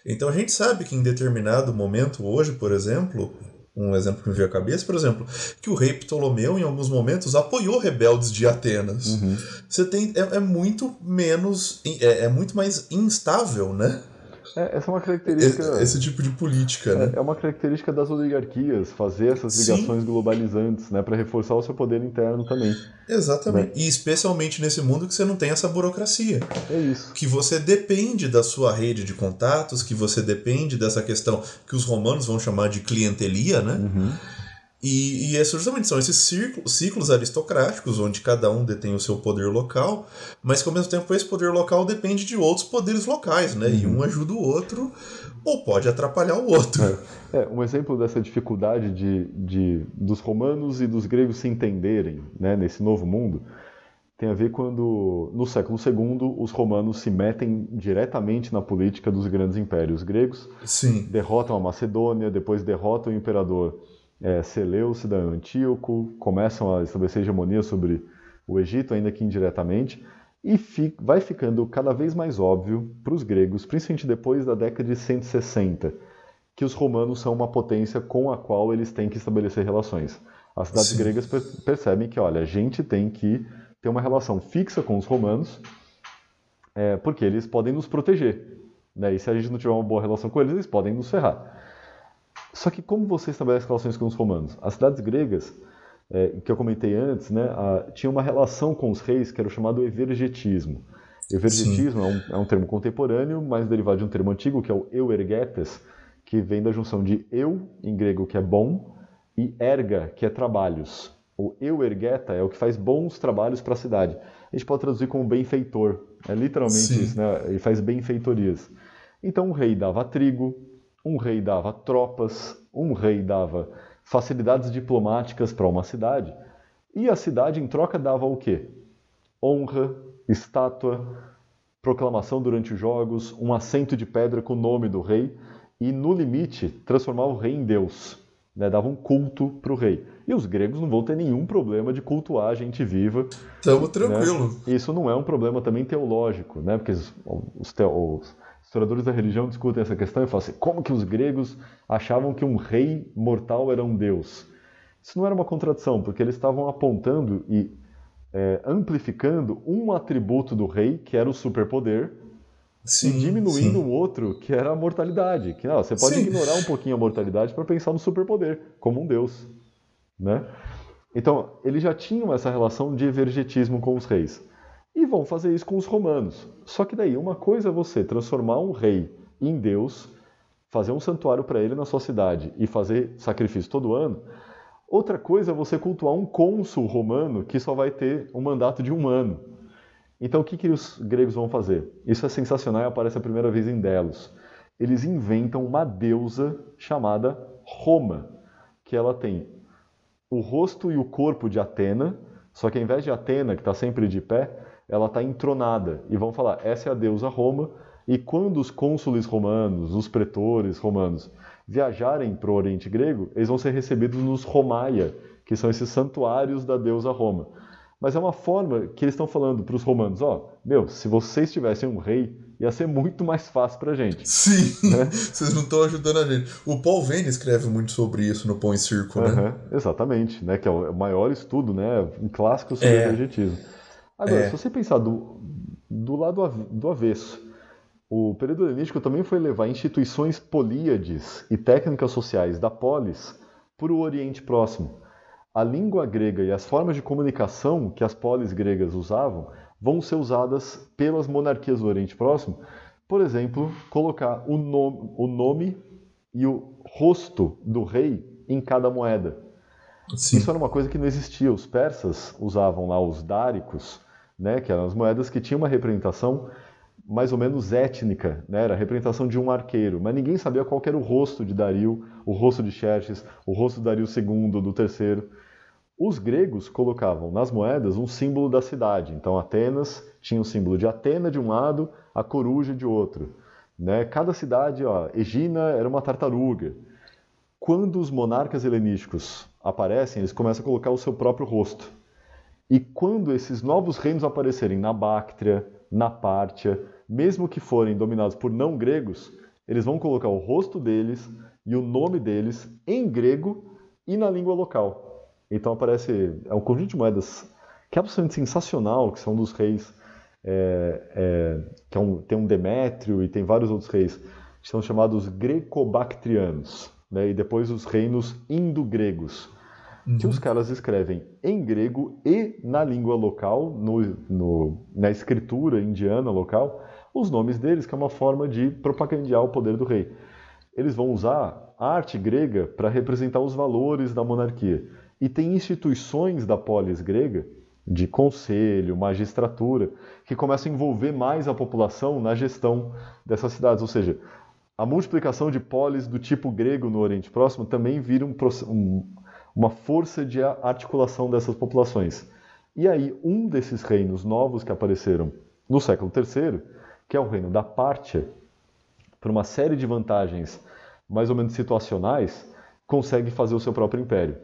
Então 0.04 0.28
a 0.28 0.32
gente 0.32 0.50
sabe 0.50 0.84
que 0.84 0.96
em 0.96 1.02
determinado 1.02 1.72
momento, 1.72 2.26
hoje, 2.26 2.52
por 2.52 2.72
exemplo, 2.72 3.32
um 3.76 3.94
exemplo 3.94 4.22
que 4.22 4.28
me 4.28 4.34
veio 4.34 4.48
à 4.48 4.50
cabeça, 4.50 4.84
por 4.84 4.94
exemplo, 4.94 5.26
que 5.62 5.70
o 5.70 5.74
rei 5.74 5.92
Ptolomeu, 5.92 6.58
em 6.58 6.62
alguns 6.62 6.88
momentos, 6.88 7.34
apoiou 7.34 7.78
rebeldes 7.78 8.32
de 8.32 8.46
Atenas. 8.46 9.06
Uhum. 9.06 9.36
Você 9.68 9.84
tem. 9.84 10.12
É, 10.16 10.36
é 10.36 10.40
muito 10.40 10.96
menos. 11.00 11.80
É, 11.84 12.24
é, 12.24 12.28
muito 12.28 12.56
mais 12.56 12.86
instável, 12.90 13.72
né? 13.72 14.02
É, 14.56 14.76
essa 14.76 14.90
é 14.90 14.94
uma 14.94 15.00
característica. 15.00 15.62
Esse, 15.62 15.82
esse 15.82 16.00
tipo 16.00 16.22
de 16.22 16.30
política, 16.30 16.90
é, 16.90 16.94
né? 16.96 17.12
É 17.16 17.20
uma 17.20 17.34
característica 17.34 17.92
das 17.92 18.10
oligarquias, 18.10 18.90
fazer 18.90 19.32
essas 19.32 19.58
ligações 19.58 20.00
Sim. 20.00 20.06
globalizantes, 20.06 20.90
né? 20.90 21.02
Para 21.02 21.16
reforçar 21.16 21.54
o 21.54 21.62
seu 21.62 21.74
poder 21.74 22.02
interno 22.02 22.44
também. 22.44 22.74
Exatamente. 23.08 23.68
Né? 23.68 23.72
E 23.76 23.88
especialmente 23.88 24.60
nesse 24.60 24.80
mundo 24.80 25.06
que 25.06 25.14
você 25.14 25.24
não 25.24 25.36
tem 25.36 25.50
essa 25.50 25.68
burocracia. 25.68 26.40
É 26.70 26.78
isso. 26.78 27.12
Que 27.12 27.26
você 27.26 27.58
depende 27.58 28.28
da 28.28 28.42
sua 28.42 28.72
rede 28.72 29.04
de 29.04 29.14
contatos, 29.14 29.82
que 29.82 29.94
você 29.94 30.22
depende 30.22 30.76
dessa 30.76 31.02
questão 31.02 31.42
que 31.66 31.74
os 31.74 31.84
romanos 31.84 32.26
vão 32.26 32.38
chamar 32.38 32.68
de 32.68 32.80
clientelia, 32.80 33.60
né? 33.60 33.74
Uhum 33.74 34.12
e, 34.82 35.32
e 35.32 35.36
é 35.36 35.44
justamente 35.44 35.86
são 35.86 35.98
esses 35.98 36.16
círculos, 36.16 36.72
ciclos 36.72 37.10
aristocráticos, 37.10 37.98
onde 37.98 38.22
cada 38.22 38.50
um 38.50 38.64
detém 38.64 38.94
o 38.94 39.00
seu 39.00 39.16
poder 39.16 39.46
local, 39.46 40.06
mas 40.42 40.62
que 40.62 40.68
ao 40.68 40.74
mesmo 40.74 40.90
tempo 40.90 41.12
esse 41.14 41.24
poder 41.24 41.50
local 41.52 41.84
depende 41.84 42.24
de 42.24 42.36
outros 42.36 42.66
poderes 42.66 43.04
locais, 43.04 43.54
né? 43.54 43.66
Uhum. 43.66 43.74
E 43.74 43.86
um 43.86 44.02
ajuda 44.02 44.32
o 44.32 44.42
outro, 44.42 44.90
ou 45.44 45.62
pode 45.64 45.86
atrapalhar 45.86 46.38
o 46.38 46.50
outro. 46.50 46.82
É, 47.32 47.42
é 47.42 47.48
um 47.48 47.62
exemplo 47.62 47.98
dessa 47.98 48.20
dificuldade 48.20 48.90
de, 48.90 49.26
de, 49.34 49.86
dos 49.92 50.20
romanos 50.20 50.80
e 50.80 50.86
dos 50.86 51.04
gregos 51.04 51.36
se 51.36 51.48
entenderem 51.48 52.22
né, 52.38 52.56
nesse 52.56 52.82
novo 52.82 53.04
mundo 53.04 53.42
tem 54.20 54.28
a 54.28 54.34
ver 54.34 54.50
quando, 54.50 55.30
no 55.32 55.46
século 55.46 55.78
II, 55.78 56.34
os 56.36 56.50
romanos 56.50 56.98
se 56.98 57.10
metem 57.10 57.66
diretamente 57.72 58.52
na 58.52 58.60
política 58.60 59.10
dos 59.10 59.26
grandes 59.26 59.56
impérios 59.56 60.02
gregos, 60.02 60.46
Sim. 60.62 61.06
derrotam 61.10 61.56
a 61.56 61.58
Macedônia, 61.58 62.30
depois 62.30 62.62
derrotam 62.62 63.10
o 63.10 63.16
imperador 63.16 63.80
é, 64.20 64.42
Seleucida, 64.42 65.16
Antíoco, 65.16 66.14
começam 66.18 66.76
a 66.76 66.82
estabelecer 66.82 67.22
hegemonia 67.22 67.62
sobre 67.62 68.04
o 68.46 68.58
Egito, 68.58 68.92
ainda 68.92 69.10
que 69.10 69.24
indiretamente, 69.24 70.04
e 70.42 70.56
fi, 70.58 70.94
vai 71.00 71.20
ficando 71.20 71.66
cada 71.66 71.92
vez 71.92 72.14
mais 72.14 72.38
óbvio 72.38 72.94
para 73.04 73.14
os 73.14 73.22
gregos, 73.22 73.66
principalmente 73.66 74.06
depois 74.06 74.44
da 74.44 74.54
década 74.54 74.88
de 74.88 74.96
160, 74.96 75.92
que 76.56 76.64
os 76.64 76.74
romanos 76.74 77.20
são 77.20 77.32
uma 77.32 77.48
potência 77.48 78.00
com 78.00 78.30
a 78.30 78.38
qual 78.38 78.72
eles 78.72 78.92
têm 78.92 79.08
que 79.08 79.16
estabelecer 79.16 79.64
relações. 79.64 80.20
As 80.56 80.68
cidades 80.68 80.90
Sim. 80.90 80.98
gregas 80.98 81.26
per 81.26 81.40
percebem 81.64 82.08
que, 82.08 82.18
olha, 82.18 82.40
a 82.40 82.44
gente 82.44 82.82
tem 82.82 83.08
que 83.08 83.46
ter 83.80 83.88
uma 83.88 84.00
relação 84.00 84.40
fixa 84.40 84.82
com 84.82 84.98
os 84.98 85.06
romanos, 85.06 85.60
é, 86.74 86.96
porque 86.96 87.24
eles 87.24 87.46
podem 87.46 87.72
nos 87.72 87.86
proteger. 87.86 88.58
Né? 88.94 89.14
E 89.14 89.18
se 89.18 89.30
a 89.30 89.34
gente 89.34 89.50
não 89.50 89.58
tiver 89.58 89.72
uma 89.72 89.82
boa 89.82 90.02
relação 90.02 90.28
com 90.28 90.40
eles, 90.40 90.52
eles 90.52 90.66
podem 90.66 90.92
nos 90.92 91.10
ferrar. 91.10 91.58
Só 92.52 92.70
que 92.70 92.82
como 92.82 93.06
você 93.06 93.30
estabelece 93.30 93.66
relações 93.66 93.96
com 93.96 94.06
os 94.06 94.14
romanos? 94.14 94.58
As 94.60 94.74
cidades 94.74 95.00
gregas, 95.00 95.54
é, 96.10 96.28
que 96.44 96.50
eu 96.50 96.56
comentei 96.56 96.94
antes, 96.94 97.30
né, 97.30 97.44
a, 97.44 97.90
tinha 97.92 98.10
uma 98.10 98.22
relação 98.22 98.74
com 98.74 98.90
os 98.90 99.00
reis 99.00 99.30
que 99.30 99.40
era 99.40 99.48
o 99.48 99.50
chamado 99.50 99.84
evergetismo. 99.84 100.84
Evergetismo 101.32 102.02
é 102.02 102.06
um, 102.06 102.34
é 102.34 102.36
um, 102.36 102.44
termo 102.44 102.66
contemporâneo, 102.66 103.40
mas 103.40 103.66
derivado 103.66 103.98
de 103.98 104.04
um 104.04 104.08
termo 104.08 104.32
antigo, 104.32 104.60
que 104.60 104.70
é 104.70 104.74
o 104.74 104.88
euergetes, 104.90 105.80
que 106.24 106.40
vem 106.40 106.60
da 106.60 106.72
junção 106.72 107.04
de 107.04 107.24
eu, 107.30 107.68
em 107.82 107.96
grego, 107.96 108.26
que 108.26 108.36
é 108.36 108.40
bom, 108.40 108.96
e 109.38 109.54
erga, 109.60 110.12
que 110.16 110.26
é 110.26 110.30
trabalhos. 110.30 111.16
O 111.38 111.54
euergeta 111.60 112.32
é 112.32 112.42
o 112.42 112.48
que 112.48 112.56
faz 112.56 112.76
bons 112.76 113.18
trabalhos 113.18 113.60
para 113.62 113.74
a 113.74 113.76
cidade. 113.76 114.16
A 114.52 114.56
gente 114.56 114.66
pode 114.66 114.80
traduzir 114.80 115.06
como 115.06 115.24
benfeitor. 115.24 116.00
É 116.28 116.34
literalmente 116.34 116.78
Sim. 116.78 117.02
isso, 117.02 117.16
né? 117.16 117.42
Ele 117.46 117.58
faz 117.58 117.80
benfeitorias. 117.80 118.70
Então 119.22 119.48
o 119.50 119.52
rei 119.52 119.74
dava 119.74 120.04
trigo, 120.04 120.54
um 121.04 121.16
rei 121.16 121.40
dava 121.40 121.72
tropas, 121.72 122.56
um 122.72 122.92
rei 122.92 123.22
dava 123.22 123.68
facilidades 124.04 124.70
diplomáticas 124.70 125.52
para 125.52 125.66
uma 125.66 125.82
cidade, 125.82 126.34
e 126.94 127.08
a 127.08 127.16
cidade 127.16 127.60
em 127.60 127.66
troca 127.66 127.98
dava 127.98 128.26
o 128.26 128.36
quê? 128.36 128.68
Honra, 129.42 129.94
estátua, 130.28 131.06
proclamação 131.80 132.42
durante 132.42 132.74
os 132.74 132.80
jogos, 132.80 133.32
um 133.40 133.54
assento 133.54 133.96
de 133.96 134.04
pedra 134.04 134.42
com 134.42 134.52
o 134.52 134.56
nome 134.56 134.88
do 134.88 135.00
rei 135.00 135.34
e, 135.80 135.92
no 135.92 136.12
limite, 136.12 136.68
transformar 136.68 137.26
o 137.26 137.36
rei 137.36 137.54
em 137.54 137.64
Deus. 137.64 138.18
Né? 138.54 138.68
Dava 138.68 138.88
um 138.88 138.96
culto 138.96 139.48
para 139.62 139.72
o 139.72 139.76
rei. 139.76 140.04
E 140.26 140.34
os 140.34 140.44
gregos 140.44 140.80
não 140.80 140.90
vão 140.90 141.02
ter 141.02 141.16
nenhum 141.16 141.46
problema 141.46 141.92
de 141.92 142.02
cultuar 142.02 142.48
a 142.48 142.54
gente 142.54 142.84
viva. 142.84 143.26
Estamos 143.56 143.88
tranquilo. 143.88 144.48
Né? 144.48 144.74
Isso 144.74 144.92
não 144.92 145.08
é 145.08 145.14
um 145.14 145.22
problema 145.22 145.62
também 145.62 145.84
teológico, 145.84 146.60
né? 146.60 146.76
porque 146.76 146.92
os, 146.92 147.14
os, 147.24 147.72
os 147.78 148.36
historiadores 148.70 149.02
da 149.02 149.10
religião 149.10 149.48
discutem 149.48 149.82
essa 149.82 149.96
questão 149.96 150.22
e 150.22 150.28
falam 150.28 150.38
assim: 150.38 150.52
como 150.52 150.80
que 150.80 150.92
os 150.92 151.02
gregos 151.02 151.58
achavam 151.88 152.32
que 152.32 152.44
um 152.44 152.54
rei 152.54 153.10
mortal 153.16 153.72
era 153.72 153.82
um 153.82 153.96
deus? 153.96 154.46
Isso 155.02 155.18
não 155.18 155.26
era 155.26 155.34
uma 155.34 155.44
contradição, 155.44 156.00
porque 156.00 156.22
eles 156.22 156.36
estavam 156.36 156.68
apontando 156.68 157.44
e 157.48 157.76
é, 158.32 158.60
amplificando 158.64 159.60
um 159.66 159.90
atributo 159.90 160.54
do 160.54 160.66
rei, 160.66 160.98
que 160.98 161.16
era 161.16 161.28
o 161.28 161.34
superpoder, 161.34 162.12
sim, 162.84 163.08
e 163.08 163.18
diminuindo 163.18 163.80
o 163.80 163.86
um 163.86 163.90
outro, 163.90 164.38
que 164.38 164.52
era 164.52 164.70
a 164.70 164.76
mortalidade. 164.76 165.54
Que 165.54 165.66
não, 165.66 165.78
você 165.82 165.96
pode 165.96 166.14
sim. 166.14 166.20
ignorar 166.20 166.54
um 166.54 166.62
pouquinho 166.62 166.94
a 166.94 166.98
mortalidade 166.98 167.52
para 167.52 167.64
pensar 167.64 167.92
no 167.92 167.98
superpoder, 167.98 168.60
como 168.78 169.02
um 169.02 169.06
deus. 169.06 169.48
Né? 170.16 170.46
Então, 171.12 171.58
eles 171.64 171.82
já 171.82 171.92
tinham 171.92 172.32
essa 172.32 172.50
relação 172.50 172.94
de 172.94 173.04
evergetismo 173.04 173.80
com 173.80 173.96
os 173.96 174.04
reis. 174.04 174.40
E 174.94 175.06
vão 175.06 175.24
fazer 175.24 175.54
isso 175.54 175.66
com 175.66 175.76
os 175.76 175.86
romanos. 175.86 176.48
Só 176.64 176.84
que 176.84 176.96
daí, 176.96 177.16
uma 177.16 177.34
coisa 177.34 177.68
é 177.68 177.72
você 177.72 178.02
transformar 178.04 178.58
um 178.58 178.72
rei 178.72 179.14
em 179.40 179.58
Deus, 179.58 180.12
fazer 180.68 180.92
um 180.92 181.00
santuário 181.00 181.44
para 181.44 181.60
ele 181.60 181.74
na 181.74 181.84
sua 181.84 182.00
cidade 182.00 182.52
e 182.56 182.66
fazer 182.66 183.12
sacrifício 183.16 183.70
todo 183.70 183.94
ano. 183.94 184.22
Outra 184.88 185.18
coisa 185.18 185.52
é 185.52 185.54
você 185.54 185.78
cultuar 185.78 186.14
um 186.14 186.26
cônsul 186.26 186.86
romano 186.86 187.44
que 187.44 187.60
só 187.60 187.74
vai 187.74 187.90
ter 187.90 188.28
um 188.34 188.40
mandato 188.40 188.82
de 188.82 188.92
um 188.92 189.08
ano. 189.08 189.40
Então, 190.20 190.42
o 190.42 190.44
que, 190.44 190.56
que 190.56 190.68
os 190.68 190.98
gregos 190.98 191.34
vão 191.34 191.48
fazer? 191.48 191.90
Isso 192.04 192.26
é 192.26 192.28
sensacional 192.28 192.82
e 192.82 192.84
aparece 192.84 193.16
a 193.16 193.20
primeira 193.20 193.50
vez 193.50 193.66
em 193.66 193.80
Delos. 193.80 194.34
Eles 194.78 195.04
inventam 195.04 195.64
uma 195.64 195.84
deusa 195.84 196.58
chamada 196.76 197.38
Roma, 197.64 198.28
que 198.84 198.96
ela 198.96 199.14
tem 199.14 199.48
o 200.28 200.40
rosto 200.40 200.92
e 200.92 200.96
o 200.96 201.04
corpo 201.04 201.48
de 201.48 201.58
Atena, 201.58 202.18
só 202.52 202.70
que 202.70 202.78
ao 202.78 202.84
invés 202.84 203.02
de 203.02 203.10
Atena, 203.10 203.54
que 203.54 203.62
está 203.62 203.74
sempre 203.74 204.06
de 204.06 204.20
pé, 204.20 204.50
ela 204.90 205.06
está 205.06 205.22
entronada. 205.22 206.02
E 206.10 206.16
vão 206.16 206.32
falar, 206.32 206.60
essa 206.64 206.88
é 206.88 206.92
a 206.92 206.94
deusa 206.94 207.28
Roma, 207.28 207.70
e 208.06 208.18
quando 208.18 208.58
os 208.58 208.70
cônsules 208.70 209.24
romanos, 209.24 209.94
os 209.94 210.08
pretores 210.08 210.78
romanos, 210.78 211.30
viajarem 211.66 212.34
para 212.34 212.50
o 212.50 212.54
Oriente 212.54 212.88
Grego, 212.88 213.30
eles 213.36 213.48
vão 213.48 213.56
ser 213.56 213.70
recebidos 213.70 214.20
nos 214.20 214.42
Romaia, 214.42 215.14
que 215.46 215.54
são 215.54 215.70
esses 215.70 215.88
santuários 215.88 216.64
da 216.64 216.76
deusa 216.76 217.12
Roma. 217.12 217.46
Mas 218.00 218.16
é 218.16 218.18
uma 218.18 218.32
forma 218.32 218.88
que 218.88 219.04
eles 219.04 219.14
estão 219.14 219.26
falando 219.26 219.62
para 219.62 219.76
os 219.76 219.82
romanos, 219.82 220.22
ó, 220.22 220.36
oh, 220.36 220.58
meu, 220.64 220.88
se 220.88 221.06
vocês 221.06 221.52
tivessem 221.52 221.88
um 221.88 221.98
rei, 221.98 222.34
ia 222.58 222.72
ser 222.72 222.88
muito 222.88 223.22
mais 223.22 223.48
fácil 223.48 223.78
para 223.78 223.92
a 223.92 223.94
gente. 223.94 224.26
Sim, 224.28 224.88
né? 224.88 225.04
vocês 225.12 225.52
não 225.54 225.62
estão 225.62 225.82
ajudando 225.82 226.18
a 226.18 226.24
gente. 226.24 226.50
O 226.64 226.80
Paul 226.80 227.02
Vane 227.02 227.28
escreve 227.28 227.68
muito 227.68 227.92
sobre 227.92 228.24
isso 228.24 228.48
no 228.48 228.56
Pão 228.56 228.72
e 228.72 228.78
Circo, 228.78 229.20
né? 229.20 229.28
Uhum, 229.70 229.76
exatamente, 229.76 230.42
né? 230.42 230.56
Que 230.56 230.66
é 230.66 230.70
o 230.70 230.94
maior 230.94 231.30
estudo, 231.30 231.74
né? 231.74 232.08
Um 232.20 232.28
clássico 232.28 232.74
sobre 232.74 232.94
é. 232.94 233.08
o. 233.12 233.52
Agora, 234.20 234.40
é. 234.40 234.50
se 234.50 234.52
você 234.52 234.68
pensar 234.68 234.98
do, 234.98 235.40
do 235.88 236.14
lado 236.14 236.46
do 236.70 236.90
avesso, 236.90 237.42
o 238.08 238.34
período 238.34 238.66
helenístico 238.66 239.00
também 239.00 239.22
foi 239.22 239.38
levar 239.38 239.66
instituições 239.66 240.38
políades 240.38 241.46
e 241.50 241.56
técnicas 241.56 242.10
sociais 242.10 242.58
da 242.58 242.68
polis 242.68 243.34
para 243.78 243.90
o 243.90 244.00
Oriente 244.00 244.42
Próximo. 244.42 245.00
A 245.54 245.64
língua 245.64 246.04
grega 246.04 246.42
e 246.42 246.52
as 246.52 246.66
formas 246.66 246.96
de 246.96 247.02
comunicação 247.02 247.88
que 247.88 248.04
as 248.04 248.12
polis 248.12 248.52
gregas 248.52 248.94
usavam 248.94 249.48
vão 249.80 250.02
ser 250.02 250.16
usadas 250.16 250.86
pelas 250.98 251.26
monarquias 251.26 251.80
do 251.80 251.86
Oriente 251.86 252.14
Próximo. 252.14 252.58
Por 253.08 253.22
exemplo, 253.22 253.72
colocar 253.88 254.44
o 254.46 254.58
nome, 254.58 255.14
o 255.16 255.26
nome 255.26 255.78
e 256.34 256.46
o 256.46 256.74
rosto 256.84 257.56
do 257.64 257.84
rei 257.84 258.44
em 258.46 258.60
cada 258.60 258.90
moeda. 258.90 259.38
Sim. 260.14 260.36
Isso 260.36 260.50
era 260.50 260.58
uma 260.58 260.68
coisa 260.68 260.90
que 260.90 260.98
não 260.98 261.06
existia. 261.06 261.50
Os 261.50 261.64
persas 261.64 262.36
usavam 262.38 262.86
lá 262.86 263.00
os 263.00 263.22
dáricos, 263.22 264.00
né, 264.40 264.60
que 264.60 264.72
eram 264.72 264.86
as 264.86 264.94
moedas 264.94 265.28
que 265.28 265.40
tinham 265.40 265.58
uma 265.58 265.68
representação 265.68 266.48
mais 267.06 267.32
ou 267.32 267.38
menos 267.38 267.72
étnica, 267.72 268.44
né? 268.48 268.62
era 268.62 268.74
a 268.74 268.76
representação 268.76 269.26
de 269.26 269.38
um 269.38 269.50
arqueiro, 269.50 270.00
mas 270.00 270.14
ninguém 270.14 270.36
sabia 270.36 270.64
qual 270.64 270.80
era 270.86 270.96
o 270.96 271.02
rosto 271.02 271.44
de 271.44 271.52
Dario, 271.52 272.04
o 272.24 272.32
rosto 272.32 272.62
de 272.62 272.70
Xerxes, 272.70 273.24
o 273.44 273.52
rosto 273.52 273.78
de 273.78 273.84
Dario 273.84 274.06
II, 274.06 274.62
do 274.62 274.72
terceiro. 274.72 275.28
Os 275.98 276.18
gregos 276.18 276.68
colocavam 276.68 277.32
nas 277.32 277.50
moedas 277.50 277.96
um 277.96 278.06
símbolo 278.06 278.48
da 278.48 278.62
cidade. 278.62 279.12
Então, 279.12 279.38
Atenas 279.38 280.08
tinha 280.20 280.40
o 280.40 280.44
símbolo 280.44 280.78
de 280.78 280.86
Atena 280.86 281.30
de 281.30 281.38
um 281.38 281.48
lado, 281.48 281.90
a 282.14 282.22
coruja 282.22 282.72
de 282.72 282.86
outro. 282.86 283.34
Né? 283.76 284.04
Cada 284.04 284.32
cidade, 284.32 284.84
ó, 284.84 285.08
Egina 285.12 285.70
era 285.70 285.88
uma 285.88 286.00
tartaruga. 286.00 286.74
Quando 287.58 287.98
os 287.98 288.10
monarcas 288.10 288.64
helenísticos 288.64 289.48
aparecem, 289.62 290.20
eles 290.20 290.32
começam 290.32 290.62
a 290.62 290.64
colocar 290.64 290.90
o 290.90 290.96
seu 290.96 291.12
próprio 291.12 291.44
rosto. 291.44 291.99
E 292.70 292.78
quando 292.78 293.32
esses 293.32 293.62
novos 293.62 293.98
reinos 293.98 294.22
aparecerem 294.22 294.78
na 294.78 294.92
Báctria, 294.92 295.66
na 295.90 296.08
Pártia, 296.08 296.80
mesmo 297.08 297.48
que 297.48 297.58
forem 297.58 297.96
dominados 297.96 298.36
por 298.36 298.48
não 298.48 298.78
gregos, 298.78 299.36
eles 299.66 299.84
vão 299.84 299.98
colocar 299.98 300.28
o 300.28 300.38
rosto 300.38 300.78
deles 300.78 301.28
e 301.66 301.74
o 301.74 301.82
nome 301.82 302.20
deles 302.20 302.72
em 302.86 303.08
grego 303.08 303.76
e 304.06 304.16
na 304.16 304.30
língua 304.30 304.54
local. 304.54 305.32
Então 305.50 305.72
aparece 305.72 306.40
é 306.44 306.54
um 306.54 306.60
conjunto 306.60 306.90
de 306.90 306.96
moedas 306.96 307.52
que 307.90 307.98
é 307.98 308.00
absolutamente 308.00 308.34
sensacional, 308.34 309.10
que 309.10 309.18
são 309.18 309.34
dos 309.34 309.50
reis, 309.50 309.92
é, 310.44 311.02
é, 311.16 311.60
que 311.90 311.98
é 311.98 312.00
um, 312.00 312.22
tem 312.22 312.38
um 312.38 312.46
Demétrio 312.46 313.20
e 313.20 313.28
tem 313.28 313.42
vários 313.42 313.68
outros 313.68 313.90
reis, 313.90 314.16
que 314.62 314.68
são 314.68 314.80
chamados 314.80 315.28
greco-bactrianos, 315.28 316.92
né? 317.10 317.30
e 317.30 317.34
depois 317.34 317.68
os 317.68 317.84
reinos 317.84 318.36
indo-gregos 318.48 319.50
uhum. 320.10 320.18
que 320.18 320.26
os 320.26 320.38
caras 320.38 320.68
escrevem 320.70 321.22
em 321.42 321.64
grego 321.64 322.20
e 322.24 322.58
na 322.64 322.84
língua 322.84 323.14
local, 323.14 323.70
no, 323.70 324.00
no, 324.28 324.86
na 324.94 325.10
escritura 325.10 325.80
indiana 325.80 326.30
local, 326.30 326.84
os 327.14 327.30
nomes 327.30 327.58
deles, 327.58 327.86
que 327.86 327.94
é 327.94 327.98
uma 327.98 328.10
forma 328.10 328.48
de 328.48 328.70
propagandear 328.70 329.42
o 329.42 329.48
poder 329.48 329.76
do 329.76 329.84
rei. 329.84 330.12
Eles 330.76 330.94
vão 330.94 331.10
usar 331.10 331.74
a 331.78 331.94
arte 331.94 332.18
grega 332.18 332.66
para 332.66 332.88
representar 332.88 333.40
os 333.40 333.54
valores 333.54 334.12
da 334.12 334.22
monarquia. 334.22 334.86
E 335.20 335.28
tem 335.28 335.54
instituições 335.54 336.46
da 336.46 336.56
polis 336.56 337.00
grega, 337.00 337.46
de 337.86 338.06
conselho, 338.06 338.96
magistratura, 338.96 339.90
que 340.24 340.36
começam 340.36 340.70
a 340.70 340.74
envolver 340.74 341.12
mais 341.12 341.48
a 341.48 341.54
população 341.54 342.20
na 342.20 342.34
gestão 342.34 342.92
dessas 343.26 343.52
cidades. 343.52 343.82
Ou 343.82 343.88
seja, 343.88 344.18
a 344.80 344.86
multiplicação 344.86 345.50
de 345.50 345.60
polis 345.60 346.06
do 346.06 346.18
tipo 346.18 346.50
grego 346.50 346.88
no 346.88 347.00
Oriente 347.00 347.30
Próximo 347.30 347.66
também 347.66 348.00
vira 348.00 348.24
um, 348.24 348.34
um, 348.66 349.06
uma 349.54 349.70
força 349.70 350.24
de 350.24 350.42
articulação 350.42 351.30
dessas 351.30 351.54
populações. 351.54 352.28
E 352.74 352.88
aí, 352.88 353.18
um 353.22 353.48
desses 353.48 353.82
reinos 353.82 354.24
novos 354.24 354.62
que 354.62 354.72
apareceram 354.72 355.32
no 355.68 355.80
século 355.80 356.10
III, 356.14 356.60
que 357.08 357.16
é 357.16 357.20
o 357.20 357.28
reino 357.28 357.50
da 357.50 357.62
Pártia, 357.62 358.28
por 359.20 359.30
uma 359.30 359.44
série 359.44 359.76
de 359.76 359.86
vantagens 359.86 360.60
mais 361.08 361.28
ou 361.28 361.36
menos 361.36 361.52
situacionais, 361.52 362.48
consegue 362.86 363.30
fazer 363.30 363.54
o 363.54 363.60
seu 363.60 363.72
próprio 363.72 364.00
império. 364.00 364.36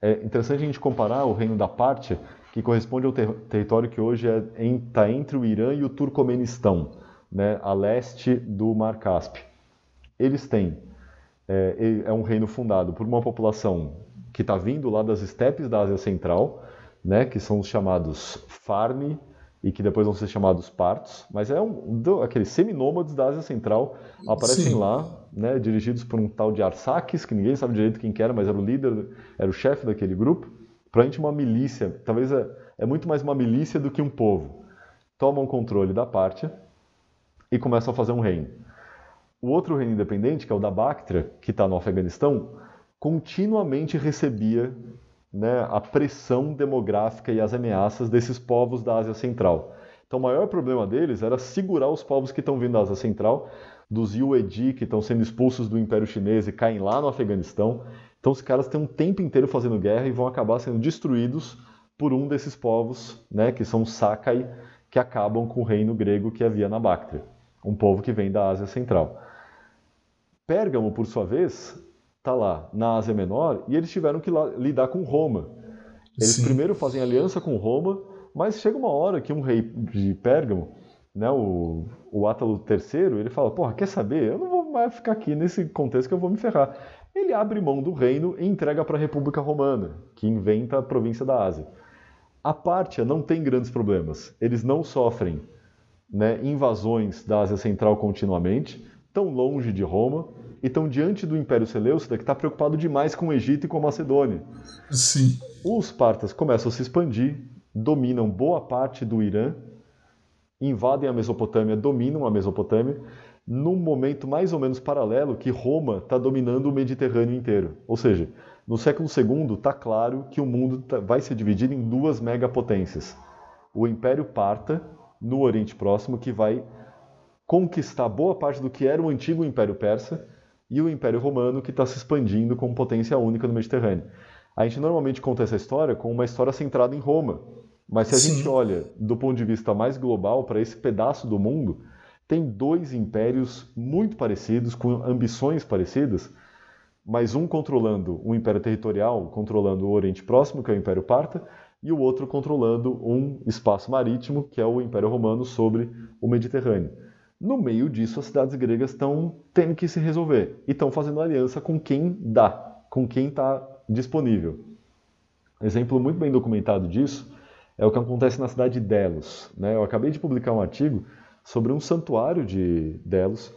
É 0.00 0.12
interessante 0.24 0.62
a 0.62 0.66
gente 0.66 0.80
comparar 0.80 1.24
o 1.24 1.32
reino 1.32 1.56
da 1.56 1.68
Pártia, 1.68 2.18
que 2.52 2.62
corresponde 2.62 3.06
ao 3.06 3.12
ter 3.12 3.30
território 3.48 3.88
que 3.88 4.00
hoje 4.00 4.28
está 4.28 4.62
é 4.62 4.80
tá 4.92 5.10
entre 5.10 5.36
o 5.36 5.44
Irã 5.44 5.74
e 5.74 5.84
o 5.84 5.88
Turcomenistão, 5.88 6.92
né, 7.30 7.58
a 7.62 7.72
leste 7.72 8.34
do 8.34 8.74
Mar 8.74 8.98
Cáspio. 8.98 9.42
Eles 10.18 10.46
têm, 10.46 10.78
é, 11.48 12.02
é 12.06 12.12
um 12.12 12.22
reino 12.22 12.46
fundado 12.46 12.92
por 12.92 13.06
uma 13.06 13.20
população 13.20 13.96
que 14.34 14.42
está 14.42 14.56
vindo 14.56 14.90
lá 14.90 15.02
das 15.02 15.22
estepes 15.22 15.68
da 15.68 15.80
Ásia 15.80 15.96
Central, 15.96 16.64
né, 17.04 17.24
que 17.24 17.38
são 17.38 17.60
os 17.60 17.68
chamados 17.68 18.44
Farni 18.48 19.16
e 19.62 19.70
que 19.70 19.80
depois 19.80 20.06
vão 20.06 20.14
ser 20.14 20.26
chamados 20.26 20.68
Partos, 20.68 21.24
mas 21.32 21.50
é 21.50 21.60
um 21.60 22.02
aqueles 22.22 22.48
seminômades 22.48 23.14
da 23.14 23.28
Ásia 23.28 23.42
Central 23.42 23.96
aparecem 24.28 24.72
Sim. 24.72 24.74
lá, 24.74 25.08
né, 25.32 25.58
dirigidos 25.60 26.02
por 26.02 26.18
um 26.18 26.28
tal 26.28 26.50
de 26.50 26.62
Arsaques, 26.62 27.24
que 27.24 27.34
ninguém 27.34 27.54
sabe 27.54 27.74
direito 27.74 28.00
quem 28.00 28.12
que 28.12 28.22
era, 28.22 28.32
mas 28.32 28.48
era 28.48 28.58
o 28.58 28.62
líder, 28.62 29.08
era 29.38 29.48
o 29.48 29.52
chefe 29.52 29.86
daquele 29.86 30.14
grupo. 30.14 30.50
Provavelmente 30.90 31.18
uma 31.20 31.32
milícia, 31.32 32.02
talvez 32.04 32.32
é, 32.32 32.46
é 32.76 32.84
muito 32.84 33.08
mais 33.08 33.22
uma 33.22 33.34
milícia 33.34 33.78
do 33.78 33.90
que 33.90 34.02
um 34.02 34.10
povo. 34.10 34.64
Tomam 35.16 35.46
controle 35.46 35.92
da 35.92 36.04
Pártia 36.04 36.52
e 37.50 37.58
começam 37.58 37.92
a 37.92 37.96
fazer 37.96 38.12
um 38.12 38.20
reino. 38.20 38.48
O 39.40 39.48
outro 39.48 39.76
reino 39.76 39.92
independente, 39.92 40.46
que 40.46 40.52
é 40.52 40.56
o 40.56 40.58
da 40.58 40.70
Bactria, 40.70 41.30
que 41.40 41.52
está 41.52 41.66
no 41.68 41.76
Afeganistão, 41.76 42.50
continuamente 43.04 43.98
recebia 43.98 44.74
né, 45.30 45.68
a 45.68 45.78
pressão 45.78 46.54
demográfica 46.54 47.30
e 47.30 47.38
as 47.38 47.52
ameaças 47.52 48.08
desses 48.08 48.38
povos 48.38 48.82
da 48.82 48.96
Ásia 48.96 49.12
Central. 49.12 49.76
Então, 50.06 50.18
o 50.18 50.22
maior 50.22 50.46
problema 50.46 50.86
deles 50.86 51.22
era 51.22 51.36
segurar 51.36 51.90
os 51.90 52.02
povos 52.02 52.32
que 52.32 52.40
estão 52.40 52.58
vindo 52.58 52.72
da 52.72 52.80
Ásia 52.80 52.94
Central, 52.94 53.50
dos 53.90 54.14
Yuedi, 54.14 54.72
que 54.72 54.84
estão 54.84 55.02
sendo 55.02 55.22
expulsos 55.22 55.68
do 55.68 55.78
Império 55.78 56.06
Chinês 56.06 56.48
e 56.48 56.52
caem 56.52 56.78
lá 56.78 56.98
no 56.98 57.06
Afeganistão. 57.06 57.82
Então, 58.18 58.32
os 58.32 58.40
caras 58.40 58.68
têm 58.68 58.80
um 58.80 58.86
tempo 58.86 59.20
inteiro 59.20 59.46
fazendo 59.46 59.78
guerra 59.78 60.06
e 60.06 60.10
vão 60.10 60.26
acabar 60.26 60.58
sendo 60.58 60.78
destruídos 60.78 61.58
por 61.98 62.14
um 62.14 62.26
desses 62.26 62.56
povos, 62.56 63.22
né, 63.30 63.52
que 63.52 63.66
são 63.66 63.82
os 63.82 63.92
Sakai, 63.92 64.50
que 64.90 64.98
acabam 64.98 65.46
com 65.46 65.60
o 65.60 65.64
reino 65.64 65.94
grego 65.94 66.32
que 66.32 66.42
havia 66.42 66.70
na 66.70 66.80
Bactria, 66.80 67.22
um 67.62 67.74
povo 67.74 68.00
que 68.00 68.12
vem 68.12 68.32
da 68.32 68.48
Ásia 68.48 68.66
Central. 68.66 69.20
Pérgamo, 70.46 70.90
por 70.90 71.04
sua 71.04 71.26
vez, 71.26 71.78
está 72.24 72.32
lá 72.32 72.70
na 72.72 72.96
Ásia 72.96 73.12
Menor 73.12 73.64
e 73.68 73.76
eles 73.76 73.90
tiveram 73.90 74.18
que 74.18 74.30
lidar 74.56 74.88
com 74.88 75.02
Roma. 75.02 75.50
Eles 76.18 76.36
Sim. 76.36 76.44
primeiro 76.44 76.74
fazem 76.74 77.02
aliança 77.02 77.38
com 77.38 77.54
Roma, 77.56 78.00
mas 78.34 78.60
chega 78.60 78.78
uma 78.78 78.88
hora 78.88 79.20
que 79.20 79.30
um 79.30 79.42
rei 79.42 79.60
de 79.60 80.14
Pérgamo, 80.14 80.72
né, 81.14 81.30
o, 81.30 81.84
o 82.10 82.26
Átalo 82.26 82.64
III, 82.68 83.18
ele 83.18 83.28
fala: 83.28 83.50
Porra, 83.50 83.74
quer 83.74 83.86
saber? 83.86 84.32
Eu 84.32 84.38
não 84.38 84.48
vou 84.48 84.72
mais 84.72 84.94
ficar 84.94 85.12
aqui 85.12 85.34
nesse 85.34 85.66
contexto 85.66 86.08
que 86.08 86.14
eu 86.14 86.18
vou 86.18 86.30
me 86.30 86.38
ferrar. 86.38 86.74
Ele 87.14 87.34
abre 87.34 87.60
mão 87.60 87.82
do 87.82 87.92
reino 87.92 88.34
e 88.38 88.46
entrega 88.46 88.82
para 88.84 88.96
a 88.96 89.00
República 89.00 89.42
Romana, 89.42 89.90
que 90.14 90.26
inventa 90.26 90.78
a 90.78 90.82
província 90.82 91.26
da 91.26 91.44
Ásia. 91.44 91.66
A 92.42 92.54
Pártia 92.54 93.04
não 93.04 93.20
tem 93.20 93.42
grandes 93.42 93.70
problemas. 93.70 94.34
Eles 94.40 94.64
não 94.64 94.82
sofrem 94.82 95.42
né, 96.10 96.40
invasões 96.42 97.24
da 97.24 97.40
Ásia 97.40 97.58
Central 97.58 97.98
continuamente, 97.98 98.84
tão 99.12 99.28
longe 99.28 99.72
de 99.72 99.82
Roma 99.82 100.28
e 100.64 100.66
estão 100.66 100.88
diante 100.88 101.26
do 101.26 101.36
Império 101.36 101.66
Seleucida 101.66 102.16
que 102.16 102.22
está 102.22 102.34
preocupado 102.34 102.74
demais 102.74 103.14
com 103.14 103.26
o 103.26 103.32
Egito 103.34 103.66
e 103.66 103.68
com 103.68 103.76
a 103.76 103.82
Macedônia. 103.82 104.42
Sim. 104.90 105.38
Os 105.62 105.92
partas 105.92 106.32
começam 106.32 106.70
a 106.70 106.72
se 106.72 106.80
expandir, 106.80 107.36
dominam 107.74 108.30
boa 108.30 108.62
parte 108.62 109.04
do 109.04 109.22
Irã, 109.22 109.54
invadem 110.58 111.06
a 111.06 111.12
Mesopotâmia, 111.12 111.76
dominam 111.76 112.24
a 112.24 112.30
Mesopotâmia, 112.30 112.98
num 113.46 113.76
momento 113.76 114.26
mais 114.26 114.54
ou 114.54 114.58
menos 114.58 114.80
paralelo 114.80 115.36
que 115.36 115.50
Roma 115.50 115.98
está 115.98 116.16
dominando 116.16 116.64
o 116.64 116.72
Mediterrâneo 116.72 117.36
inteiro. 117.36 117.76
Ou 117.86 117.98
seja, 117.98 118.26
no 118.66 118.78
século 118.78 119.06
II 119.06 119.56
está 119.56 119.74
claro 119.74 120.28
que 120.30 120.40
o 120.40 120.46
mundo 120.46 120.78
tá, 120.78 120.98
vai 120.98 121.20
se 121.20 121.34
dividir 121.34 121.70
em 121.72 121.82
duas 121.82 122.22
megapotências. 122.22 123.14
O 123.74 123.86
Império 123.86 124.24
Parta, 124.24 124.80
no 125.20 125.42
Oriente 125.42 125.76
Próximo, 125.76 126.16
que 126.16 126.32
vai 126.32 126.64
conquistar 127.46 128.08
boa 128.08 128.34
parte 128.34 128.62
do 128.62 128.70
que 128.70 128.86
era 128.86 129.02
o 129.02 129.10
antigo 129.10 129.44
Império 129.44 129.74
Persa, 129.74 130.26
e 130.70 130.80
o 130.80 130.88
Império 130.88 131.20
Romano 131.20 131.62
que 131.62 131.70
está 131.70 131.84
se 131.86 131.96
expandindo 131.96 132.56
como 132.56 132.74
potência 132.74 133.18
única 133.18 133.46
no 133.46 133.54
Mediterrâneo. 133.54 134.04
A 134.56 134.64
gente 134.64 134.80
normalmente 134.80 135.20
conta 135.20 135.42
essa 135.42 135.56
história 135.56 135.94
com 135.94 136.10
uma 136.10 136.24
história 136.24 136.52
centrada 136.52 136.94
em 136.94 137.00
Roma, 137.00 137.40
mas 137.88 138.08
se 138.08 138.14
a 138.14 138.18
Sim. 138.18 138.36
gente 138.36 138.48
olha 138.48 138.84
do 138.96 139.16
ponto 139.16 139.36
de 139.36 139.44
vista 139.44 139.74
mais 139.74 139.96
global 139.96 140.44
para 140.44 140.60
esse 140.60 140.76
pedaço 140.76 141.26
do 141.26 141.38
mundo, 141.38 141.82
tem 142.26 142.48
dois 142.48 142.94
impérios 142.94 143.70
muito 143.76 144.16
parecidos, 144.16 144.74
com 144.74 145.02
ambições 145.04 145.64
parecidas, 145.64 146.32
mas 147.04 147.34
um 147.34 147.46
controlando 147.46 148.20
um 148.24 148.34
império 148.34 148.60
territorial, 148.60 149.26
controlando 149.26 149.86
o 149.86 149.92
Oriente 149.92 150.22
Próximo, 150.22 150.62
que 150.62 150.70
é 150.70 150.74
o 150.74 150.78
Império 150.78 151.02
Parta, 151.02 151.46
e 151.82 151.92
o 151.92 151.98
outro 151.98 152.26
controlando 152.26 152.92
um 153.06 153.40
espaço 153.46 153.90
marítimo, 153.90 154.44
que 154.44 154.60
é 154.60 154.64
o 154.64 154.80
Império 154.80 155.10
Romano 155.10 155.44
sobre 155.44 155.90
o 156.18 156.26
Mediterrâneo. 156.26 156.90
No 157.44 157.58
meio 157.58 157.90
disso, 157.90 158.20
as 158.20 158.24
cidades 158.24 158.54
gregas 158.54 158.92
estão 158.92 159.34
tendo 159.52 159.74
que 159.74 159.86
se 159.86 160.00
resolver 160.00 160.56
e 160.66 160.72
estão 160.72 160.90
fazendo 160.90 161.20
aliança 161.20 161.60
com 161.60 161.78
quem 161.78 162.16
dá, 162.18 162.50
com 162.88 163.06
quem 163.06 163.28
está 163.28 163.62
disponível. 163.86 164.64
Exemplo 165.62 166.00
muito 166.00 166.18
bem 166.18 166.32
documentado 166.32 166.88
disso 166.88 167.30
é 167.76 167.84
o 167.84 167.90
que 167.90 167.98
acontece 167.98 168.40
na 168.40 168.48
cidade 168.48 168.80
de 168.80 168.86
Delos. 168.86 169.52
Né? 169.58 169.74
Eu 169.74 169.82
acabei 169.82 170.10
de 170.10 170.18
publicar 170.18 170.52
um 170.52 170.60
artigo 170.62 171.04
sobre 171.44 171.70
um 171.70 171.78
santuário 171.78 172.46
de 172.46 172.98
Delos, 173.04 173.54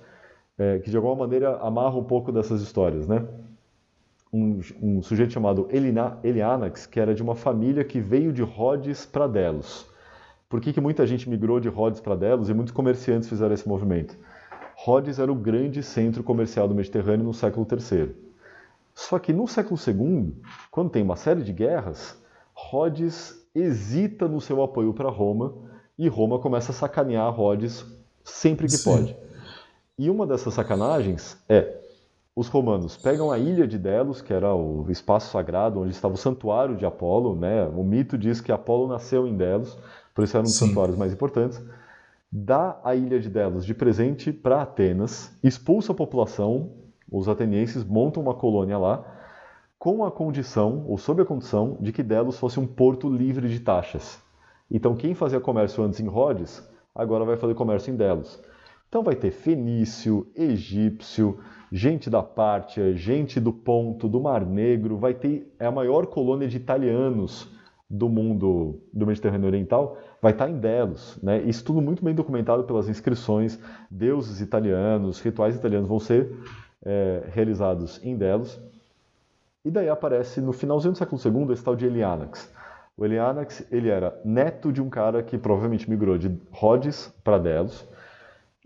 é, 0.57 0.79
que 0.79 0.89
de 0.89 0.97
alguma 0.97 1.15
maneira 1.15 1.55
amarra 1.59 1.95
um 1.95 2.03
pouco 2.03 2.29
dessas 2.29 2.61
histórias. 2.61 3.07
Né? 3.07 3.25
Um, 4.33 4.59
um 4.81 5.01
sujeito 5.01 5.31
chamado 5.31 5.65
Elina, 5.71 6.17
Elianax, 6.25 6.85
que 6.87 6.99
era 6.99 7.15
de 7.15 7.23
uma 7.23 7.35
família 7.35 7.85
que 7.85 8.01
veio 8.01 8.33
de 8.33 8.41
Rhodes 8.41 9.05
para 9.05 9.27
Delos. 9.27 9.89
Por 10.49 10.61
que, 10.61 10.71
que 10.71 10.79
muita 10.79 11.05
gente 11.05 11.29
migrou 11.29 11.59
de 11.59 11.67
Rhodes 11.67 11.99
para 11.99 12.15
Delos 12.15 12.49
e 12.49 12.53
muitos 12.53 12.73
comerciantes 12.73 13.27
fizeram 13.27 13.53
esse 13.53 13.67
movimento? 13.67 14.17
Rhodes 14.75 15.19
era 15.19 15.29
o 15.31 15.35
grande 15.35 15.83
centro 15.83 16.23
comercial 16.23 16.69
do 16.69 16.75
Mediterrâneo 16.75 17.25
no 17.25 17.33
século 17.33 17.67
III. 17.69 18.15
Só 18.95 19.19
que 19.19 19.33
no 19.33 19.45
século 19.45 19.77
II, 19.85 20.33
quando 20.71 20.89
tem 20.89 21.03
uma 21.03 21.17
série 21.17 21.43
de 21.43 21.51
guerras, 21.51 22.17
Rhodes 22.53 23.45
hesita 23.53 24.27
no 24.27 24.39
seu 24.39 24.63
apoio 24.63 24.93
para 24.93 25.09
Roma 25.09 25.53
e 25.97 26.07
Roma 26.07 26.39
começa 26.39 26.71
a 26.71 26.75
sacanear 26.75 27.29
Rhodes 27.33 27.85
sempre 28.23 28.67
que 28.67 28.77
Sim. 28.77 28.89
pode. 28.89 29.17
E 29.99 30.09
uma 30.09 30.25
dessas 30.25 30.53
sacanagens 30.53 31.37
é 31.49 31.75
os 32.35 32.47
romanos 32.47 32.95
pegam 32.95 33.31
a 33.31 33.39
ilha 33.39 33.67
de 33.67 33.79
Delos, 33.79 34.21
que 34.21 34.31
era 34.31 34.53
o 34.53 34.85
espaço 34.89 35.31
sagrado 35.31 35.81
onde 35.81 35.91
estava 35.91 36.13
o 36.13 36.17
santuário 36.17 36.75
de 36.75 36.85
Apolo, 36.85 37.35
né? 37.35 37.65
O 37.65 37.83
mito 37.83 38.15
diz 38.15 38.39
que 38.39 38.51
Apolo 38.51 38.87
nasceu 38.87 39.27
em 39.27 39.35
Delos, 39.35 39.75
por 40.17 40.23
isso 40.23 40.35
era 40.35 40.41
um 40.41 40.45
dos 40.45 40.55
Sim. 40.55 40.69
santuários 40.69 40.97
mais 40.97 41.13
importantes. 41.13 41.63
Dá 42.31 42.79
a 42.83 42.95
ilha 42.95 43.19
de 43.19 43.29
Delos 43.29 43.63
de 43.63 43.75
presente 43.75 44.33
para 44.33 44.63
Atenas, 44.63 45.31
expulsa 45.43 45.91
a 45.91 45.95
população, 45.95 46.71
os 47.11 47.29
atenienses 47.29 47.83
montam 47.83 48.23
uma 48.23 48.33
colônia 48.33 48.79
lá, 48.79 49.05
com 49.77 50.03
a 50.03 50.09
condição, 50.09 50.83
ou 50.87 50.97
sob 50.97 51.21
a 51.21 51.25
condição, 51.25 51.77
de 51.79 51.91
que 51.91 52.01
Delos 52.01 52.39
fosse 52.39 52.59
um 52.59 52.65
porto 52.65 53.07
livre 53.07 53.47
de 53.47 53.59
taxas. 53.59 54.19
Então, 54.71 54.95
quem 54.95 55.13
fazia 55.13 55.39
comércio 55.39 55.83
antes 55.83 55.99
em 55.99 56.07
Rhodes, 56.07 56.67
agora 56.95 57.23
vai 57.23 57.37
fazer 57.37 57.53
comércio 57.53 57.93
em 57.93 57.95
Delos. 57.95 58.41
Então, 58.89 59.03
vai 59.03 59.15
ter 59.15 59.29
fenício, 59.29 60.25
egípcio, 60.35 61.37
gente 61.71 62.09
da 62.09 62.23
Pártia, 62.23 62.91
gente 62.95 63.39
do 63.39 63.53
Ponto, 63.53 64.09
do 64.09 64.19
Mar 64.19 64.43
Negro, 64.43 64.97
vai 64.97 65.13
ter 65.13 65.53
é 65.59 65.67
a 65.67 65.71
maior 65.71 66.07
colônia 66.07 66.47
de 66.47 66.57
italianos 66.57 67.55
do 67.89 68.09
mundo 68.09 68.81
do 68.93 69.07
Mediterrâneo 69.07 69.47
Oriental, 69.47 69.97
vai 70.21 70.33
estar 70.33 70.49
em 70.49 70.57
Delos. 70.57 71.17
Né? 71.21 71.41
Isso 71.43 71.63
tudo 71.63 71.81
muito 71.81 72.03
bem 72.03 72.13
documentado 72.13 72.63
pelas 72.63 72.89
inscrições, 72.89 73.59
deuses 73.89 74.41
italianos, 74.41 75.21
rituais 75.21 75.55
italianos 75.55 75.87
vão 75.87 75.99
ser 75.99 76.33
é, 76.85 77.23
realizados 77.31 78.03
em 78.03 78.17
Delos. 78.17 78.59
E 79.63 79.71
daí 79.71 79.89
aparece 79.89 80.41
no 80.41 80.53
finalzinho 80.53 80.93
do 80.93 80.97
século 80.97 81.21
II 81.23 81.53
esse 81.53 81.63
tal 81.63 81.75
de 81.75 81.85
Elianax. 81.85 82.51
O 82.97 83.05
Elianax 83.05 83.65
ele 83.71 83.89
era 83.89 84.19
neto 84.25 84.71
de 84.71 84.81
um 84.81 84.89
cara 84.89 85.21
que 85.21 85.37
provavelmente 85.37 85.89
migrou 85.89 86.17
de 86.17 86.35
Rhodes 86.51 87.13
para 87.23 87.37
Delos, 87.37 87.87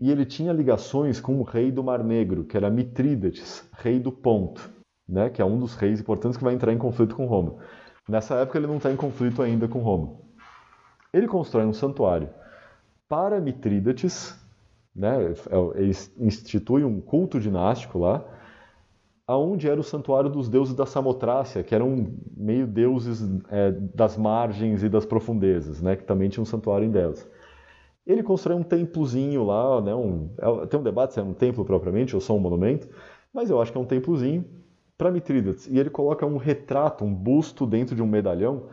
e 0.00 0.10
ele 0.10 0.24
tinha 0.24 0.52
ligações 0.52 1.20
com 1.20 1.38
o 1.38 1.44
rei 1.44 1.70
do 1.70 1.84
Mar 1.84 2.02
Negro, 2.02 2.42
que 2.42 2.56
era 2.56 2.68
Mitrídates, 2.70 3.68
rei 3.72 4.00
do 4.00 4.10
Ponto, 4.10 4.68
né, 5.08 5.30
que 5.30 5.40
é 5.40 5.44
um 5.44 5.58
dos 5.58 5.76
reis 5.76 6.00
importantes 6.00 6.36
que 6.36 6.42
vai 6.42 6.54
entrar 6.54 6.72
em 6.72 6.78
conflito 6.78 7.14
com 7.14 7.26
Roma. 7.26 7.56
Nessa 8.12 8.34
época 8.34 8.58
ele 8.58 8.66
não 8.66 8.76
está 8.76 8.92
em 8.92 8.96
conflito 8.96 9.40
ainda 9.40 9.66
com 9.66 9.78
Roma. 9.78 10.12
Ele 11.14 11.26
constrói 11.26 11.64
um 11.64 11.72
santuário 11.72 12.28
para 13.08 13.40
Mitrídates, 13.40 14.38
né, 14.94 15.32
é, 15.48 15.80
ele 15.80 15.92
institui 16.18 16.84
um 16.84 17.00
culto 17.00 17.40
dinástico 17.40 17.98
lá, 17.98 18.22
aonde 19.26 19.66
era 19.66 19.80
o 19.80 19.82
santuário 19.82 20.28
dos 20.28 20.46
deuses 20.46 20.74
da 20.74 20.84
Samotrácia, 20.84 21.62
que 21.62 21.74
eram 21.74 22.12
meio 22.36 22.66
deuses 22.66 23.26
é, 23.48 23.70
das 23.70 24.18
margens 24.18 24.82
e 24.82 24.90
das 24.90 25.06
profundezas, 25.06 25.80
né, 25.80 25.96
que 25.96 26.04
também 26.04 26.28
tinha 26.28 26.42
um 26.42 26.46
santuário 26.46 26.86
em 26.86 26.90
Delos. 26.90 27.26
Ele 28.06 28.22
constrói 28.22 28.58
um 28.58 28.62
templozinho 28.62 29.42
lá, 29.42 29.80
né, 29.80 29.94
um, 29.94 30.28
é, 30.38 30.66
tem 30.66 30.78
um 30.78 30.82
debate 30.82 31.14
se 31.14 31.20
é 31.20 31.22
um 31.22 31.32
templo 31.32 31.64
propriamente 31.64 32.14
ou 32.14 32.20
só 32.20 32.36
um 32.36 32.40
monumento, 32.40 32.90
mas 33.32 33.48
eu 33.48 33.58
acho 33.58 33.72
que 33.72 33.78
é 33.78 33.80
um 33.80 33.86
templozinho 33.86 34.44
para 35.02 35.10
Mitrídates. 35.10 35.66
E 35.66 35.80
ele 35.80 35.90
coloca 35.90 36.24
um 36.24 36.36
retrato, 36.36 37.04
um 37.04 37.12
busto 37.12 37.66
dentro 37.66 37.96
de 37.96 38.00
um 38.00 38.06
medalhão 38.06 38.68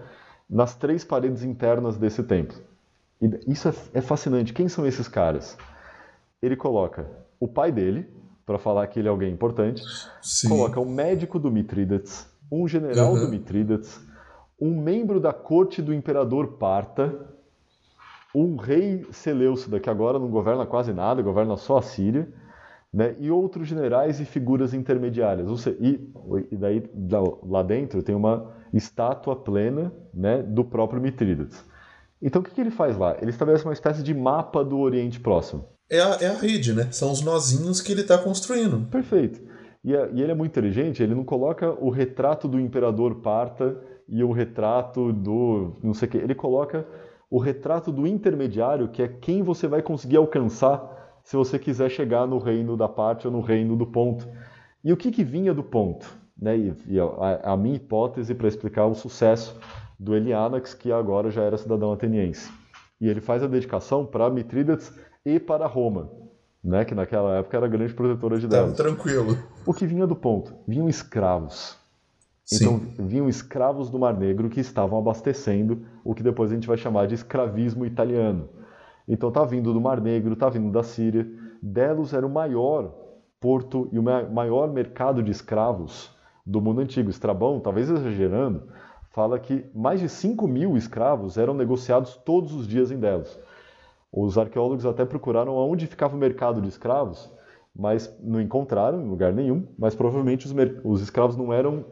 nas 0.47 0.75
três 0.75 1.03
paredes 1.03 1.43
internas 1.43 1.97
desse 1.97 2.21
templo. 2.21 2.55
E 3.19 3.51
isso 3.51 3.67
é, 3.67 3.73
é 3.95 4.01
fascinante. 4.01 4.53
Quem 4.53 4.69
são 4.69 4.85
esses 4.85 5.07
caras? 5.07 5.57
Ele 6.39 6.55
coloca 6.55 7.09
o 7.39 7.47
pai 7.47 7.71
dele, 7.71 8.07
para 8.45 8.59
falar 8.59 8.85
que 8.87 8.99
ele 8.99 9.07
é 9.07 9.11
alguém 9.11 9.31
importante. 9.31 9.83
Sim. 10.21 10.49
Coloca 10.49 10.79
um 10.79 10.85
médico 10.85 11.39
do 11.39 11.51
Mitrídates, 11.51 12.27
um 12.51 12.67
general 12.67 13.13
uhum. 13.13 13.21
do 13.21 13.29
Mitrídates, 13.29 13.99
um 14.61 14.79
membro 14.79 15.19
da 15.19 15.33
corte 15.33 15.81
do 15.81 15.93
imperador 15.93 16.57
Parta, 16.59 17.27
um 18.35 18.55
rei 18.55 19.03
Seleucida, 19.11 19.79
que 19.79 19.89
agora 19.89 20.19
não 20.19 20.29
governa 20.29 20.65
quase 20.65 20.93
nada, 20.93 21.23
governa 21.23 21.57
só 21.57 21.77
a 21.77 21.81
Síria, 21.81 22.27
né? 22.93 23.15
e 23.19 23.29
outros 23.29 23.67
generais 23.67 24.19
e 24.19 24.25
figuras 24.25 24.73
intermediárias. 24.73 25.61
Seja, 25.61 25.77
e, 25.79 26.11
e, 26.51 26.57
daí 26.57 26.83
lá 27.43 27.63
dentro 27.63 28.03
tem 28.03 28.15
uma 28.15 28.53
estátua 28.73 29.35
plena 29.35 29.93
né, 30.13 30.41
do 30.43 30.63
próprio 30.63 31.01
Mitrídates. 31.01 31.63
Então 32.21 32.41
o 32.41 32.45
que, 32.45 32.51
que 32.51 32.61
ele 32.61 32.71
faz 32.71 32.97
lá? 32.97 33.17
Ele 33.21 33.31
estabelece 33.31 33.63
uma 33.63 33.73
espécie 33.73 34.03
de 34.03 34.13
mapa 34.13 34.63
do 34.63 34.77
Oriente 34.77 35.19
Próximo 35.19 35.65
é 35.89 35.99
a, 35.99 36.17
é 36.21 36.27
a 36.27 36.33
rede, 36.33 36.73
né? 36.73 36.87
São 36.91 37.11
os 37.11 37.21
nozinhos 37.21 37.81
que 37.81 37.91
ele 37.91 38.01
está 38.01 38.17
construindo. 38.17 38.87
Perfeito. 38.89 39.41
E, 39.83 39.95
é, 39.95 40.09
e, 40.13 40.21
ele 40.21 40.31
é 40.31 40.35
muito 40.35 40.51
inteligente, 40.51 41.01
ele 41.01 41.15
não 41.15 41.23
coloca 41.23 41.71
o 41.83 41.89
retrato 41.89 42.47
do 42.47 42.59
imperador 42.59 43.15
parta 43.15 43.75
e 44.07 44.23
o 44.23 44.31
retrato 44.31 45.11
do 45.11 45.77
não 45.81 45.93
sei 45.93 46.07
o 46.07 46.11
quê. 46.11 46.17
Ele 46.17 46.35
coloca 46.35 46.85
o 47.29 47.39
retrato 47.39 47.91
do 47.91 48.05
intermediário, 48.05 48.89
que 48.89 49.01
é 49.01 49.07
quem 49.07 49.41
você 49.41 49.67
vai 49.67 49.81
conseguir 49.81 50.17
alcançar 50.17 50.98
se 51.23 51.35
você 51.35 51.59
quiser 51.59 51.89
chegar 51.89 52.27
no 52.27 52.37
reino 52.37 52.75
da 52.75 52.87
parte 52.87 53.27
ou 53.27 53.33
no 53.33 53.41
reino 53.41 53.75
do 53.75 53.85
ponto. 53.85 54.27
E 54.83 54.91
o 54.93 54.97
que, 54.97 55.11
que 55.11 55.23
vinha 55.23 55.53
do 55.53 55.63
ponto? 55.63 56.17
Né? 56.39 56.57
E, 56.57 56.73
e 56.87 56.99
a, 56.99 57.53
a 57.53 57.57
minha 57.57 57.75
hipótese 57.75 58.33
para 58.33 58.47
explicar 58.47 58.85
o 58.85 58.95
sucesso 58.95 59.59
do 59.99 60.15
Elianax, 60.15 60.73
que 60.73 60.91
agora 60.91 61.29
já 61.29 61.43
era 61.43 61.57
cidadão 61.57 61.91
ateniense. 61.91 62.51
E 63.01 63.07
ele 63.07 63.21
faz 63.21 63.43
a 63.43 63.47
dedicação 63.47 64.05
para 64.05 64.29
Mitrídates 64.29 64.93
e 65.25 65.39
para 65.39 65.67
Roma, 65.67 66.09
né, 66.63 66.85
que 66.85 66.95
naquela 66.95 67.37
época 67.37 67.57
era 67.57 67.65
a 67.65 67.69
grande 67.69 67.93
protetora 67.93 68.39
de 68.39 68.47
Delos. 68.47 68.73
tranquilo. 68.73 69.37
O 69.65 69.73
que 69.73 69.85
vinha 69.85 70.07
do 70.07 70.15
ponto? 70.15 70.53
Vinham 70.67 70.89
escravos. 70.89 71.77
Sim. 72.45 72.55
Então, 72.55 73.05
vinham 73.05 73.29
escravos 73.29 73.89
do 73.89 73.99
Mar 73.99 74.17
Negro 74.17 74.49
que 74.49 74.59
estavam 74.59 74.97
abastecendo 74.97 75.85
o 76.03 76.15
que 76.15 76.23
depois 76.23 76.51
a 76.51 76.55
gente 76.55 76.67
vai 76.67 76.77
chamar 76.77 77.05
de 77.05 77.13
escravismo 77.13 77.85
italiano. 77.85 78.49
Então, 79.09 79.31
tá 79.31 79.43
vindo 79.43 79.73
do 79.73 79.81
Mar 79.81 79.99
Negro, 79.99 80.35
tá 80.35 80.47
vindo 80.47 80.71
da 80.71 80.83
Síria. 80.83 81.27
Delos 81.61 82.13
era 82.13 82.25
o 82.25 82.29
maior 82.29 82.93
porto 83.39 83.89
e 83.91 83.97
o 83.97 84.03
maior 84.03 84.71
mercado 84.71 85.23
de 85.23 85.31
escravos 85.31 86.15
do 86.45 86.61
mundo 86.61 86.81
antigo. 86.81 87.09
Estrabão, 87.09 87.59
talvez 87.59 87.89
exagerando, 87.89 88.63
fala 89.09 89.39
que 89.39 89.65
mais 89.73 89.99
de 89.99 90.07
5 90.07 90.47
mil 90.47 90.77
escravos 90.77 91.37
eram 91.37 91.53
negociados 91.55 92.15
todos 92.17 92.53
os 92.53 92.67
dias 92.67 92.91
em 92.91 92.99
Delos. 92.99 93.39
Os 94.11 94.37
arqueólogos 94.37 94.85
até 94.85 95.05
procuraram 95.05 95.55
onde 95.55 95.87
ficava 95.87 96.15
o 96.15 96.19
mercado 96.19 96.61
de 96.61 96.67
escravos, 96.67 97.31
mas 97.75 98.15
não 98.21 98.39
encontraram 98.39 99.01
em 99.01 99.07
lugar 99.07 99.33
nenhum. 99.33 99.67
Mas 99.77 99.95
provavelmente 99.95 100.45
os, 100.45 100.53
os 100.83 101.01
escravos 101.01 101.35
não 101.35 101.53
eram 101.53 101.85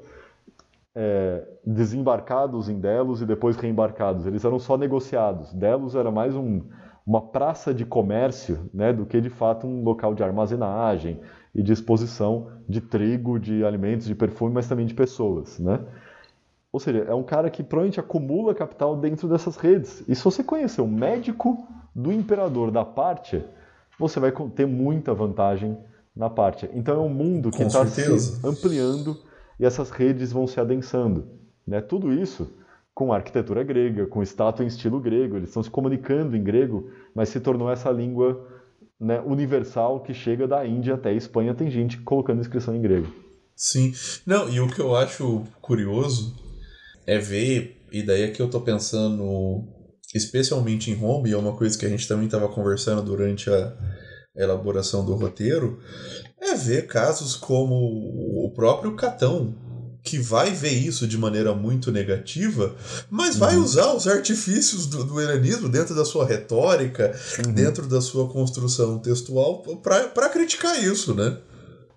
é, 0.96 1.48
desembarcados 1.66 2.70
em 2.70 2.80
Delos 2.80 3.22
e 3.22 3.26
depois 3.26 3.56
reembarcados. 3.56 4.26
Eles 4.26 4.44
eram 4.44 4.60
só 4.60 4.78
negociados. 4.78 5.54
Delos 5.54 5.96
era 5.96 6.10
mais 6.10 6.36
um, 6.36 6.62
uma 7.08 7.22
praça 7.22 7.74
de 7.74 7.86
comércio 7.86 8.70
né, 8.74 8.92
do 8.92 9.06
que 9.06 9.22
de 9.22 9.30
fato 9.30 9.66
um 9.66 9.82
local 9.82 10.14
de 10.14 10.22
armazenagem 10.22 11.22
e 11.56 11.64
de 11.64 11.72
exposição 11.72 12.50
de 12.68 12.82
trigo, 12.82 13.40
de 13.40 13.64
alimentos, 13.64 14.06
de 14.06 14.14
perfume, 14.14 14.54
mas 14.54 14.68
também 14.68 14.86
de 14.86 14.94
pessoas. 14.94 15.58
Né? 15.58 15.80
Ou 16.70 16.82
seja, 16.82 17.06
é 17.08 17.14
um 17.14 17.24
cara 17.24 17.50
que 17.50 17.64
provavelmente 17.64 17.98
acumula 17.98 18.54
capital 18.54 18.98
dentro 18.98 19.30
dessas 19.30 19.56
redes. 19.56 20.04
E 20.06 20.14
se 20.14 20.22
você 20.22 20.44
conhecer 20.44 20.82
um 20.82 20.88
médico 20.88 21.66
do 21.96 22.12
imperador 22.12 22.72
da 22.72 22.84
parte, 22.84 23.42
você 23.98 24.20
vai 24.20 24.34
ter 24.54 24.68
muita 24.68 25.14
vantagem 25.14 25.78
na 26.14 26.30
parte. 26.30 26.70
Então 26.74 26.96
é 26.96 27.00
um 27.00 27.10
mundo 27.10 27.52
que 27.52 27.64
está 27.64 27.88
se 27.88 28.02
ampliando 28.46 29.18
e 29.58 29.66
essas 29.66 29.92
redes 29.92 30.34
vão 30.34 30.46
se 30.46 30.60
adensando. 30.60 31.26
Né? 31.66 31.80
Tudo 31.80 32.12
isso 32.12 32.52
com 32.98 33.14
arquitetura 33.14 33.64
grega, 33.64 34.08
com 34.08 34.24
estátua 34.24 34.66
em 34.66 34.68
estilo 34.68 35.00
grego, 35.00 35.38
eles 35.38 35.50
estão 35.50 35.62
se 35.62 35.70
comunicando 35.70 36.36
em 36.36 36.44
grego, 36.44 36.90
mas 37.14 37.30
se 37.30 37.40
tornou 37.40 37.72
essa 37.72 37.92
língua 37.92 38.44
né, 39.00 39.22
universal 39.24 40.02
que 40.02 40.16
chega 40.16 40.48
da 40.48 40.66
Índia 40.66 40.96
até 40.96 41.10
a 41.10 41.14
Espanha. 41.14 41.54
Tem 41.54 41.70
gente 41.70 42.00
colocando 42.00 42.42
inscrição 42.42 42.76
em 42.76 42.82
grego. 42.82 43.06
Sim. 43.56 43.94
Não, 44.26 44.50
e 44.50 44.60
o 44.60 44.68
que 44.68 44.82
eu 44.82 44.96
acho 44.96 45.44
curioso 45.62 46.36
é 47.06 47.20
ver, 47.20 47.86
e 47.92 48.02
daí 48.02 48.24
é 48.24 48.32
que 48.32 48.42
eu 48.42 48.50
tô 48.50 48.62
pensando 48.62 49.64
especialmente 50.16 50.90
em 50.90 50.96
Roma, 50.96 51.30
e 51.30 51.34
é 51.34 51.38
uma 51.38 51.56
coisa 51.56 51.78
que 51.78 51.86
a 51.86 51.90
gente 51.90 52.08
também 52.08 52.26
estava 52.26 52.50
conversando 52.50 53.04
durante 53.04 53.48
a 53.48 53.78
elaboração 54.36 55.06
do 55.06 55.14
roteiro, 55.14 55.80
é 56.42 56.56
ver 56.56 56.88
casos 56.88 57.36
como 57.36 57.76
o 57.76 58.52
próprio 58.56 58.96
Catão, 58.96 59.67
que 60.08 60.18
vai 60.18 60.52
ver 60.52 60.72
isso 60.72 61.06
de 61.06 61.18
maneira 61.18 61.54
muito 61.54 61.92
negativa, 61.92 62.74
mas 63.10 63.34
uhum. 63.36 63.40
vai 63.42 63.58
usar 63.58 63.94
os 63.94 64.08
artifícios 64.08 64.88
do, 64.88 65.04
do 65.04 65.20
helenismo 65.20 65.68
dentro 65.68 65.94
da 65.94 66.06
sua 66.06 66.26
retórica, 66.26 67.14
uhum. 67.46 67.52
dentro 67.52 67.88
da 67.88 68.00
sua 68.00 68.30
construção 68.30 69.00
textual, 69.00 69.64
para 69.84 70.30
criticar 70.30 70.82
isso, 70.82 71.14
né? 71.14 71.38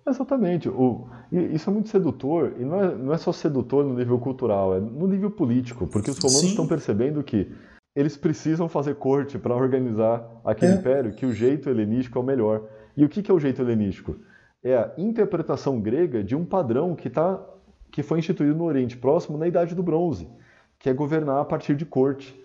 Exatamente. 0.05 0.67
O, 0.67 1.07
isso 1.31 1.69
é 1.69 1.73
muito 1.73 1.87
sedutor, 1.87 2.53
e 2.59 2.65
não 2.65 2.83
é, 2.83 2.95
não 2.95 3.13
é 3.13 3.17
só 3.17 3.31
sedutor 3.31 3.85
no 3.85 3.93
nível 3.93 4.19
cultural, 4.19 4.75
é 4.75 4.79
no 4.81 5.07
nível 5.07 5.31
político, 5.31 5.87
porque 5.87 6.11
os 6.11 6.17
romanos 6.17 6.41
Sim. 6.41 6.49
estão 6.49 6.67
percebendo 6.67 7.23
que 7.23 7.49
eles 7.95 8.17
precisam 8.17 8.67
fazer 8.67 8.95
corte 8.95 9.37
para 9.37 9.55
organizar 9.55 10.25
aquele 10.43 10.73
é. 10.73 10.75
império, 10.75 11.13
que 11.13 11.25
o 11.25 11.33
jeito 11.33 11.69
helenístico 11.69 12.17
é 12.17 12.21
o 12.21 12.25
melhor. 12.25 12.67
E 12.97 13.05
o 13.05 13.09
que, 13.09 13.21
que 13.21 13.31
é 13.31 13.33
o 13.33 13.39
jeito 13.39 13.61
helenístico? 13.61 14.17
É 14.63 14.75
a 14.75 14.91
interpretação 14.97 15.79
grega 15.79 16.23
de 16.23 16.35
um 16.35 16.45
padrão 16.45 16.95
que 16.95 17.07
está 17.07 17.39
que 17.91 18.01
foi 18.01 18.19
instituído 18.19 18.55
no 18.55 18.63
Oriente 18.63 18.97
Próximo 18.97 19.37
na 19.37 19.47
Idade 19.47 19.75
do 19.75 19.83
Bronze, 19.83 20.27
que 20.79 20.89
é 20.89 20.93
governar 20.93 21.41
a 21.41 21.45
partir 21.45 21.75
de 21.75 21.85
corte. 21.85 22.39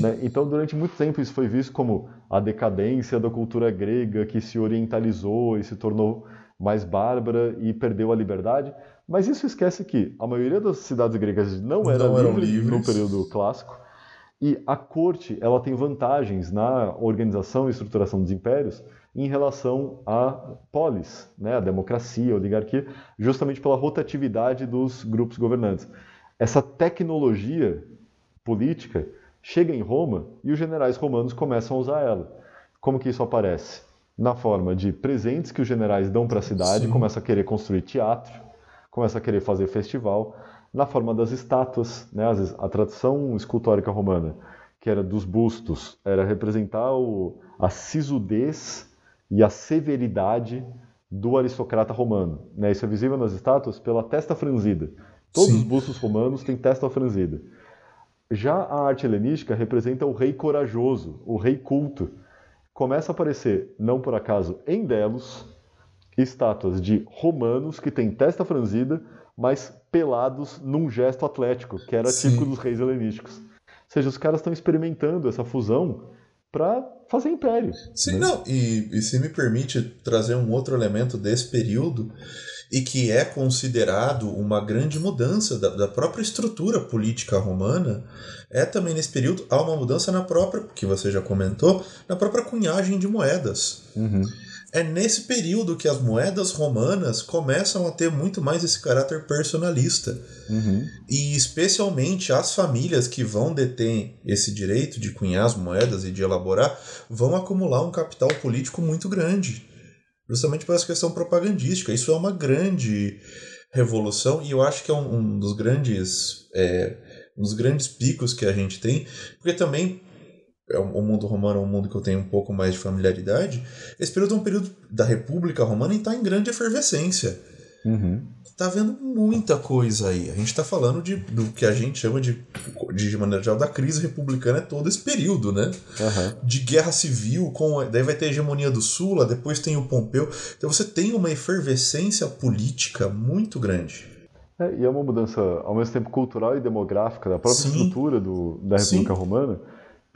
Né? 0.00 0.18
Então, 0.22 0.48
durante 0.48 0.74
muito 0.74 0.96
tempo, 0.96 1.20
isso 1.20 1.34
foi 1.34 1.46
visto 1.46 1.72
como 1.72 2.08
a 2.30 2.40
decadência 2.40 3.20
da 3.20 3.28
cultura 3.28 3.70
grega 3.70 4.24
que 4.24 4.40
se 4.40 4.58
orientalizou 4.58 5.58
e 5.58 5.64
se 5.64 5.76
tornou 5.76 6.26
mais 6.58 6.82
bárbara 6.82 7.54
e 7.60 7.72
perdeu 7.74 8.10
a 8.10 8.16
liberdade. 8.16 8.72
Mas 9.06 9.28
isso 9.28 9.46
esquece 9.46 9.84
que 9.84 10.16
a 10.18 10.26
maioria 10.26 10.60
das 10.60 10.78
cidades 10.78 11.16
gregas 11.16 11.60
não, 11.60 11.90
era 11.90 12.08
não 12.08 12.38
livre 12.38 12.46
livres 12.46 12.70
no 12.70 12.84
período 12.84 13.28
clássico. 13.28 13.78
E 14.40 14.62
a 14.66 14.76
corte 14.76 15.38
ela 15.40 15.60
tem 15.60 15.74
vantagens 15.74 16.52
na 16.52 16.94
organização 16.98 17.68
e 17.68 17.70
estruturação 17.70 18.20
dos 18.20 18.30
impérios 18.30 18.84
em 19.14 19.26
relação 19.28 20.00
à 20.04 20.56
polis, 20.70 21.32
né, 21.38 21.56
a 21.56 21.60
democracia, 21.60 22.34
a 22.34 22.36
oligarquia, 22.36 22.86
justamente 23.18 23.62
pela 23.62 23.76
rotatividade 23.76 24.66
dos 24.66 25.04
grupos 25.04 25.38
governantes. 25.38 25.88
Essa 26.38 26.60
tecnologia 26.60 27.82
política 28.44 29.08
chega 29.40 29.74
em 29.74 29.80
Roma 29.80 30.26
e 30.44 30.52
os 30.52 30.58
generais 30.58 30.98
romanos 30.98 31.32
começam 31.32 31.76
a 31.76 31.80
usar 31.80 32.00
ela. 32.02 32.30
Como 32.78 32.98
que 32.98 33.08
isso 33.08 33.22
aparece? 33.22 33.82
Na 34.18 34.34
forma 34.34 34.76
de 34.76 34.92
presentes 34.92 35.50
que 35.50 35.62
os 35.62 35.68
generais 35.68 36.10
dão 36.10 36.26
para 36.28 36.40
a 36.40 36.42
cidade, 36.42 36.84
Sim. 36.84 36.92
começa 36.92 37.18
a 37.18 37.22
querer 37.22 37.44
construir 37.44 37.82
teatro, 37.82 38.32
começa 38.90 39.16
a 39.16 39.20
querer 39.20 39.40
fazer 39.40 39.66
festival, 39.66 40.36
na 40.76 40.84
forma 40.84 41.14
das 41.14 41.30
estátuas, 41.30 42.06
né, 42.12 42.22
a 42.58 42.68
tradição 42.68 43.34
escultórica 43.34 43.90
romana, 43.90 44.36
que 44.78 44.90
era 44.90 45.02
dos 45.02 45.24
bustos, 45.24 45.98
era 46.04 46.22
representar 46.22 46.92
o, 46.92 47.38
a 47.58 47.70
sisudez 47.70 48.94
e 49.30 49.42
a 49.42 49.48
severidade 49.48 50.62
do 51.10 51.38
aristocrata 51.38 51.94
romano. 51.94 52.42
Né? 52.54 52.72
Isso 52.72 52.84
é 52.84 52.88
visível 52.88 53.16
nas 53.16 53.32
estátuas 53.32 53.78
pela 53.78 54.02
testa 54.02 54.34
franzida. 54.34 54.90
Todos 55.32 55.48
Sim. 55.48 55.56
os 55.56 55.62
bustos 55.62 55.96
romanos 55.96 56.44
têm 56.44 56.58
testa 56.58 56.90
franzida. 56.90 57.40
Já 58.30 58.56
a 58.56 58.86
arte 58.86 59.06
helenística 59.06 59.54
representa 59.54 60.04
o 60.04 60.12
rei 60.12 60.34
corajoso, 60.34 61.22
o 61.24 61.38
rei 61.38 61.56
culto. 61.56 62.10
Começa 62.74 63.12
a 63.12 63.14
aparecer, 63.14 63.74
não 63.78 63.98
por 63.98 64.14
acaso, 64.14 64.58
em 64.66 64.84
Delos, 64.84 65.46
estátuas 66.18 66.82
de 66.82 67.02
romanos 67.06 67.80
que 67.80 67.90
têm 67.90 68.10
testa 68.10 68.44
franzida, 68.44 69.02
mas 69.36 69.72
pelados 69.92 70.58
num 70.62 70.90
gesto 70.90 71.26
atlético, 71.26 71.78
que 71.78 71.94
era 71.94 72.10
Sim. 72.10 72.30
típico 72.30 72.46
dos 72.46 72.58
reis 72.58 72.80
helenísticos. 72.80 73.36
Ou 73.36 73.88
seja, 73.88 74.08
os 74.08 74.16
caras 74.16 74.40
estão 74.40 74.52
experimentando 74.52 75.28
essa 75.28 75.44
fusão 75.44 76.10
para 76.50 76.82
fazer 77.08 77.28
império. 77.28 77.72
Sim, 77.94 78.14
né? 78.14 78.18
não, 78.18 78.42
e, 78.46 78.88
e 78.92 79.02
se 79.02 79.18
me 79.18 79.28
permite 79.28 79.82
trazer 80.02 80.34
um 80.34 80.50
outro 80.50 80.74
elemento 80.74 81.18
desse 81.18 81.48
período, 81.48 82.10
e 82.72 82.80
que 82.80 83.12
é 83.12 83.24
considerado 83.24 84.28
uma 84.28 84.64
grande 84.64 84.98
mudança 84.98 85.56
da, 85.58 85.68
da, 85.68 85.86
própria 85.86 86.22
estrutura 86.22 86.80
política 86.80 87.38
romana, 87.38 88.04
é 88.50 88.64
também 88.64 88.92
nesse 88.92 89.10
período 89.10 89.46
há 89.48 89.62
uma 89.62 89.76
mudança 89.76 90.10
na 90.10 90.22
própria, 90.22 90.64
que 90.74 90.84
você 90.84 91.12
já 91.12 91.20
comentou, 91.20 91.84
na 92.08 92.16
própria 92.16 92.42
cunhagem 92.42 92.98
de 92.98 93.06
moedas. 93.06 93.82
Uhum 93.94 94.24
é 94.76 94.82
nesse 94.82 95.22
período 95.22 95.74
que 95.74 95.88
as 95.88 96.02
moedas 96.02 96.52
romanas 96.52 97.22
começam 97.22 97.86
a 97.86 97.90
ter 97.90 98.10
muito 98.10 98.42
mais 98.42 98.62
esse 98.62 98.78
caráter 98.78 99.26
personalista. 99.26 100.20
Uhum. 100.50 100.86
E 101.08 101.34
especialmente 101.34 102.30
as 102.30 102.54
famílias 102.54 103.08
que 103.08 103.24
vão 103.24 103.54
deter 103.54 104.20
esse 104.26 104.52
direito 104.52 105.00
de 105.00 105.12
cunhar 105.12 105.46
as 105.46 105.54
moedas 105.54 106.04
e 106.04 106.10
de 106.10 106.22
elaborar 106.22 106.78
vão 107.08 107.34
acumular 107.34 107.82
um 107.86 107.90
capital 107.90 108.28
político 108.42 108.82
muito 108.82 109.08
grande. 109.08 109.66
Justamente 110.28 110.66
por 110.66 110.74
essa 110.74 110.86
questão 110.86 111.10
propagandística. 111.10 111.94
Isso 111.94 112.10
é 112.10 112.14
uma 112.14 112.30
grande 112.30 113.18
revolução 113.72 114.42
e 114.42 114.50
eu 114.50 114.60
acho 114.60 114.84
que 114.84 114.90
é 114.90 114.94
um, 114.94 115.16
um 115.16 115.38
dos 115.38 115.54
grandes. 115.54 116.48
É, 116.54 116.98
um 117.38 117.42
dos 117.42 117.54
grandes 117.54 117.86
picos 117.86 118.32
que 118.32 118.46
a 118.46 118.52
gente 118.52 118.80
tem, 118.80 119.06
porque 119.38 119.52
também 119.52 120.00
o 120.74 121.00
mundo 121.00 121.26
romano 121.26 121.60
é 121.60 121.62
um 121.62 121.66
mundo 121.66 121.88
que 121.88 121.94
eu 121.94 122.00
tenho 122.00 122.18
um 122.18 122.24
pouco 122.24 122.52
mais 122.52 122.72
de 122.72 122.78
familiaridade. 122.78 123.64
Esse 124.00 124.12
período 124.12 124.34
é 124.34 124.38
um 124.38 124.42
período 124.42 124.70
da 124.90 125.04
República 125.04 125.62
Romana 125.62 125.94
e 125.94 125.98
está 125.98 126.14
em 126.14 126.22
grande 126.22 126.50
efervescência. 126.50 127.38
Uhum. 127.84 128.26
Tá 128.56 128.68
vendo 128.68 128.94
muita 129.00 129.56
coisa 129.58 130.08
aí. 130.08 130.30
A 130.30 130.34
gente 130.34 130.48
está 130.48 130.64
falando 130.64 131.00
de, 131.00 131.16
do 131.16 131.44
que 131.52 131.64
a 131.64 131.72
gente 131.72 131.98
chama 131.98 132.20
de, 132.20 132.44
de 132.94 133.16
maneira 133.16 133.44
geral, 133.44 133.58
da 133.58 133.68
crise 133.68 134.00
republicana 134.00 134.58
é 134.58 134.62
todo 134.62 134.88
esse 134.88 134.98
período, 134.98 135.52
né? 135.52 135.70
Uhum. 136.00 136.34
De 136.42 136.60
guerra 136.60 136.90
civil, 136.90 137.50
com 137.52 137.88
daí 137.88 138.02
vai 138.02 138.14
ter 138.14 138.26
a 138.26 138.28
hegemonia 138.30 138.70
do 138.70 138.80
Sula, 138.80 139.24
depois 139.24 139.60
tem 139.60 139.76
o 139.76 139.86
Pompeu. 139.86 140.28
Então 140.56 140.72
você 140.72 140.84
tem 140.84 141.12
uma 141.12 141.30
efervescência 141.30 142.26
política 142.26 143.08
muito 143.08 143.60
grande. 143.60 144.06
É, 144.58 144.74
e 144.74 144.84
é 144.84 144.88
uma 144.88 145.04
mudança, 145.04 145.40
ao 145.40 145.74
mesmo 145.74 145.92
tempo, 145.92 146.10
cultural 146.10 146.56
e 146.56 146.60
demográfica 146.60 147.28
da 147.28 147.38
própria 147.38 147.62
Sim. 147.62 147.68
estrutura 147.68 148.18
do, 148.18 148.58
da 148.64 148.78
República 148.78 149.14
Sim. 149.14 149.20
Romana 149.20 149.60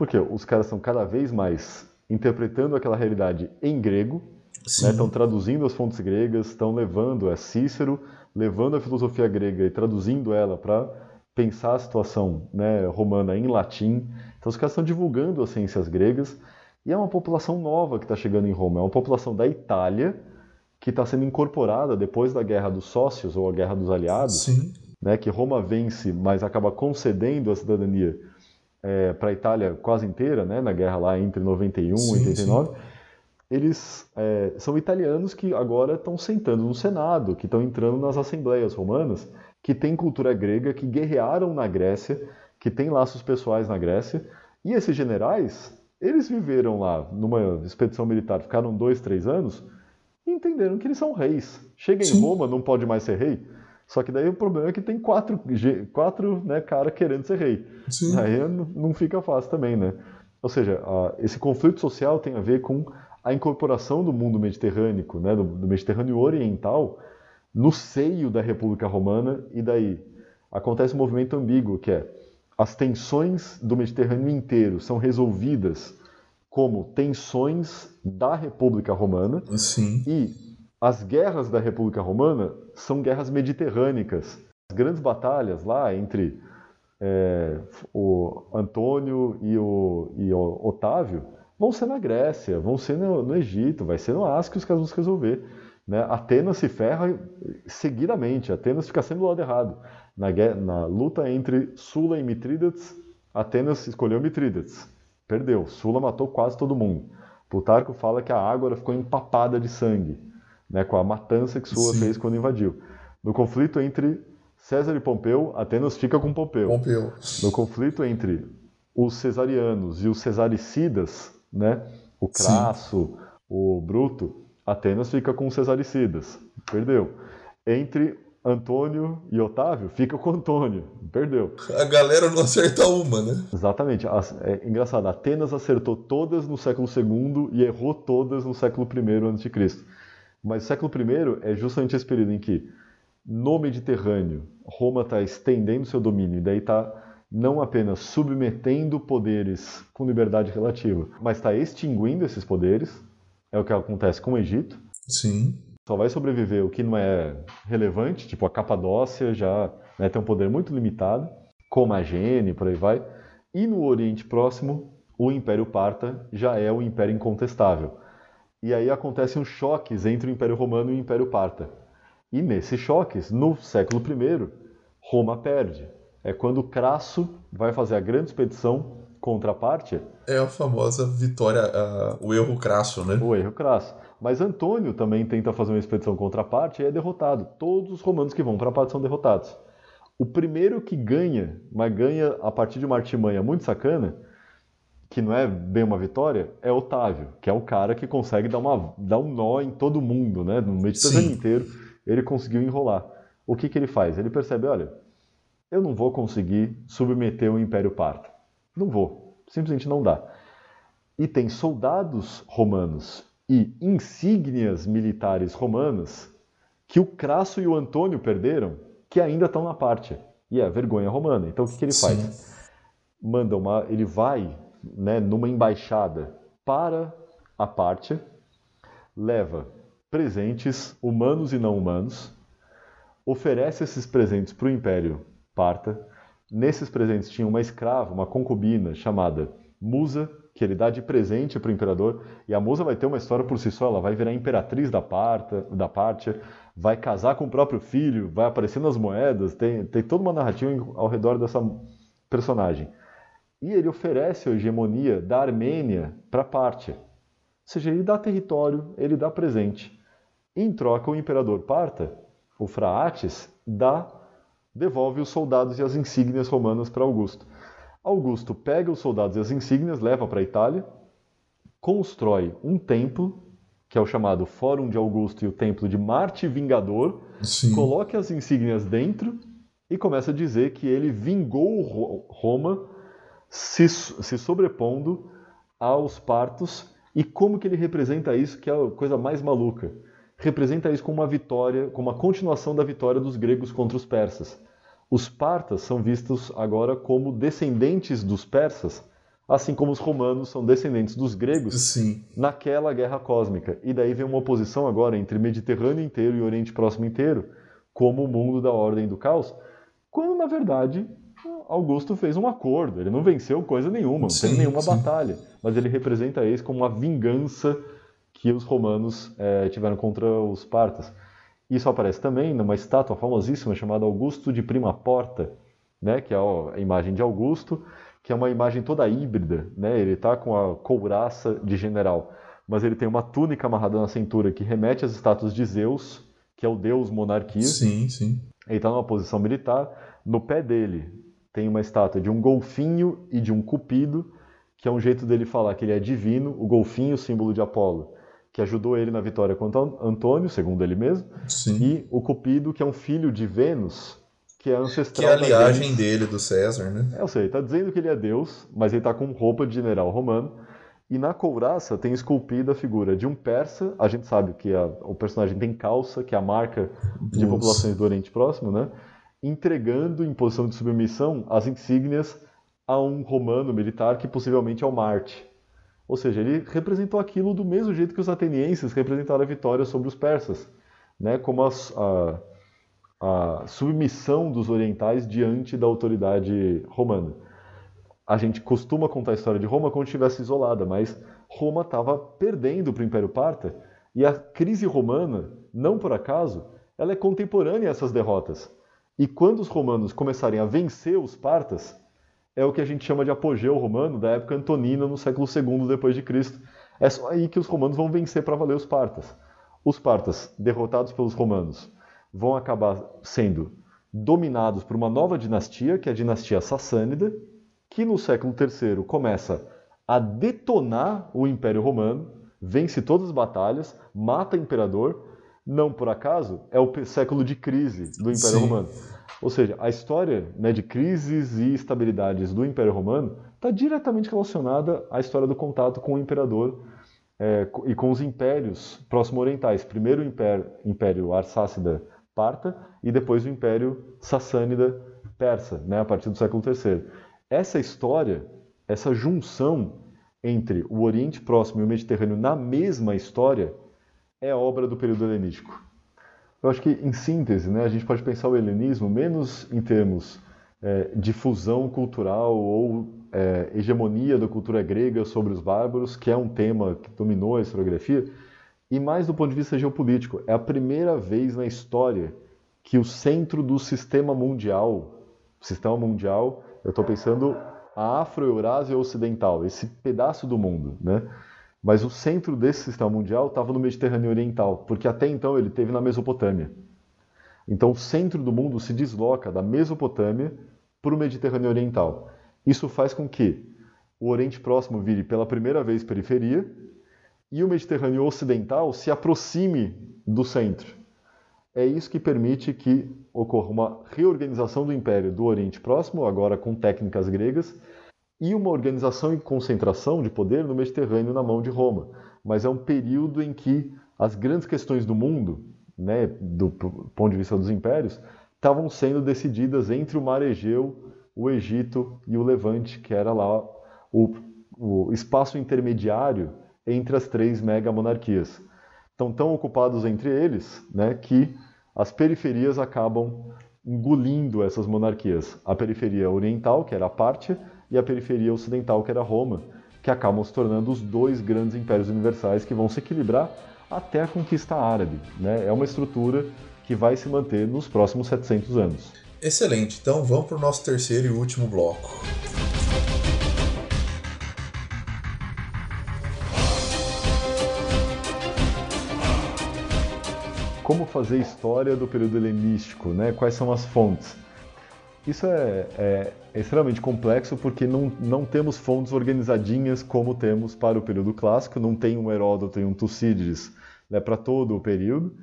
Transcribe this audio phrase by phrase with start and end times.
[0.01, 4.23] porque os caras estão cada vez mais interpretando aquela realidade em grego,
[4.67, 5.13] estão né?
[5.13, 8.01] traduzindo as fontes gregas, estão levando a Cícero,
[8.35, 10.89] levando a filosofia grega e traduzindo ela para
[11.35, 14.09] pensar a situação né, romana em latim.
[14.39, 16.35] Então os caras estão divulgando as ciências gregas
[16.87, 20.19] e é uma população nova que está chegando em Roma, é uma população da Itália
[20.81, 24.49] que está sendo incorporada depois da Guerra dos Sócios ou a Guerra dos Aliados,
[24.99, 28.30] né, que Roma vence, mas acaba concedendo a cidadania
[28.83, 32.69] é, para a Itália quase inteira, né, na guerra lá entre 91 sim, e 89,
[32.69, 32.75] sim.
[33.51, 38.75] eles é, são italianos que agora estão sentando no Senado, que estão entrando nas assembleias
[38.75, 39.31] romanas,
[39.63, 42.21] que têm cultura grega, que guerrearam na Grécia,
[42.59, 44.27] que têm laços pessoais na Grécia,
[44.65, 49.63] e esses generais, eles viveram lá numa expedição militar, ficaram dois, três anos,
[50.27, 51.61] e entenderam que eles são reis.
[51.77, 53.47] Chega em Roma, não pode mais ser rei.
[53.91, 55.41] Só que daí o problema é que tem quatro,
[55.93, 57.67] quatro né, caras querendo ser rei.
[57.89, 58.17] Sim.
[58.17, 59.93] Aí não fica fácil também, né?
[60.41, 60.81] Ou seja,
[61.19, 62.87] esse conflito social tem a ver com
[63.23, 67.01] a incorporação do mundo mediterrâneo, né, do, do Mediterrâneo Oriental,
[67.53, 70.01] no seio da República Romana, e daí
[70.53, 72.09] acontece um movimento ambíguo, que é
[72.57, 75.99] as tensões do Mediterrâneo inteiro são resolvidas
[76.49, 80.05] como tensões da República Romana Sim.
[80.07, 80.50] e
[80.81, 84.43] As guerras da República Romana são guerras mediterrânicas.
[84.71, 86.41] As grandes batalhas lá entre
[86.99, 87.61] é,
[87.93, 91.23] o Antônio e o, e o Otávio
[91.59, 94.89] vão ser na Grécia, vão ser no, no Egito, vai ser no Ascos que elas
[94.89, 95.45] vão resolver.
[95.87, 96.03] Né?
[96.09, 97.19] Atenas se ferra
[97.67, 99.77] seguidamente, Atenas fica sempre do lado errado.
[100.17, 102.97] Na, na luta entre Sula e Mitrídates,
[103.35, 104.91] Atenas escolheu Mitrídates,
[105.29, 105.67] perdeu.
[105.67, 107.11] Sula matou quase todo mundo.
[107.51, 110.30] Plutarco fala que a água ficou empapada de sangue,
[110.71, 112.01] né, com a matança que Sula Sim.
[112.01, 112.81] fez quando invadiu.
[113.23, 114.21] No conflito entre
[114.57, 116.69] César e Pompeu, Atenas fica com Pompeu.
[116.69, 117.13] Pompeu.
[117.43, 118.47] No conflito entre
[118.95, 121.83] os cesarianos e os cesaricidas, né,
[122.21, 123.17] o Crasso, Sim.
[123.49, 126.39] o Bruto, Atenas fica com os cesaricidas,
[126.71, 127.11] perdeu.
[127.67, 131.55] Entre Antônio e Otávio, fica com Antônio, perdeu.
[131.79, 133.45] A galera não acerta uma, né?
[133.53, 134.07] Exatamente.
[134.07, 139.85] É engraçado, Atenas acertou todas no século II e errou todas no século I a.C.
[140.43, 142.69] Mas o século I é justamente esse período em que,
[143.25, 146.93] no Mediterrâneo, Roma está estendendo seu domínio e daí está
[147.31, 153.05] não apenas submetendo poderes com liberdade relativa, mas está extinguindo esses poderes,
[153.53, 154.81] é o que acontece com o Egito.
[155.09, 155.57] Sim.
[155.87, 157.37] Só vai sobreviver o que não é
[157.67, 161.29] relevante, tipo a Capadócia já né, tem um poder muito limitado,
[161.69, 163.03] como a Gene, por aí vai.
[163.55, 167.99] E no Oriente Próximo, o Império Parta já é o Império incontestável.
[168.63, 171.71] E aí acontecem os choques entre o Império Romano e o Império Parta.
[172.31, 174.49] E nesses choques, no século I,
[175.01, 175.89] Roma perde.
[176.23, 180.03] É quando Crasso vai fazer a grande expedição contra a Pártia.
[180.29, 183.19] É a famosa vitória, uh, o erro crasso, né?
[183.21, 183.95] O erro crasso.
[184.21, 187.47] Mas Antônio também tenta fazer uma expedição contra a Pártia e é derrotado.
[187.59, 189.57] Todos os romanos que vão para a Pártia são derrotados.
[190.19, 194.17] O primeiro que ganha, mas ganha a partir de uma artimanha muito sacana,
[195.11, 198.59] que não é bem uma vitória, é Otávio, que é o cara que consegue dar,
[198.59, 200.61] uma, dar um nó em todo mundo, né?
[200.61, 201.67] No Mediterrâneo inteiro,
[202.07, 203.05] ele conseguiu enrolar.
[203.45, 204.17] O que, que ele faz?
[204.17, 204.93] Ele percebe, olha,
[205.69, 208.31] eu não vou conseguir submeter o Império Parto.
[208.77, 209.43] Não vou.
[209.49, 210.23] Simplesmente não dá.
[211.19, 216.33] E tem soldados romanos e insígnias militares romanas
[216.87, 218.77] que o Crasso e o Antônio perderam,
[219.09, 220.17] que ainda estão na parte.
[220.49, 221.49] E é vergonha romana.
[221.49, 222.07] Então o que, que ele Sim.
[222.07, 222.71] faz?
[223.21, 223.85] Manda uma.
[223.89, 227.15] Ele vai né, numa embaixada para
[227.59, 228.19] a parte,
[229.17, 229.67] leva
[230.11, 232.35] presentes humanos e não humanos,
[233.25, 235.25] oferece esses presentes para o Império
[235.55, 236.09] Parta,
[236.51, 241.69] Nesses presentes tinha uma escrava, uma concubina chamada Musa, que ele dá de presente para
[241.69, 242.25] o imperador.
[242.49, 245.01] E a Musa vai ter uma história por si só, ela vai virar imperatriz da,
[245.01, 246.41] Parta, da Pártia,
[246.77, 250.85] vai casar com o próprio filho, vai aparecer nas moedas, tem, tem toda uma narrativa
[250.97, 251.61] ao redor dessa
[252.29, 252.89] personagem.
[253.61, 256.95] E ele oferece a hegemonia da Armênia para a Pártia.
[256.95, 257.03] Ou
[257.65, 259.99] seja, ele dá território, ele dá presente.
[260.57, 262.13] Em troca, o imperador Parta,
[262.59, 264.21] o Fraates, dá
[264.75, 267.47] devolve os soldados e as insígnias romanas para Augusto.
[268.03, 270.85] Augusto pega os soldados e as insígnias, leva para a Itália,
[271.81, 273.43] constrói um templo,
[273.89, 277.75] que é o chamado Fórum de Augusto e o Templo de Marte Vingador, Sim.
[277.75, 279.39] coloca as insígnias dentro
[279.89, 281.83] e começa a dizer que ele vingou
[282.29, 282.87] Roma
[283.51, 285.31] se, se sobrepondo
[285.79, 289.93] aos partos e como que ele representa isso, que é a coisa mais maluca
[290.41, 294.61] representa isso como uma vitória, como uma continuação da vitória dos gregos contra os persas.
[295.11, 299.05] Os partas são vistos agora como descendentes dos persas,
[299.47, 302.25] assim como os romanos são descendentes dos gregos Sim.
[302.37, 303.79] naquela guerra cósmica.
[303.83, 307.51] E daí vem uma oposição agora entre Mediterrâneo inteiro e Oriente Próximo inteiro,
[307.93, 309.55] como o mundo da ordem do caos,
[310.11, 311.07] quando na verdade
[311.69, 314.91] Augusto fez um acordo, ele não venceu coisa nenhuma, não sim, teve nenhuma sim.
[314.91, 317.79] batalha, mas ele representa isso como uma vingança
[318.33, 321.13] que os romanos é, tiveram contra os partas.
[321.69, 325.53] Isso aparece também numa estátua famosíssima chamada Augusto de Prima Porta,
[326.01, 327.85] né, que é a imagem de Augusto,
[328.23, 329.69] que é uma imagem toda híbrida.
[329.77, 330.01] Né?
[330.01, 332.33] Ele está com a couraça de general,
[332.67, 336.25] mas ele tem uma túnica amarrada na cintura que remete às estátuas de Zeus,
[336.57, 337.63] que é o deus monarquia.
[337.63, 338.41] Sim, sim.
[338.67, 339.89] Ele está numa posição militar.
[340.25, 341.09] No pé dele
[341.53, 344.33] tem uma estátua de um golfinho e de um cupido,
[344.77, 346.55] que é um jeito dele falar que ele é divino.
[346.59, 348.15] O golfinho, símbolo de Apolo,
[348.53, 351.77] que ajudou ele na vitória contra Antônio, segundo ele mesmo, Sim.
[351.77, 354.19] e o Cupido, que é um filho de Vênus,
[354.59, 355.39] que é ancestral.
[355.39, 357.17] Que é a liagem dele, do César, né?
[357.17, 359.75] É, eu sei, está dizendo que ele é Deus, mas ele está com roupa de
[359.75, 360.53] general romano.
[361.09, 364.85] E na couraça tem esculpida a figura de um persa, a gente sabe que a,
[365.03, 366.89] o personagem tem calça, que é a marca
[367.21, 367.57] de Nossa.
[367.57, 368.89] populações do Oriente Próximo, né?
[369.43, 372.39] Entregando em posição de submissão as insígnias
[372.87, 375.49] a um romano militar que possivelmente é o Marte.
[376.07, 380.09] Ou seja, ele representou aquilo do mesmo jeito que os atenienses representaram a vitória sobre
[380.09, 380.69] os persas,
[381.19, 381.39] né?
[381.39, 381.69] como a,
[383.21, 387.33] a, a submissão dos orientais diante da autoridade romana.
[388.27, 392.19] A gente costuma contar a história de Roma como se estivesse isolada, mas Roma estava
[392.19, 393.75] perdendo para o Império Parta
[394.15, 396.65] e a crise romana, não por acaso,
[396.99, 398.69] ela é contemporânea a essas derrotas.
[399.21, 401.95] E quando os romanos começarem a vencer os partas,
[402.57, 405.87] é o que a gente chama de apogeu romano da época antonina no século II
[405.87, 406.59] depois de Cristo.
[406.99, 409.37] É só aí que os romanos vão vencer para valer os partas.
[409.85, 411.93] Os partas, derrotados pelos romanos,
[412.33, 413.73] vão acabar sendo
[414.11, 417.31] dominados por uma nova dinastia, que é a dinastia sassânida,
[417.91, 419.69] que no século III começa
[420.09, 425.30] a detonar o Império Romano, vence todas as batalhas, mata o imperador.
[425.71, 428.67] Não por acaso, é o século de crise do Império Sim.
[428.67, 428.89] Romano.
[429.41, 435.07] Ou seja, a história né, de crises e estabilidades do Império Romano está diretamente relacionada
[435.13, 436.83] à história do contato com o imperador
[437.39, 439.85] é, e com os impérios próximo-orientais.
[439.85, 446.61] Primeiro o Império, Império Arsácida-Parta e depois o Império Sassânida-Persa, né, a partir do século
[446.67, 447.05] III.
[447.49, 448.45] Essa história,
[448.89, 450.01] essa junção
[450.43, 453.73] entre o Oriente Próximo e o Mediterrâneo na mesma história
[454.41, 455.83] é obra do período helenístico.
[456.63, 460.41] Eu acho que, em síntese, né, a gente pode pensar o helenismo menos em termos
[460.83, 466.37] é, de fusão cultural ou é, hegemonia da cultura grega sobre os bárbaros, que é
[466.37, 468.31] um tema que dominou a historiografia,
[468.91, 470.43] e mais do ponto de vista geopolítico.
[470.47, 472.35] É a primeira vez na história
[472.83, 475.15] que o centro do sistema mundial,
[475.61, 477.57] sistema mundial, eu estou pensando
[477.95, 481.23] a Afro-Eurásia Ocidental, esse pedaço do mundo, né?
[481.83, 485.91] Mas o centro desse sistema mundial estava no Mediterrâneo Oriental, porque até então ele teve
[485.91, 486.71] na Mesopotâmia.
[487.67, 490.53] Então o centro do mundo se desloca da Mesopotâmia
[491.01, 492.31] para o Mediterrâneo Oriental.
[492.67, 493.65] Isso faz com que
[494.19, 496.71] o Oriente Próximo vire pela primeira vez periferia
[497.51, 499.95] e o Mediterrâneo Ocidental se aproxime
[500.27, 500.95] do centro.
[501.75, 506.75] É isso que permite que ocorra uma reorganização do Império do Oriente Próximo, agora com
[506.75, 507.75] técnicas gregas,
[508.41, 512.09] e uma organização e concentração de poder no Mediterrâneo na mão de Roma.
[512.45, 515.65] Mas é um período em que as grandes questões do mundo,
[515.97, 518.21] né, do ponto de vista dos impérios,
[518.55, 523.63] estavam sendo decididas entre o Mar Egeu, o Egito e o Levante, que era lá
[524.13, 524.35] o,
[524.77, 526.51] o espaço intermediário
[526.87, 528.61] entre as três mega monarquias.
[529.11, 531.55] Estão tão ocupados entre eles né, que
[531.95, 533.53] as periferias acabam
[533.85, 535.61] engolindo essas monarquias.
[535.65, 537.59] A periferia oriental, que era a Pártia,
[537.91, 539.63] e a periferia ocidental, que era Roma,
[540.03, 543.51] que acabam se tornando os dois grandes impérios universais que vão se equilibrar
[543.91, 545.19] até a conquista árabe.
[545.39, 545.67] Né?
[545.67, 546.47] É uma estrutura
[546.85, 549.13] que vai se manter nos próximos 700 anos.
[549.43, 552.11] Excelente, então vamos para o nosso terceiro e último bloco.
[560.83, 563.33] Como fazer história do período helenístico, né?
[563.33, 564.35] quais são as fontes?
[565.27, 570.99] Isso é, é, é, extremamente complexo porque não, não temos fontes organizadinhas como temos para
[570.99, 573.71] o período clássico, não tem um Heródoto e um Tucídides
[574.09, 575.35] né, para todo o período,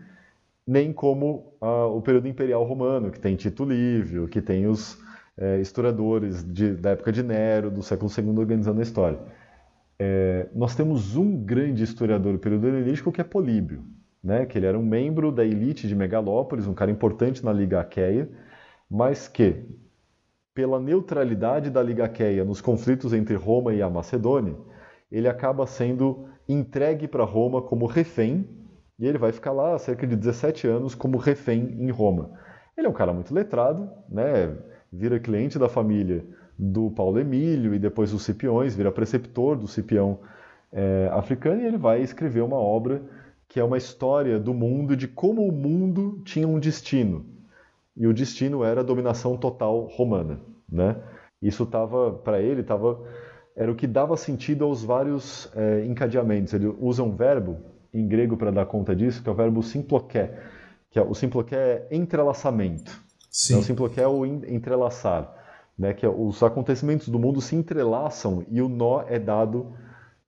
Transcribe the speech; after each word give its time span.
nem 0.66 0.92
como 0.92 1.54
ah, 1.62 1.86
o 1.86 2.02
período 2.02 2.28
imperial 2.28 2.64
romano, 2.64 3.12
que 3.12 3.20
tem 3.20 3.36
Tito 3.36 3.64
Livio, 3.64 4.28
que 4.28 4.42
tem 4.42 4.66
os 4.66 4.98
é, 5.38 5.60
historiadores 5.62 6.44
de, 6.44 6.74
da 6.74 6.92
época 6.92 7.12
de 7.12 7.22
Nero, 7.22 7.70
do 7.70 7.84
século 7.84 8.12
II, 8.16 8.40
organizando 8.40 8.80
a 8.80 8.84
história. 8.84 9.20
É, 10.00 10.48
nós 10.56 10.76
temos 10.76 11.16
um 11.16 11.38
grande 11.38 11.84
historiador 11.84 12.34
do 12.34 12.40
período 12.40 12.68
helenístico 12.68 13.12
que 13.12 13.22
é 13.22 13.24
Políbio, 13.24 13.84
né, 14.24 14.46
que 14.46 14.58
ele 14.58 14.66
era 14.66 14.78
um 14.78 14.84
membro 14.84 15.32
da 15.32 15.46
elite 15.46 15.88
de 15.88 15.96
Megalópolis, 15.96 16.68
um 16.68 16.74
cara 16.74 16.90
importante 16.90 17.46
na 17.46 17.54
Liga 17.54 17.80
Aqueia, 17.80 18.28
mas 18.90 19.28
que, 19.28 19.66
pela 20.54 20.80
neutralidade 20.80 21.70
da 21.70 21.84
Liga 21.84 22.06
Aqueia 22.06 22.44
nos 22.44 22.62
conflitos 22.62 23.14
entre 23.14 23.36
Roma 23.36 23.74
e 23.74 23.82
a 23.82 23.90
Macedônia, 23.90 24.56
ele 25.12 25.28
acaba 25.28 25.68
sendo 25.68 26.28
entregue 26.48 27.08
para 27.08 27.24
Roma 27.24 27.62
como 27.62 27.86
refém, 27.86 28.48
e 28.98 29.06
ele 29.06 29.18
vai 29.18 29.32
ficar 29.32 29.52
lá 29.52 29.78
cerca 29.78 30.08
de 30.08 30.16
17 30.16 30.68
anos 30.68 30.96
como 30.96 31.18
refém 31.18 31.76
em 31.80 31.92
Roma. 31.92 32.32
Ele 32.76 32.88
é 32.88 32.90
um 32.90 32.94
cara 32.94 33.14
muito 33.14 33.34
letrado, 33.34 33.90
né? 34.10 34.58
vira 34.92 35.20
cliente 35.20 35.60
da 35.60 35.68
família 35.68 36.26
do 36.58 36.90
Paulo 36.92 37.20
Emílio 37.20 37.76
e 37.76 37.80
depois 37.80 38.12
dos 38.12 38.24
Cipiões, 38.24 38.76
vira 38.76 38.92
preceptor 38.92 39.56
do 39.56 39.68
Cipião 39.68 40.20
é, 40.72 41.10
africano, 41.12 41.62
e 41.62 41.66
ele 41.66 41.78
vai 41.78 42.02
escrever 42.02 42.42
uma 42.42 42.58
obra 42.58 43.02
que 43.48 43.60
é 43.60 43.64
uma 43.64 43.78
história 43.78 44.40
do 44.40 44.54
mundo, 44.54 44.96
de 44.96 45.08
como 45.08 45.48
o 45.48 45.52
mundo 45.52 46.22
tinha 46.26 46.48
um 46.48 46.60
destino 46.60 47.37
e 47.98 48.08
o 48.08 48.14
destino 48.14 48.64
era 48.64 48.82
a 48.82 48.84
dominação 48.84 49.36
total 49.36 49.86
romana, 49.86 50.40
né? 50.72 50.96
Isso 51.42 51.64
estava 51.64 52.14
para 52.14 52.42
ele 52.42 52.64
tava 52.64 53.00
era 53.56 53.72
o 53.72 53.76
que 53.76 53.88
dava 53.88 54.16
sentido 54.16 54.66
aos 54.66 54.84
vários 54.84 55.52
é, 55.56 55.84
encadeamentos. 55.86 56.54
Ele 56.54 56.68
usa 56.80 57.02
um 57.02 57.16
verbo 57.16 57.58
em 57.92 58.08
grego 58.08 58.38
para 58.38 58.52
dar 58.52 58.68
conta 58.68 58.96
disso, 58.96 59.24
que 59.24 59.28
é 59.28 59.32
o 59.32 59.36
verbo 59.36 59.64
simploqué, 59.64 60.40
que 60.92 61.00
é, 61.00 61.02
o 61.02 61.16
simploqué 61.16 61.88
é 61.90 61.96
entrelaçamento. 61.96 62.92
Sim. 63.32 63.54
Então, 63.54 63.62
o 63.62 63.66
simploqué 63.66 64.02
é 64.04 64.08
o 64.08 64.24
entrelaçar, 64.26 65.34
né? 65.78 65.92
Que 65.94 66.06
é, 66.06 66.10
os 66.10 66.44
acontecimentos 66.44 67.10
do 67.10 67.18
mundo 67.18 67.42
se 67.42 67.56
entrelaçam 67.56 68.46
e 68.48 68.62
o 68.62 68.70
nó 68.70 69.02
é 69.08 69.18
dado 69.18 69.74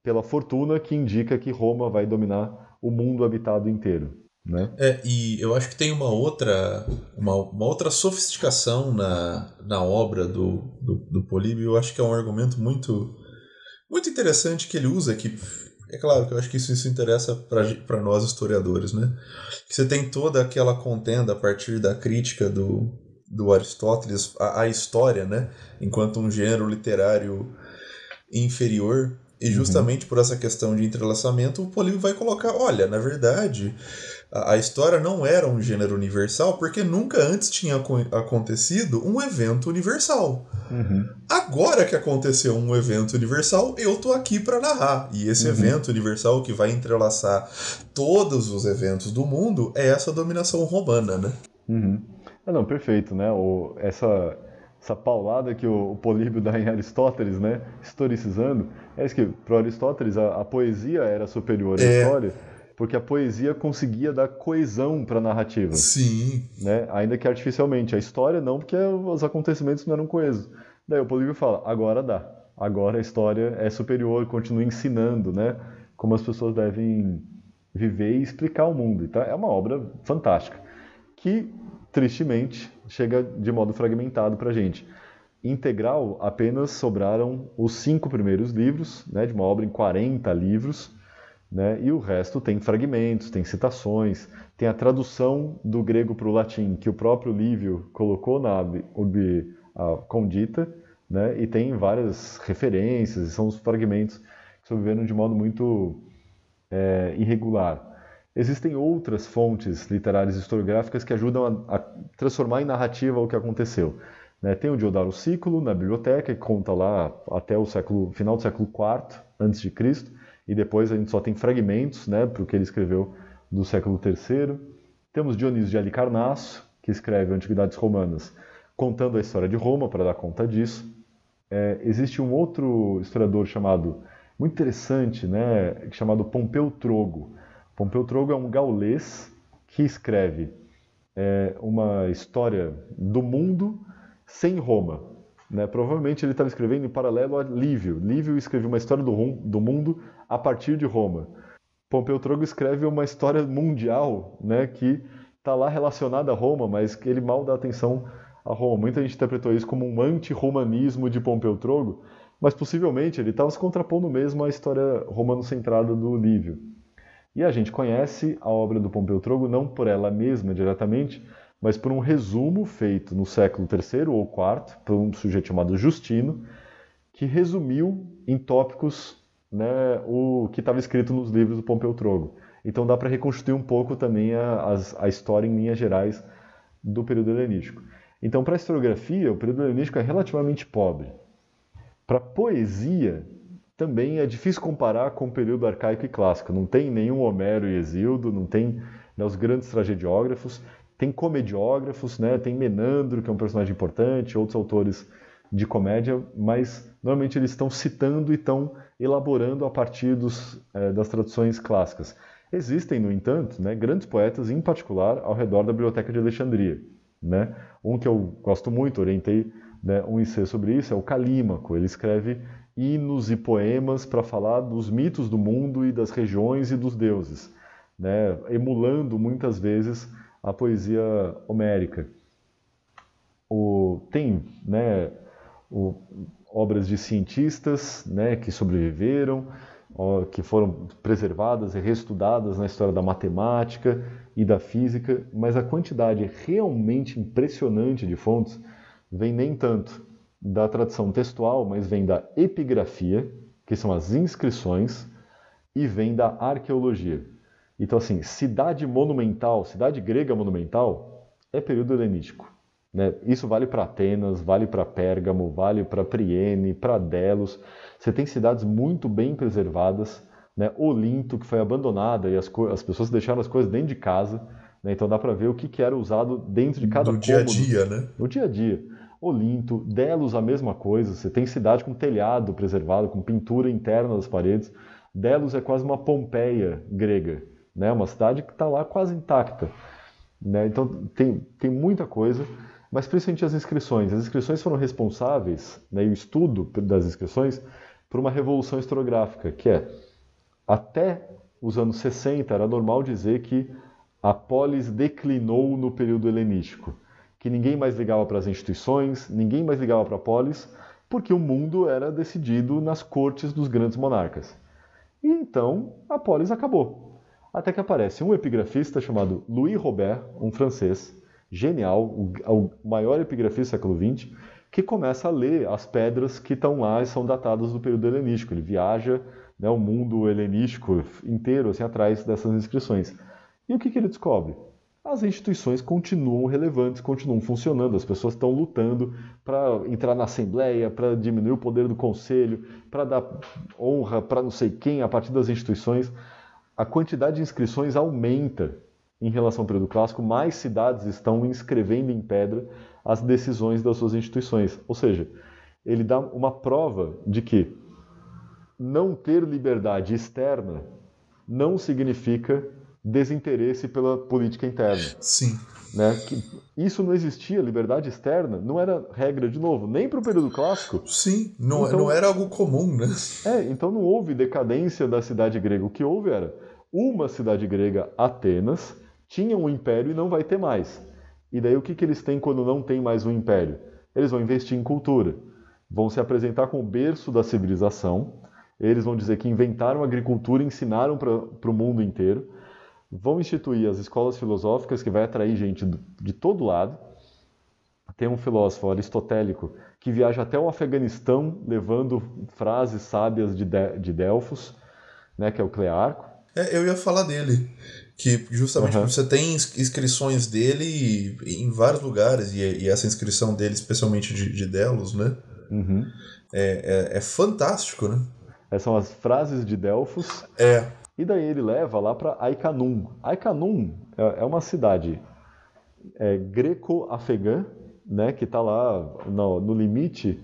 pela 0.01 0.23
fortuna 0.23 0.79
que 0.79 0.95
indica 0.95 1.37
que 1.37 1.51
Roma 1.51 1.87
vai 1.87 2.07
dominar 2.07 2.77
o 2.81 2.89
mundo 2.89 3.23
habitado 3.23 3.69
inteiro. 3.69 4.11
Né? 4.49 4.73
É, 4.79 4.99
e 5.05 5.39
eu 5.39 5.53
acho 5.53 5.69
que 5.69 5.75
tem 5.75 5.91
uma 5.91 6.09
outra, 6.09 6.83
uma, 7.15 7.35
uma 7.35 7.65
outra 7.65 7.91
sofisticação 7.91 8.91
na, 8.91 9.53
na 9.63 9.83
obra 9.83 10.27
do, 10.27 10.75
do, 10.81 10.95
do 11.11 11.23
Políbio. 11.27 11.65
Eu 11.65 11.77
acho 11.77 11.93
que 11.93 12.01
é 12.01 12.03
um 12.03 12.13
argumento 12.13 12.59
muito, 12.59 13.15
muito 13.89 14.09
interessante 14.09 14.67
que 14.67 14.75
ele 14.75 14.87
usa, 14.87 15.15
que 15.15 15.37
é 15.91 15.97
claro 15.99 16.25
que 16.25 16.33
eu 16.33 16.39
acho 16.39 16.49
que 16.49 16.57
isso, 16.57 16.71
isso 16.71 16.87
interessa 16.87 17.35
para 17.35 18.01
nós 18.01 18.23
historiadores, 18.23 18.91
né? 18.91 19.15
Que 19.67 19.75
você 19.75 19.85
tem 19.85 20.09
toda 20.09 20.41
aquela 20.41 20.75
contenda 20.75 21.33
a 21.33 21.35
partir 21.35 21.77
da 21.77 21.93
crítica 21.93 22.49
do, 22.49 22.91
do 23.29 23.53
Aristóteles 23.53 24.33
à, 24.39 24.61
à 24.61 24.67
história, 24.67 25.25
né? 25.25 25.51
Enquanto 25.79 26.19
um 26.19 26.31
gênero 26.31 26.67
literário 26.67 27.55
inferior 28.31 29.15
E 29.41 29.49
justamente 29.51 30.03
uhum. 30.03 30.09
por 30.09 30.17
essa 30.17 30.35
questão 30.35 30.75
de 30.75 30.83
entrelaçamento, 30.83 31.63
o 31.63 31.67
Políbio 31.67 31.99
vai 31.99 32.13
colocar: 32.13 32.53
olha, 32.53 32.87
na 32.87 32.97
verdade, 32.97 33.73
a, 34.31 34.53
a 34.53 34.57
história 34.57 34.99
não 34.99 35.25
era 35.25 35.47
um 35.47 35.61
gênero 35.61 35.95
universal 35.95 36.57
porque 36.57 36.83
nunca 36.83 37.21
antes 37.21 37.49
tinha 37.49 37.75
acontecido 38.11 39.01
um 39.07 39.21
evento 39.21 39.69
universal. 39.69 40.45
Uhum. 40.69 41.07
Agora 41.29 41.85
que 41.85 41.95
aconteceu 41.95 42.55
um 42.55 42.75
evento 42.75 43.13
universal, 43.13 43.75
eu 43.77 43.97
tô 43.97 44.13
aqui 44.13 44.39
para 44.39 44.59
narrar. 44.59 45.09
E 45.13 45.29
esse 45.29 45.45
uhum. 45.45 45.51
evento 45.51 45.87
universal 45.87 46.43
que 46.43 46.51
vai 46.51 46.71
entrelaçar 46.71 47.49
todos 47.93 48.51
os 48.51 48.65
eventos 48.65 49.11
do 49.11 49.25
mundo 49.25 49.71
é 49.75 49.87
essa 49.87 50.11
dominação 50.11 50.63
romana, 50.65 51.17
né? 51.17 51.31
Uhum. 51.67 52.01
Ah, 52.45 52.51
não, 52.51 52.65
perfeito, 52.65 53.15
né? 53.15 53.31
O, 53.31 53.75
essa, 53.77 54.37
essa 54.81 54.95
paulada 54.95 55.53
que 55.53 55.67
o, 55.67 55.91
o 55.91 55.95
Políbio 55.95 56.41
dá 56.41 56.59
em 56.59 56.67
Aristóteles, 56.67 57.39
né? 57.39 57.61
Historicizando, 57.81 58.69
é 58.99 59.05
isso 59.05 59.15
que, 59.15 59.25
para 59.25 59.57
Aristóteles, 59.57 60.17
a, 60.17 60.41
a, 60.41 60.45
poesia 60.45 61.03
era 61.03 61.25
superior 61.25 61.79
à 61.79 61.83
é. 61.83 62.01
história, 62.01 62.33
porque 62.75 62.95
a 62.95 62.99
poesia 62.99 63.53
conseguia 63.53 64.11
dar 64.11 64.27
coesão 64.27 65.05
para 65.05 65.17
a 65.17 65.21
narrativa. 65.21 65.73
Sim. 65.73 66.47
Né? 66.61 66.87
Ainda 66.91 67.17
que 67.17 67.27
artificialmente. 67.27 67.95
A 67.95 67.97
história 67.97 68.41
não, 68.41 68.59
porque 68.59 68.75
os 68.75 69.23
acontecimentos 69.23 69.85
não 69.85 69.95
eram 69.95 70.07
coesos. 70.07 70.49
Daí 70.87 70.99
o 70.99 71.05
Políbio 71.05 71.33
fala, 71.33 71.61
agora 71.65 72.03
dá. 72.03 72.29
Agora 72.57 72.97
a 72.97 73.01
história 73.01 73.55
é 73.59 73.69
superior, 73.69 74.25
continua 74.25 74.63
ensinando, 74.63 75.31
né? 75.31 75.55
Como 75.95 76.13
as 76.13 76.21
pessoas 76.21 76.53
devem 76.53 77.23
viver 77.73 78.17
e 78.17 78.21
explicar 78.21 78.65
o 78.65 78.73
mundo. 78.73 79.05
Então 79.05 79.21
é 79.21 79.33
uma 79.33 79.47
obra 79.47 79.81
fantástica. 80.03 80.59
Que, 81.15 81.53
tristemente, 81.91 82.69
chega 82.87 83.23
de 83.23 83.51
modo 83.51 83.73
fragmentado 83.73 84.35
para 84.35 84.49
a 84.49 84.53
gente. 84.53 84.85
Integral, 85.43 86.17
apenas 86.21 86.71
sobraram 86.71 87.49
os 87.57 87.73
cinco 87.73 88.09
primeiros 88.09 88.51
livros, 88.51 89.05
né, 89.07 89.25
de 89.25 89.33
uma 89.33 89.43
obra 89.43 89.63
em 89.63 89.69
40 89.69 90.33
livros, 90.33 90.93
né, 91.49 91.79
e 91.81 91.91
o 91.91 91.99
resto 91.99 92.41
tem 92.41 92.59
fragmentos, 92.59 93.29
tem 93.31 93.43
citações, 93.43 94.27
tem 94.57 94.67
a 94.67 94.73
tradução 94.73 95.59
do 95.63 95.81
grego 95.81 96.13
para 96.13 96.27
o 96.27 96.31
latim, 96.31 96.75
que 96.75 96.89
o 96.89 96.93
próprio 96.93 97.31
Lívio 97.31 97.89
colocou 97.93 98.39
na 98.39 98.61
Urbi 98.93 99.55
Condita, 100.09 100.67
né, 101.09 101.41
e 101.41 101.47
tem 101.47 101.73
várias 101.73 102.37
referências, 102.39 103.29
e 103.29 103.31
são 103.31 103.47
os 103.47 103.57
fragmentos 103.57 104.17
que 104.17 104.67
sobreviveram 104.67 105.05
de 105.05 105.13
modo 105.13 105.33
muito 105.33 106.03
é, 106.69 107.15
irregular. 107.17 107.85
Existem 108.35 108.75
outras 108.75 109.25
fontes 109.25 109.89
literárias 109.89 110.35
e 110.35 110.39
historiográficas 110.39 111.03
que 111.03 111.13
ajudam 111.13 111.65
a, 111.67 111.75
a 111.75 111.79
transformar 112.15 112.61
em 112.61 112.65
narrativa 112.65 113.19
o 113.19 113.27
que 113.27 113.35
aconteceu. 113.35 113.99
Né? 114.41 114.55
Tem 114.55 114.69
o 114.69 114.77
Diodaro 114.77 115.11
Ciclo 115.11 115.61
na 115.61 115.73
biblioteca, 115.73 116.33
que 116.33 116.39
conta 116.39 116.73
lá 116.73 117.13
até 117.31 117.57
o 117.57 117.65
século, 117.65 118.11
final 118.11 118.35
do 118.35 118.41
século 118.41 118.69
IV 118.69 119.19
a.C., 119.39 119.73
e 120.47 120.55
depois 120.55 120.91
a 120.91 120.97
gente 120.97 121.11
só 121.11 121.19
tem 121.19 121.35
fragmentos 121.35 122.07
né, 122.07 122.25
para 122.25 122.41
o 122.41 122.45
que 122.45 122.55
ele 122.55 122.63
escreveu 122.63 123.13
do 123.51 123.63
século 123.63 124.01
III. 124.03 124.59
Temos 125.13 125.37
Dionísio 125.37 125.69
de 125.69 125.77
Alicarnasso, 125.77 126.67
que 126.81 126.89
escreve 126.89 127.33
Antiguidades 127.33 127.77
Romanas, 127.77 128.35
contando 128.75 129.17
a 129.17 129.21
história 129.21 129.47
de 129.47 129.55
Roma 129.55 129.87
para 129.89 130.03
dar 130.03 130.15
conta 130.15 130.47
disso. 130.47 130.91
É, 131.51 131.79
existe 131.83 132.21
um 132.21 132.31
outro 132.31 132.99
historiador 133.01 133.45
chamado, 133.45 134.01
muito 134.39 134.53
interessante, 134.53 135.27
né, 135.27 135.75
chamado 135.91 136.25
Pompeu 136.25 136.71
Trogo, 136.71 137.37
Pompeu 137.79 138.03
Trogo 138.03 138.33
é 138.33 138.35
um 138.35 138.49
gaulês 138.49 139.33
que 139.65 139.83
escreve 139.83 140.49
é, 141.15 141.55
uma 141.61 142.09
história 142.09 142.73
do 142.97 143.21
mundo 143.21 143.79
sem 144.29 144.57
Roma. 144.57 145.01
Né? 145.49 145.65
Provavelmente 145.65 146.23
ele 146.23 146.31
estava 146.31 146.47
escrevendo 146.47 146.85
em 146.85 146.89
paralelo 146.89 147.37
a 147.37 147.43
Lívio. 147.43 147.99
Lívio 147.99 148.37
escreveu 148.37 148.67
uma 148.69 148.77
história 148.77 149.03
do, 149.03 149.31
do 149.33 149.59
mundo 149.59 150.01
a 150.27 150.37
partir 150.37 150.77
de 150.77 150.85
Roma. 150.85 151.27
Pompeu 151.89 152.19
Trogo 152.19 152.43
escreve 152.43 152.85
uma 152.85 153.03
história 153.03 153.41
mundial 153.41 154.37
né, 154.39 154.67
que 154.67 155.03
está 155.37 155.55
lá 155.55 155.67
relacionada 155.67 156.31
a 156.31 156.35
Roma, 156.35 156.67
mas 156.67 156.95
que 156.95 157.09
ele 157.09 157.19
mal 157.19 157.43
dá 157.43 157.55
atenção 157.55 158.05
a 158.45 158.53
Roma. 158.53 158.77
Muita 158.77 159.01
gente 159.01 159.15
interpretou 159.15 159.51
isso 159.51 159.65
como 159.65 159.85
um 159.85 159.99
anti-romanismo 159.99 161.09
de 161.09 161.19
Pompeu 161.19 161.57
Trogo, 161.57 162.03
mas 162.39 162.53
possivelmente 162.53 163.19
ele 163.19 163.31
estava 163.31 163.49
se 163.49 163.57
contrapondo 163.57 164.07
mesmo 164.07 164.43
à 164.43 164.49
história 164.49 165.03
romano-centrada 165.07 165.95
do 165.95 166.15
Lívio. 166.15 166.59
E 167.35 167.43
a 167.43 167.51
gente 167.51 167.71
conhece 167.71 168.37
a 168.41 168.49
obra 168.49 168.79
do 168.79 168.89
Pompeu 168.89 169.19
Trogo 169.19 169.47
não 169.47 169.67
por 169.67 169.87
ela 169.87 170.11
mesma 170.11 170.53
diretamente, 170.53 171.25
mas 171.61 171.77
por 171.77 171.91
um 171.91 171.99
resumo 171.99 172.65
feito 172.65 173.13
no 173.15 173.25
século 173.25 173.67
III 173.71 174.07
ou 174.07 174.23
IV 174.23 174.77
por 174.85 174.95
um 174.95 175.13
sujeito 175.13 175.47
chamado 175.47 175.77
Justino, 175.77 176.45
que 177.13 177.25
resumiu 177.25 178.07
em 178.25 178.37
tópicos 178.37 179.21
né, 179.51 179.99
o 180.05 180.49
que 180.53 180.61
estava 180.61 180.79
escrito 180.79 181.13
nos 181.13 181.31
livros 181.31 181.57
do 181.57 181.63
Pompeu 181.63 181.93
Trogo. 181.93 182.35
Então 182.63 182.85
dá 182.85 182.95
para 182.95 183.09
reconstruir 183.09 183.53
um 183.53 183.61
pouco 183.61 183.95
também 183.95 184.33
a, 184.35 184.73
a, 184.73 185.05
a, 185.05 185.07
história 185.07 185.47
em 185.47 185.55
linhas 185.55 185.77
gerais 185.77 186.23
do 186.83 187.03
período 187.03 187.31
helenístico. 187.31 187.81
Então, 188.21 188.43
para 188.43 188.55
a 188.55 188.57
historiografia, 188.57 189.31
o 189.31 189.37
período 189.37 189.63
helenístico 189.63 189.97
é 189.97 190.01
relativamente 190.01 190.65
pobre. 190.65 191.07
Para 192.05 192.19
poesia, 192.19 193.25
também 193.77 194.19
é 194.19 194.25
difícil 194.25 194.61
comparar 194.61 195.11
com 195.11 195.27
o 195.27 195.31
período 195.31 195.65
arcaico 195.65 196.05
e 196.05 196.09
clássico. 196.09 196.51
Não 196.51 196.65
tem 196.65 196.91
nenhum 196.91 197.21
Homero 197.21 197.65
e 197.65 197.75
Exildo, 197.75 198.31
não 198.31 198.45
tem 198.45 198.81
né, 199.15 199.23
os 199.23 199.37
grandes 199.37 199.69
tragediógrafos, 199.69 200.61
tem 200.99 201.13
comediógrafos, 201.13 202.19
né, 202.19 202.37
tem 202.37 202.53
Menandro, 202.53 203.21
que 203.21 203.29
é 203.29 203.33
um 203.33 203.37
personagem 203.37 203.71
importante, 203.71 204.37
outros 204.37 204.55
autores 204.55 205.09
de 205.49 205.65
comédia, 205.65 206.21
mas 206.35 206.93
normalmente 207.01 207.39
eles 207.39 207.51
estão 207.51 207.69
citando 207.69 208.33
e 208.33 208.35
estão 208.35 208.73
elaborando 208.99 209.63
a 209.63 209.69
partir 209.69 210.13
dos, 210.13 210.61
é, 210.73 210.91
das 210.91 211.07
traduções 211.07 211.57
clássicas. 211.57 212.17
Existem, 212.51 212.99
no 212.99 213.09
entanto, 213.13 213.61
né, 213.61 213.73
grandes 213.73 214.05
poetas, 214.05 214.51
em 214.51 214.59
particular, 214.59 215.19
ao 215.19 215.33
redor 215.33 215.63
da 215.63 215.71
Biblioteca 215.71 216.11
de 216.11 216.19
Alexandria. 216.19 216.81
Né? 217.23 217.55
Um 217.81 217.97
que 217.97 218.07
eu 218.07 218.17
gosto 218.43 218.69
muito, 218.69 218.99
orientei 218.99 219.53
né, 219.81 220.03
um 220.05 220.19
IC 220.19 220.45
sobre 220.45 220.73
isso, 220.75 220.93
é 220.93 220.97
o 220.97 221.01
Calímaco. 221.01 221.77
Ele 221.77 221.85
escreve 221.85 222.41
hinos 222.75 223.31
e 223.31 223.37
poemas 223.37 224.05
para 224.05 224.21
falar 224.21 224.59
dos 224.59 224.89
mitos 224.89 225.29
do 225.29 225.37
mundo 225.37 225.85
e 225.85 225.93
das 225.93 226.11
regiões 226.11 226.71
e 226.71 226.75
dos 226.77 226.93
deuses, 226.93 227.53
né? 227.97 228.37
emulando 228.49 229.17
muitas 229.17 229.59
vezes 229.59 230.09
a 230.41 230.53
poesia 230.53 231.03
homérica. 231.47 232.07
O, 233.49 234.01
tem 234.11 234.43
né, 234.65 235.11
o, 235.69 235.95
obras 236.51 236.87
de 236.87 236.97
cientistas 236.97 238.05
né, 238.05 238.35
que 238.35 238.51
sobreviveram, 238.51 239.47
ó, 239.95 240.23
que 240.25 240.41
foram 240.41 240.87
preservadas 241.01 241.75
e 241.75 241.79
reestudadas 241.79 242.57
na 242.57 242.65
história 242.65 242.93
da 242.93 243.01
matemática 243.01 244.03
e 244.35 244.45
da 244.45 244.59
física, 244.59 245.25
mas 245.33 245.57
a 245.57 245.63
quantidade 245.63 246.29
realmente 246.45 247.19
impressionante 247.19 248.05
de 248.05 248.15
fontes 248.15 248.59
vem 249.11 249.33
nem 249.33 249.55
tanto 249.55 250.05
da 250.41 250.67
tradição 250.67 251.11
textual, 251.11 251.65
mas 251.65 251.87
vem 251.87 252.05
da 252.05 252.23
epigrafia, 252.37 253.29
que 253.65 253.75
são 253.75 253.91
as 253.91 254.13
inscrições, 254.13 255.07
e 255.75 255.85
vem 255.85 256.15
da 256.15 256.35
arqueologia. 256.39 257.25
Então, 257.79 257.97
assim, 257.97 258.21
cidade 258.21 258.85
monumental, 258.85 259.63
cidade 259.63 260.01
grega 260.01 260.35
monumental, 260.35 261.33
é 261.53 261.61
período 261.61 261.93
helenístico. 261.93 262.51
Né? 262.93 263.13
Isso 263.23 263.47
vale 263.47 263.67
para 263.67 263.83
Atenas, 263.83 264.41
vale 264.41 264.67
para 264.67 264.83
Pérgamo, 264.83 265.51
vale 265.51 265.83
para 265.83 266.03
Priene, 266.03 266.73
para 266.73 266.97
Delos. 266.97 267.59
Você 267.97 268.11
tem 268.11 268.25
cidades 268.25 268.63
muito 268.63 269.07
bem 269.07 269.35
preservadas. 269.35 270.23
Né? 270.57 270.71
Olinto, 270.75 271.37
que 271.37 271.45
foi 271.45 271.59
abandonada 271.59 272.29
e 272.29 272.35
as, 272.35 272.51
as 272.71 272.83
pessoas 272.83 273.09
deixaram 273.09 273.39
as 273.39 273.47
coisas 273.47 273.71
dentro 273.71 273.87
de 273.87 273.95
casa. 273.95 274.45
Né? 274.83 274.91
Então 274.91 275.07
dá 275.07 275.17
para 275.17 275.33
ver 275.33 275.47
o 275.47 275.53
que, 275.53 275.67
que 275.67 275.81
era 275.81 275.95
usado 275.95 276.37
dentro 276.37 276.81
de 276.81 276.87
cada 276.87 277.11
No 277.11 277.17
dia 277.17 277.39
a 277.39 277.43
dia, 277.43 277.85
né? 277.85 278.07
No 278.17 278.27
dia 278.27 278.43
a 278.43 278.47
dia. 278.47 278.83
Olinto, 279.21 279.85
Delos 279.85 280.33
a 280.33 280.41
mesma 280.41 280.73
coisa, 280.73 281.13
você 281.13 281.29
tem 281.29 281.45
cidade 281.45 281.83
com 281.83 281.93
telhado 281.93 282.53
preservado, 282.53 283.09
com 283.09 283.21
pintura 283.21 283.69
interna 283.69 284.15
das 284.15 284.27
paredes. 284.27 284.71
Delos 285.13 285.53
é 285.53 285.59
quase 285.59 285.83
uma 285.83 285.97
Pompeia 285.97 286.81
grega, 286.89 287.43
né? 287.79 287.91
uma 287.91 288.05
cidade 288.05 288.43
que 288.43 288.51
está 288.51 288.67
lá 288.67 288.85
quase 288.85 289.15
intacta. 289.15 289.71
Né? 290.41 290.67
Então 290.67 291.07
tem, 291.15 291.39
tem 291.57 291.71
muita 291.71 292.05
coisa, 292.05 292.45
mas 292.91 293.07
principalmente 293.07 293.45
as 293.45 293.53
inscrições. 293.53 294.13
As 294.13 294.19
inscrições 294.19 294.61
foram 294.61 294.77
responsáveis, 294.77 295.81
né, 295.91 296.03
e 296.03 296.09
o 296.09 296.13
estudo 296.13 296.65
das 296.81 297.05
inscrições, 297.05 297.61
por 298.09 298.19
uma 298.19 298.31
revolução 298.31 298.79
historiográfica, 298.79 299.51
que 299.51 299.69
é, 299.69 299.87
até 300.67 301.27
os 301.61 301.77
anos 301.77 301.97
60 301.97 302.53
era 302.53 302.67
normal 302.67 303.03
dizer 303.03 303.41
que 303.41 303.69
a 304.21 304.33
polis 304.33 304.89
declinou 304.89 305.77
no 305.77 305.91
período 305.91 306.27
helenístico 306.27 306.95
que 307.39 307.49
ninguém 307.49 307.77
mais 307.77 307.97
ligava 307.97 308.25
para 308.25 308.37
as 308.37 308.47
instituições, 308.47 309.29
ninguém 309.29 309.63
mais 309.63 309.79
ligava 309.79 310.03
para 310.03 310.17
a 310.17 310.19
polis, 310.19 310.69
porque 311.09 311.33
o 311.33 311.39
mundo 311.39 311.89
era 311.89 312.11
decidido 312.11 312.81
nas 312.81 313.01
cortes 313.01 313.53
dos 313.53 313.67
grandes 313.69 313.97
monarcas. 313.97 314.55
E 315.23 315.27
então 315.27 315.93
a 316.09 316.19
polis 316.19 316.51
acabou. 316.51 317.08
Até 317.53 317.71
que 317.71 317.79
aparece 317.79 318.23
um 318.23 318.33
epigrafista 318.33 319.01
chamado 319.01 319.43
Louis 319.49 319.75
Robert, 319.75 320.23
um 320.39 320.51
francês, 320.51 321.15
genial, 321.51 322.03
o, 322.03 322.71
maior 322.83 323.19
epigrafista 323.19 323.77
do 323.77 323.81
século 323.81 324.15
XX, 324.15 324.31
que 324.71 324.83
começa 324.83 325.27
a 325.27 325.31
ler 325.31 325.67
as 325.67 325.85
pedras 325.85 326.37
que 326.37 326.53
estão 326.53 326.81
lá 326.81 327.01
e 327.01 327.07
são 327.07 327.25
datadas 327.25 327.73
do 327.73 327.79
período 327.79 328.07
helenístico. 328.07 328.53
Ele 328.53 328.61
viaja 328.61 329.19
né, 329.59 329.67
o 329.67 329.77
mundo 329.77 330.29
helenístico 330.29 331.03
inteiro 331.25 331.69
assim, 331.69 331.81
atrás 331.81 332.23
dessas 332.23 332.51
inscrições. 332.53 333.15
E 333.67 333.73
o 333.73 333.79
que, 333.79 333.89
que 333.89 333.97
ele 333.97 334.07
descobre? 334.07 334.55
As 335.03 335.23
instituições 335.23 335.81
continuam 335.81 336.45
relevantes, 336.45 337.01
continuam 337.01 337.41
funcionando, 337.41 337.95
as 337.95 338.05
pessoas 338.05 338.35
estão 338.35 338.51
lutando 338.51 339.15
para 339.43 339.81
entrar 339.87 340.13
na 340.13 340.25
Assembleia, 340.25 340.91
para 340.91 341.15
diminuir 341.15 341.53
o 341.53 341.57
poder 341.57 341.87
do 341.87 341.95
Conselho, 341.95 342.63
para 342.91 343.05
dar 343.05 343.25
honra 343.79 344.21
para 344.21 344.43
não 344.43 344.51
sei 344.51 344.69
quem 344.69 345.01
a 345.01 345.07
partir 345.07 345.31
das 345.31 345.49
instituições. 345.49 346.11
A 346.79 346.85
quantidade 346.85 347.35
de 347.35 347.41
inscrições 347.41 347.97
aumenta 347.97 348.77
em 349.21 349.29
relação 349.29 349.63
ao 349.63 349.67
período 349.67 349.85
clássico, 349.85 350.23
mais 350.23 350.55
cidades 350.55 351.05
estão 351.05 351.45
inscrevendo 351.45 352.09
em 352.09 352.21
pedra 352.21 352.65
as 353.03 353.21
decisões 353.21 353.83
das 353.83 353.97
suas 353.97 354.13
instituições. 354.13 354.79
Ou 354.87 354.95
seja, 354.95 355.27
ele 355.85 356.05
dá 356.05 356.17
uma 356.17 356.49
prova 356.49 357.17
de 357.27 357.41
que 357.41 357.75
não 358.79 359.13
ter 359.13 359.43
liberdade 359.43 360.13
externa 360.13 360.81
não 361.45 361.77
significa 361.77 362.65
desinteresse 363.03 363.89
pela 363.89 364.17
política 364.17 364.65
interna. 364.65 365.03
Sim. 365.19 365.59
Né? 365.93 366.15
Que 366.27 366.41
isso 366.77 367.03
não 367.03 367.13
existia, 367.13 367.61
liberdade 367.61 368.07
externa, 368.07 368.57
não 368.57 368.79
era 368.79 369.05
regra, 369.11 369.49
de 369.49 369.59
novo, 369.59 369.85
nem 369.85 370.07
para 370.07 370.19
o 370.19 370.23
período 370.23 370.49
clássico. 370.49 371.01
Sim, 371.07 371.53
não, 371.59 371.85
então, 371.87 371.99
não 371.99 372.11
era 372.11 372.27
algo 372.27 372.47
comum, 372.47 372.95
né? 372.95 373.07
É, 373.45 373.63
então 373.63 373.91
não 373.91 374.01
houve 374.01 374.33
decadência 374.33 375.07
da 375.07 375.21
cidade 375.21 375.59
grega. 375.59 375.83
O 375.83 375.89
que 375.89 376.03
houve 376.03 376.29
era 376.29 376.53
uma 376.91 377.27
cidade 377.27 377.67
grega, 377.67 378.11
Atenas, 378.17 378.99
tinha 379.27 379.57
um 379.57 379.69
império 379.69 380.11
e 380.11 380.15
não 380.15 380.29
vai 380.29 380.43
ter 380.43 380.57
mais. 380.57 381.07
E 381.51 381.61
daí 381.61 381.75
o 381.75 381.81
que, 381.81 381.95
que 381.95 382.03
eles 382.03 382.21
têm 382.23 382.39
quando 382.39 382.65
não 382.65 382.81
tem 382.81 383.01
mais 383.01 383.25
um 383.25 383.31
império? 383.31 383.79
Eles 384.15 384.31
vão 384.31 384.41
investir 384.41 384.77
em 384.77 384.83
cultura. 384.83 385.35
Vão 385.89 386.09
se 386.09 386.19
apresentar 386.19 386.67
como 386.67 386.83
berço 386.83 387.31
da 387.31 387.43
civilização. 387.43 388.41
Eles 388.79 389.05
vão 389.05 389.15
dizer 389.15 389.37
que 389.37 389.49
inventaram 389.49 390.03
agricultura, 390.03 390.63
ensinaram 390.63 391.17
para 391.17 391.69
o 391.69 391.73
mundo 391.73 392.01
inteiro. 392.01 392.49
Vão 393.11 393.39
instituir 393.39 393.89
as 393.89 393.97
escolas 393.97 394.37
filosóficas, 394.37 395.01
que 395.01 395.09
vai 395.09 395.23
atrair 395.23 395.55
gente 395.55 395.85
de 396.21 396.33
todo 396.33 396.63
lado. 396.63 396.97
Tem 398.15 398.27
um 398.27 398.37
filósofo 398.37 398.91
aristotélico 398.91 399.73
que 399.99 400.11
viaja 400.11 400.41
até 400.41 400.59
o 400.59 400.67
Afeganistão 400.67 401.61
levando 401.65 402.21
frases 402.49 403.01
sábias 403.01 403.55
de, 403.55 403.65
de 403.99 404.13
Delfos, 404.13 404.75
né, 405.37 405.51
que 405.51 405.61
é 405.61 405.63
o 405.63 405.69
Clearco. 405.69 406.28
É, 406.55 406.75
eu 406.75 406.85
ia 406.85 406.95
falar 406.95 407.23
dele 407.23 407.69
que 408.19 408.45
justamente 408.51 408.97
uhum. 408.97 409.07
você 409.07 409.25
tem 409.25 409.53
inscrições 409.53 410.45
dele 410.45 411.37
em 411.45 411.71
vários 411.71 412.01
lugares, 412.01 412.53
e, 412.53 412.59
e 412.59 412.89
essa 412.89 413.07
inscrição 413.07 413.55
dele, 413.55 413.73
especialmente 413.73 414.33
de, 414.33 414.51
de 414.51 414.65
Delos, 414.65 415.13
né? 415.13 415.37
Uhum. 415.71 416.05
É, 416.53 417.09
é, 417.13 417.17
é, 417.17 417.21
fantástico, 417.21 418.09
né? 418.09 418.21
Essas 418.69 418.83
são 418.83 418.97
as 418.97 419.13
frases 419.13 419.65
de 419.65 419.77
Delfos. 419.77 420.43
É. 420.57 420.85
E 421.17 421.23
daí 421.23 421.43
ele 421.43 421.61
leva 421.61 421.99
lá 421.99 422.13
para 422.13 422.35
Aikanum. 422.39 423.07
Aikanum 423.23 423.93
é, 424.17 424.41
é 424.41 424.45
uma 424.45 424.59
cidade 424.59 425.21
é, 426.15 426.37
greco-afegã, 426.37 427.65
né, 428.05 428.33
que 428.33 428.43
está 428.43 428.61
lá 428.61 429.15
no, 429.27 429.61
no, 429.61 429.73
limite 429.73 430.43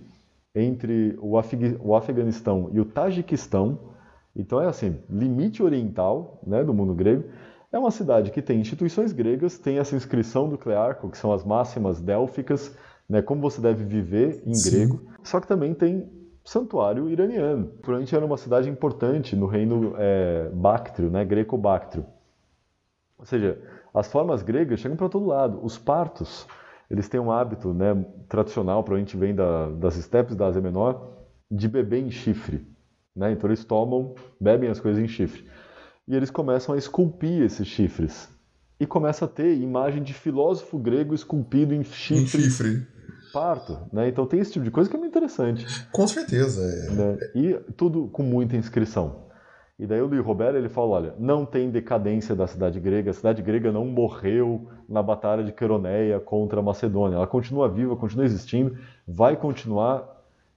entre 0.53 1.17
o, 1.19 1.37
Afeg 1.37 1.77
o 1.81 1.95
Afeganistão 1.95 2.69
e 2.71 2.79
o 2.79 2.85
Tajiquistão. 2.85 3.94
Então 4.35 4.61
é 4.61 4.67
assim, 4.67 4.99
limite 5.09 5.63
oriental 5.63 6.39
né, 6.45 6.63
do 6.63 6.73
mundo 6.73 6.93
grego. 6.93 7.23
É 7.71 7.79
uma 7.79 7.91
cidade 7.91 8.31
que 8.31 8.41
tem 8.41 8.59
instituições 8.59 9.11
gregas, 9.11 9.57
tem 9.57 9.79
essa 9.79 9.95
inscrição 9.95 10.49
do 10.49 10.57
Clearco, 10.57 11.09
que 11.09 11.17
são 11.17 11.31
as 11.31 11.43
máximas 11.43 12.01
délficas, 12.01 12.75
né, 13.07 13.21
como 13.21 13.41
você 13.41 13.61
deve 13.61 13.83
viver 13.83 14.43
em 14.45 14.53
Sim. 14.53 14.69
grego, 14.69 15.01
só 15.23 15.39
que 15.39 15.47
também 15.47 15.73
tem 15.73 16.09
santuário 16.43 17.09
iraniano. 17.09 17.67
Provavelmente 17.81 18.15
era 18.15 18.25
uma 18.25 18.37
cidade 18.37 18.69
importante 18.69 19.35
no 19.35 19.45
reino 19.45 19.93
é, 19.97 20.49
Bactrio, 20.53 21.09
né, 21.09 21.25
greco-bactrio. 21.25 22.05
Ou 23.17 23.25
seja, 23.25 23.59
as 23.93 24.07
formas 24.07 24.43
gregas 24.43 24.79
chegam 24.79 24.97
para 24.97 25.09
todo 25.09 25.25
lado. 25.25 25.59
Os 25.63 25.77
partos, 25.77 26.45
eles 26.89 27.09
têm 27.09 27.19
um 27.19 27.31
hábito 27.31 27.73
né, 27.73 28.05
tradicional, 28.27 28.83
provavelmente 28.83 29.17
vem 29.17 29.33
da, 29.33 29.69
das 29.69 29.95
estepes 29.95 30.35
da 30.35 30.47
Ásia 30.47 30.61
Menor, 30.61 31.13
de 31.49 31.67
beber 31.67 32.03
em 32.03 32.11
chifre. 32.11 32.74
Né? 33.15 33.31
Então 33.31 33.49
eles 33.49 33.63
tomam, 33.63 34.13
bebem 34.39 34.69
as 34.69 34.79
coisas 34.79 35.01
em 35.01 35.07
chifre 35.07 35.45
e 36.07 36.15
eles 36.15 36.29
começam 36.29 36.75
a 36.75 36.77
esculpir 36.77 37.41
esses 37.43 37.67
chifres. 37.67 38.29
E 38.79 38.85
começa 38.85 39.25
a 39.25 39.27
ter 39.27 39.55
imagem 39.55 40.03
de 40.03 40.13
filósofo 40.13 40.77
grego 40.77 41.15
esculpido 41.15 41.73
em 41.73 41.83
chifre. 41.83 42.41
Em 42.41 42.49
chifre. 42.49 42.87
Parto, 43.31 43.77
né? 43.91 44.07
Então 44.07 44.25
tem 44.25 44.39
esse 44.39 44.53
tipo 44.53 44.63
de 44.63 44.71
coisa 44.71 44.89
que 44.89 44.95
é 44.95 44.99
muito 44.99 45.11
interessante. 45.11 45.65
Com 45.91 46.07
certeza. 46.07 46.61
É. 46.61 46.91
Né? 46.91 47.17
E 47.35 47.53
tudo 47.75 48.07
com 48.09 48.23
muita 48.23 48.55
inscrição. 48.55 49.25
E 49.77 49.85
daí 49.85 50.01
o 50.01 50.05
Luiz 50.05 50.23
Roberto 50.23 50.55
ele 50.55 50.69
fala, 50.69 50.87
olha, 50.87 51.15
não 51.19 51.45
tem 51.45 51.69
decadência 51.69 52.33
da 52.33 52.47
cidade 52.47 52.79
grega, 52.79 53.11
a 53.11 53.13
cidade 53.13 53.41
grega 53.41 53.73
não 53.73 53.85
morreu 53.85 54.69
na 54.87 55.03
batalha 55.03 55.43
de 55.43 55.51
Queroneia 55.51 56.17
contra 56.17 56.61
a 56.61 56.63
Macedônia, 56.63 57.17
ela 57.17 57.27
continua 57.27 57.67
viva, 57.67 57.93
continua 57.97 58.23
existindo, 58.23 58.77
vai 59.05 59.35
continuar 59.35 60.14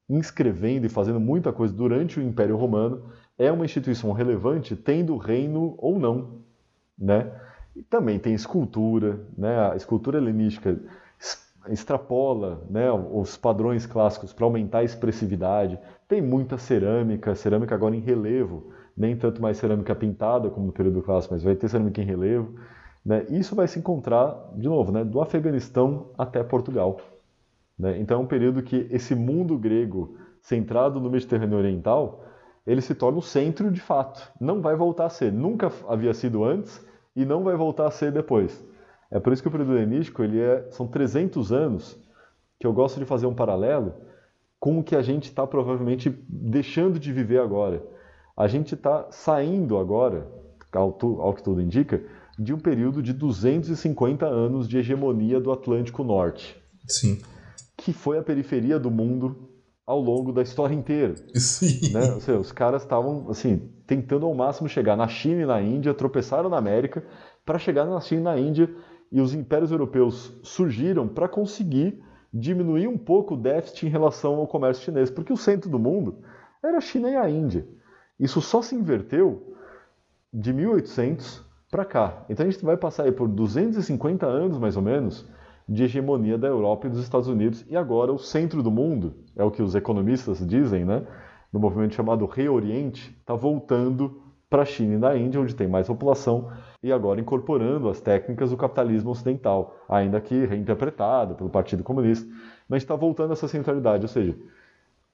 inscrevendo 0.09 0.87
e 0.87 0.89
fazendo 0.89 1.21
muita 1.21 1.53
coisa 1.53 1.75
durante 1.75 2.19
o 2.19 2.23
Império 2.23 2.57
Romano, 2.57 3.11
é 3.39 3.53
uma 3.53 3.65
instituição 3.65 4.13
relevante, 4.13 4.75
tendo 4.75 5.17
reino 5.17 5.75
ou 5.79 5.99
não, 5.99 6.39
né? 6.99 7.31
E 7.77 7.83
também 7.83 8.19
tem 8.19 8.35
escultura, 8.35 9.21
né? 9.37 9.71
A 9.71 9.77
escultura 9.77 10.19
helenística 10.19 10.81
extrapola 11.69 12.63
né, 12.71 12.91
os 12.91 13.37
padrões 13.37 13.87
clássicos 13.87 14.33
para 14.33 14.45
aumentar 14.45 14.79
a 14.79 14.85
expressividade. 14.85 15.79
Tem 16.07 16.23
muita 16.23 16.57
cerâmica, 16.57 17.35
cerâmica 17.35 17.75
agora 17.75 17.95
em 17.95 18.01
relevo, 18.01 18.73
nem 18.97 19.17
tanto 19.17 19.41
mais 19.41 19.59
cerâmica 19.59 19.95
pintada 19.95 20.51
como 20.51 20.67
no 20.67 20.73
período 20.73 21.03
clássico, 21.03 21.35
mas 21.35 21.43
vai 21.43 21.55
ter 21.55 21.69
cerâmica 21.69 22.01
em 22.01 22.05
relevo. 22.05 22.55
Né? 23.05 23.27
Isso 23.31 23.55
vai 23.55 23.69
se 23.69 23.79
encontrar, 23.79 24.51
de 24.57 24.69
novo, 24.69 24.93
né, 24.93 25.05
do 25.05 25.21
Afeganistão 25.21 26.11
até 26.17 26.43
Portugal. 26.43 26.99
Né? 27.79 27.99
Então 28.01 28.21
é 28.21 28.23
um 28.23 28.27
período 28.27 28.63
que 28.63 28.89
esse 28.91 29.15
mundo 29.15 29.57
grego 29.59 30.17
centrado 30.41 31.01
no 31.01 31.11
Mediterrâneo 31.11 31.59
Oriental 31.59 32.25
ele 32.67 32.83
se 32.83 32.95
torna 32.95 33.19
o 33.19 33.23
centro 33.23 33.71
de 33.71 33.81
fato. 33.81 34.31
Não 34.39 34.61
vai 34.61 34.77
voltar 34.77 35.07
a 35.07 35.11
ser. 35.11 35.33
Nunca 35.33 35.73
havia 35.89 36.13
sido 36.13 36.45
antes 36.45 36.85
e 37.17 37.25
não 37.25 37.43
vai 37.43 37.57
voltar 37.57 37.87
a 37.87 37.91
ser 37.91 38.13
depois. 38.13 38.63
É 39.11 39.19
por 39.19 39.33
isso 39.33 39.41
que 39.41 39.49
o 39.49 39.51
período 39.51 39.77
helenístico 39.77 40.23
ele 40.23 40.39
é, 40.39 40.67
são 40.71 40.87
300 40.87 41.51
anos 41.51 41.99
que 42.61 42.67
eu 42.67 42.73
gosto 42.73 42.99
de 42.99 43.07
fazer 43.07 43.27
um 43.27 43.35
paralelo 43.35 43.95
com 44.61 44.79
o 44.79 44.85
que 44.85 44.95
a 44.95 45.01
gente 45.01 45.25
está 45.25 45.47
provavelmente 45.47 46.11
deixando 46.29 46.99
de 46.99 47.13
viver 47.13 47.41
agora. 47.41 47.83
A 48.37 48.47
gente 48.47 48.75
está 48.75 49.07
saindo 49.11 49.79
agora, 49.79 50.27
ao, 50.73 50.99
ao 51.21 51.33
que 51.33 51.43
tudo 51.43 51.63
indica, 51.63 52.03
de 52.39 52.53
um 52.53 52.59
período 52.59 53.03
de 53.03 53.13
250 53.13 54.27
anos 54.27 54.69
de 54.69 54.79
hegemonia 54.79 55.41
do 55.41 55.51
Atlântico 55.51 56.05
Norte. 56.05 56.61
Sim. 56.87 57.21
Que 57.89 57.93
foi 57.95 58.19
a 58.19 58.23
periferia 58.23 58.79
do 58.79 58.91
mundo 58.91 59.49
ao 59.87 59.99
longo 59.99 60.31
da 60.31 60.43
história 60.43 60.75
inteira. 60.75 61.15
Sim. 61.35 61.91
Né? 61.91 62.13
Ou 62.13 62.21
seja, 62.21 62.39
os 62.39 62.53
caras 62.53 62.83
estavam 62.83 63.31
assim 63.31 63.73
tentando 63.87 64.27
ao 64.27 64.35
máximo 64.35 64.69
chegar 64.69 64.95
na 64.95 65.09
China 65.09 65.41
e 65.41 65.47
na 65.47 65.63
Índia, 65.63 65.95
tropeçaram 65.95 66.51
na 66.51 66.59
América 66.59 67.03
para 67.47 67.59
chegar 67.59 67.87
na 67.87 67.99
China 67.99 68.21
e 68.21 68.25
na 68.25 68.39
Índia 68.39 68.71
e 69.11 69.23
os 69.23 69.33
impérios 69.33 69.71
europeus 69.71 70.39
surgiram 70.43 71.09
para 71.09 71.27
conseguir 71.27 71.99
diminuir 72.31 72.89
um 72.89 72.99
pouco 72.99 73.33
o 73.33 73.39
déficit 73.39 73.87
em 73.87 73.89
relação 73.89 74.35
ao 74.35 74.47
comércio 74.47 74.85
chinês, 74.85 75.11
porque 75.11 75.33
o 75.33 75.37
centro 75.39 75.71
do 75.71 75.79
mundo 75.79 76.19
era 76.63 76.77
a 76.77 76.83
China 76.83 77.09
e 77.09 77.17
a 77.17 77.31
Índia. 77.31 77.67
Isso 78.21 78.43
só 78.43 78.61
se 78.61 78.75
inverteu 78.75 79.57
de 80.31 80.53
1800 80.53 81.43
para 81.71 81.87
cá. 81.87 82.27
Então 82.29 82.45
a 82.45 82.51
gente 82.51 82.63
vai 82.63 82.77
passar 82.77 83.05
aí 83.05 83.13
por 83.13 83.27
250 83.27 84.27
anos 84.27 84.59
mais 84.59 84.77
ou 84.77 84.83
menos 84.83 85.27
de 85.69 85.85
hegemonia 85.85 86.39
da 86.39 86.49
Europa 86.49 86.87
e 86.87 86.91
dos 86.91 87.01
Estados 87.01 87.29
Unidos, 87.29 87.65
e 87.69 87.77
agora 87.77 88.13
o 88.13 88.19
centro 88.19 88.63
do 88.63 88.71
mundo, 88.71 89.15
é 89.37 89.45
o 89.45 89.51
que 89.51 89.63
os 89.63 89.75
economistas 89.75 90.45
dizem, 90.47 90.85
né? 90.85 91.07
no 91.53 91.61
movimento 91.61 91.95
chamado 91.95 92.27
Reoriente, 92.27 93.15
está 93.21 93.35
voltando 93.35 94.23
para 94.49 94.63
a 94.63 94.65
China 94.65 94.95
e 94.95 94.99
na 94.99 95.17
Índia, 95.17 95.41
onde 95.41 95.55
tem 95.55 95.69
mais 95.69 95.87
população, 95.87 96.51
e 96.83 96.91
agora 96.91 97.21
incorporando 97.21 97.89
as 97.89 98.01
técnicas 98.01 98.51
do 98.51 98.57
capitalismo 98.57 99.11
ocidental, 99.11 99.77
ainda 99.89 100.21
que 100.21 100.47
reinterpretado 100.47 101.35
pelo 101.35 101.51
Partido 101.51 101.85
Comunista, 101.85 102.27
mas 102.67 102.83
está 102.83 102.95
voltando 102.95 103.33
essa 103.33 103.49
centralidade, 103.49 104.05
ou 104.05 104.09
seja, 104.09 104.35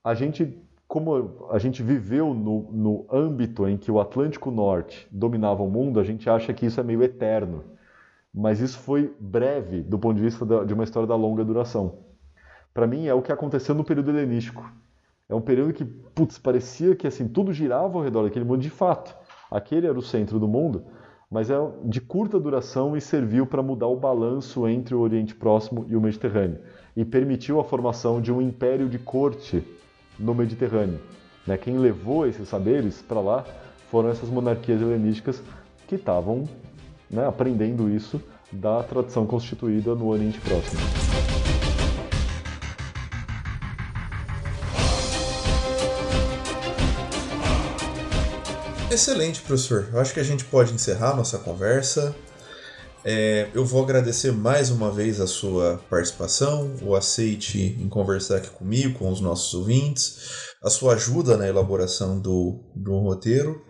a 0.04 0.14
gente, 0.14 0.56
como 0.86 1.48
a 1.50 1.58
gente 1.58 1.82
viveu 1.82 2.32
no, 2.32 2.70
no 2.70 3.06
âmbito 3.10 3.66
em 3.66 3.76
que 3.76 3.90
o 3.90 3.98
Atlântico 3.98 4.50
Norte 4.52 5.08
dominava 5.10 5.62
o 5.62 5.70
mundo, 5.70 5.98
a 5.98 6.04
gente 6.04 6.30
acha 6.30 6.52
que 6.52 6.66
isso 6.66 6.78
é 6.78 6.82
meio 6.84 7.02
eterno 7.02 7.73
mas 8.34 8.60
isso 8.60 8.78
foi 8.78 9.14
breve 9.20 9.82
do 9.82 9.98
ponto 9.98 10.16
de 10.16 10.22
vista 10.22 10.44
de 10.64 10.74
uma 10.74 10.82
história 10.82 11.06
da 11.06 11.14
longa 11.14 11.44
duração. 11.44 11.98
Para 12.72 12.86
mim 12.86 13.06
é 13.06 13.14
o 13.14 13.22
que 13.22 13.30
aconteceu 13.30 13.74
no 13.74 13.84
período 13.84 14.10
helenístico. 14.10 14.68
É 15.28 15.34
um 15.34 15.40
período 15.40 15.72
que, 15.72 15.84
putz, 15.84 16.36
parecia 16.36 16.96
que 16.96 17.06
assim 17.06 17.28
tudo 17.28 17.52
girava 17.52 17.96
ao 17.96 18.02
redor 18.02 18.24
daquele 18.24 18.44
mundo 18.44 18.60
de 18.60 18.70
fato. 18.70 19.16
Aquele 19.50 19.86
era 19.86 19.96
o 19.96 20.02
centro 20.02 20.40
do 20.40 20.48
mundo, 20.48 20.84
mas 21.30 21.48
é 21.48 21.54
de 21.84 22.00
curta 22.00 22.40
duração 22.40 22.96
e 22.96 23.00
serviu 23.00 23.46
para 23.46 23.62
mudar 23.62 23.86
o 23.86 23.96
balanço 23.96 24.66
entre 24.66 24.94
o 24.94 25.00
Oriente 25.00 25.34
Próximo 25.34 25.86
e 25.88 25.94
o 25.94 26.00
Mediterrâneo 26.00 26.58
e 26.96 27.04
permitiu 27.04 27.60
a 27.60 27.64
formação 27.64 28.20
de 28.20 28.32
um 28.32 28.42
império 28.42 28.88
de 28.88 28.98
corte 28.98 29.64
no 30.18 30.34
Mediterrâneo. 30.34 31.00
Né? 31.46 31.56
Quem 31.56 31.78
levou 31.78 32.26
esses 32.26 32.48
saberes 32.48 33.00
para 33.02 33.20
lá 33.20 33.44
foram 33.90 34.08
essas 34.08 34.28
monarquias 34.28 34.80
helenísticas 34.80 35.42
que 35.86 35.94
estavam 35.94 36.44
né, 37.14 37.26
aprendendo 37.26 37.88
isso 37.88 38.20
da 38.50 38.82
tradição 38.82 39.24
constituída 39.24 39.94
no 39.94 40.08
Oriente 40.08 40.40
Próximo. 40.40 40.80
Excelente, 48.90 49.40
professor. 49.40 49.88
Eu 49.92 50.00
acho 50.00 50.12
que 50.12 50.20
a 50.20 50.24
gente 50.24 50.44
pode 50.44 50.72
encerrar 50.72 51.16
nossa 51.16 51.38
conversa. 51.38 52.14
É, 53.04 53.48
eu 53.52 53.64
vou 53.64 53.82
agradecer 53.82 54.32
mais 54.32 54.70
uma 54.70 54.90
vez 54.90 55.20
a 55.20 55.26
sua 55.26 55.80
participação, 55.90 56.74
o 56.80 56.94
aceite 56.94 57.76
em 57.78 57.88
conversar 57.88 58.36
aqui 58.36 58.50
comigo, 58.50 58.98
com 58.98 59.10
os 59.10 59.20
nossos 59.20 59.52
ouvintes, 59.52 60.54
a 60.62 60.70
sua 60.70 60.94
ajuda 60.94 61.36
na 61.36 61.46
elaboração 61.46 62.18
do, 62.18 62.60
do 62.74 62.98
roteiro. 62.98 63.62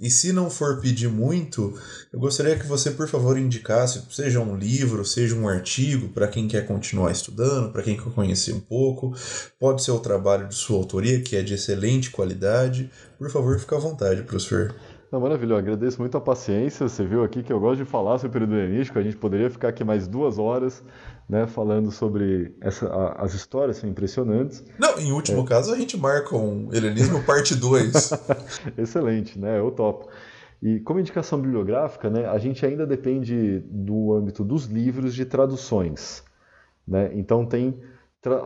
E 0.00 0.08
se 0.08 0.32
não 0.32 0.48
for 0.48 0.80
pedir 0.80 1.08
muito, 1.08 1.76
eu 2.12 2.20
gostaria 2.20 2.56
que 2.56 2.66
você, 2.66 2.92
por 2.92 3.08
favor, 3.08 3.36
indicasse, 3.36 4.00
seja 4.10 4.38
um 4.38 4.56
livro, 4.56 5.04
seja 5.04 5.34
um 5.34 5.48
artigo, 5.48 6.08
para 6.10 6.28
quem 6.28 6.46
quer 6.46 6.66
continuar 6.66 7.10
estudando, 7.10 7.72
para 7.72 7.82
quem 7.82 7.96
quer 7.96 8.12
conhecer 8.12 8.52
um 8.52 8.60
pouco. 8.60 9.12
Pode 9.58 9.82
ser 9.82 9.90
o 9.90 9.98
trabalho 9.98 10.46
de 10.46 10.54
sua 10.54 10.76
autoria, 10.76 11.20
que 11.20 11.34
é 11.34 11.42
de 11.42 11.54
excelente 11.54 12.12
qualidade. 12.12 12.88
Por 13.18 13.28
favor, 13.28 13.58
fique 13.58 13.74
à 13.74 13.78
vontade, 13.78 14.22
professor. 14.22 14.72
Não, 15.10 15.18
maravilha, 15.18 15.54
eu 15.54 15.56
agradeço 15.56 15.98
muito 15.98 16.16
a 16.16 16.20
paciência. 16.20 16.88
Você 16.88 17.04
viu 17.04 17.24
aqui 17.24 17.42
que 17.42 17.52
eu 17.52 17.58
gosto 17.58 17.82
de 17.82 17.90
falar 17.90 18.18
sobre 18.18 18.28
o 18.28 18.32
período 18.32 18.54
helenístico. 18.56 18.98
A 18.98 19.02
gente 19.02 19.16
poderia 19.16 19.50
ficar 19.50 19.68
aqui 19.68 19.82
mais 19.82 20.06
duas 20.06 20.38
horas 20.38 20.84
né, 21.28 21.46
falando 21.46 21.90
sobre 21.90 22.56
essa, 22.60 22.88
a, 22.88 23.22
as 23.22 23.34
histórias, 23.34 23.76
são 23.76 23.90
impressionantes. 23.90 24.64
Não, 24.78 24.98
em 24.98 25.12
último 25.12 25.42
é. 25.42 25.44
caso, 25.44 25.72
a 25.72 25.76
gente 25.76 25.96
marca 25.96 26.34
um 26.34 26.70
helenismo 26.72 27.22
parte 27.22 27.54
2. 27.54 28.12
Excelente, 28.78 29.38
né? 29.38 29.58
Eu 29.58 29.70
topo. 29.70 30.08
E 30.62 30.80
como 30.80 30.98
indicação 30.98 31.40
bibliográfica, 31.40 32.10
né, 32.10 32.26
a 32.26 32.38
gente 32.38 32.64
ainda 32.64 32.86
depende 32.86 33.60
do 33.70 34.12
âmbito 34.14 34.42
dos 34.42 34.64
livros 34.64 35.14
de 35.14 35.24
traduções. 35.24 36.24
Né? 36.86 37.10
Então 37.14 37.44
tem 37.44 37.78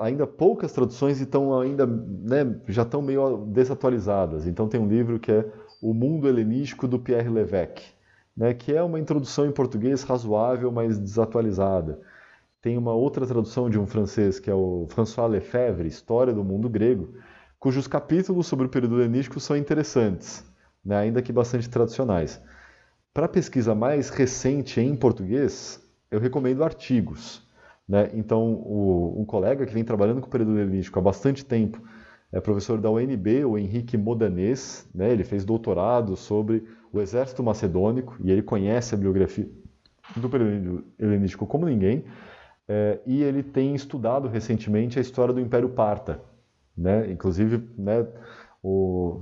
ainda 0.00 0.26
poucas 0.26 0.72
traduções 0.72 1.20
e 1.20 1.22
estão 1.22 1.58
ainda 1.58 1.86
né, 1.86 2.60
já 2.68 2.82
estão 2.82 3.00
meio 3.00 3.46
desatualizadas. 3.46 4.46
Então 4.46 4.68
tem 4.68 4.78
um 4.78 4.88
livro 4.88 5.18
que 5.18 5.32
é 5.32 5.46
o 5.80 5.94
Mundo 5.94 6.28
Helenístico 6.28 6.86
do 6.86 6.98
Pierre 6.98 7.30
Levesque, 7.30 7.84
né, 8.36 8.52
que 8.52 8.74
é 8.74 8.82
uma 8.82 9.00
introdução 9.00 9.46
em 9.46 9.52
português 9.52 10.02
razoável, 10.02 10.70
mas 10.70 10.98
desatualizada. 10.98 11.98
Tem 12.62 12.78
uma 12.78 12.94
outra 12.94 13.26
tradução 13.26 13.68
de 13.68 13.76
um 13.76 13.88
francês, 13.88 14.38
que 14.38 14.48
é 14.48 14.54
o 14.54 14.86
François 14.88 15.28
Lefebvre, 15.28 15.88
História 15.88 16.32
do 16.32 16.44
Mundo 16.44 16.68
Grego, 16.68 17.12
cujos 17.58 17.88
capítulos 17.88 18.46
sobre 18.46 18.66
o 18.66 18.68
período 18.68 19.00
helenístico 19.00 19.40
são 19.40 19.56
interessantes, 19.56 20.44
né, 20.84 20.96
ainda 20.96 21.20
que 21.20 21.32
bastante 21.32 21.68
tradicionais. 21.68 22.40
Para 23.12 23.26
pesquisa 23.26 23.74
mais 23.74 24.10
recente 24.10 24.80
em 24.80 24.94
português, 24.94 25.82
eu 26.08 26.20
recomendo 26.20 26.62
artigos. 26.62 27.42
Né? 27.88 28.10
Então, 28.14 28.52
o, 28.52 29.20
um 29.20 29.24
colega 29.24 29.66
que 29.66 29.74
vem 29.74 29.82
trabalhando 29.82 30.20
com 30.20 30.28
o 30.28 30.30
período 30.30 30.56
helenístico 30.56 31.00
há 31.00 31.02
bastante 31.02 31.44
tempo 31.44 31.82
é 32.30 32.40
professor 32.40 32.80
da 32.80 32.88
UNB, 32.88 33.44
o 33.44 33.58
Henrique 33.58 33.96
Modanês, 33.96 34.88
né? 34.94 35.10
ele 35.10 35.24
fez 35.24 35.44
doutorado 35.44 36.16
sobre 36.16 36.62
o 36.92 37.00
exército 37.00 37.42
macedônico 37.42 38.16
e 38.22 38.30
ele 38.30 38.40
conhece 38.40 38.94
a 38.94 38.98
biografia 38.98 39.50
do 40.16 40.28
período 40.30 40.84
helenístico 40.96 41.44
como 41.44 41.66
ninguém, 41.66 42.04
é, 42.68 43.00
e 43.06 43.22
ele 43.22 43.42
tem 43.42 43.74
estudado 43.74 44.28
recentemente 44.28 44.98
a 44.98 45.02
história 45.02 45.34
do 45.34 45.40
Império 45.40 45.68
Parta, 45.68 46.20
né? 46.76 47.10
inclusive 47.10 47.68
né, 47.76 48.06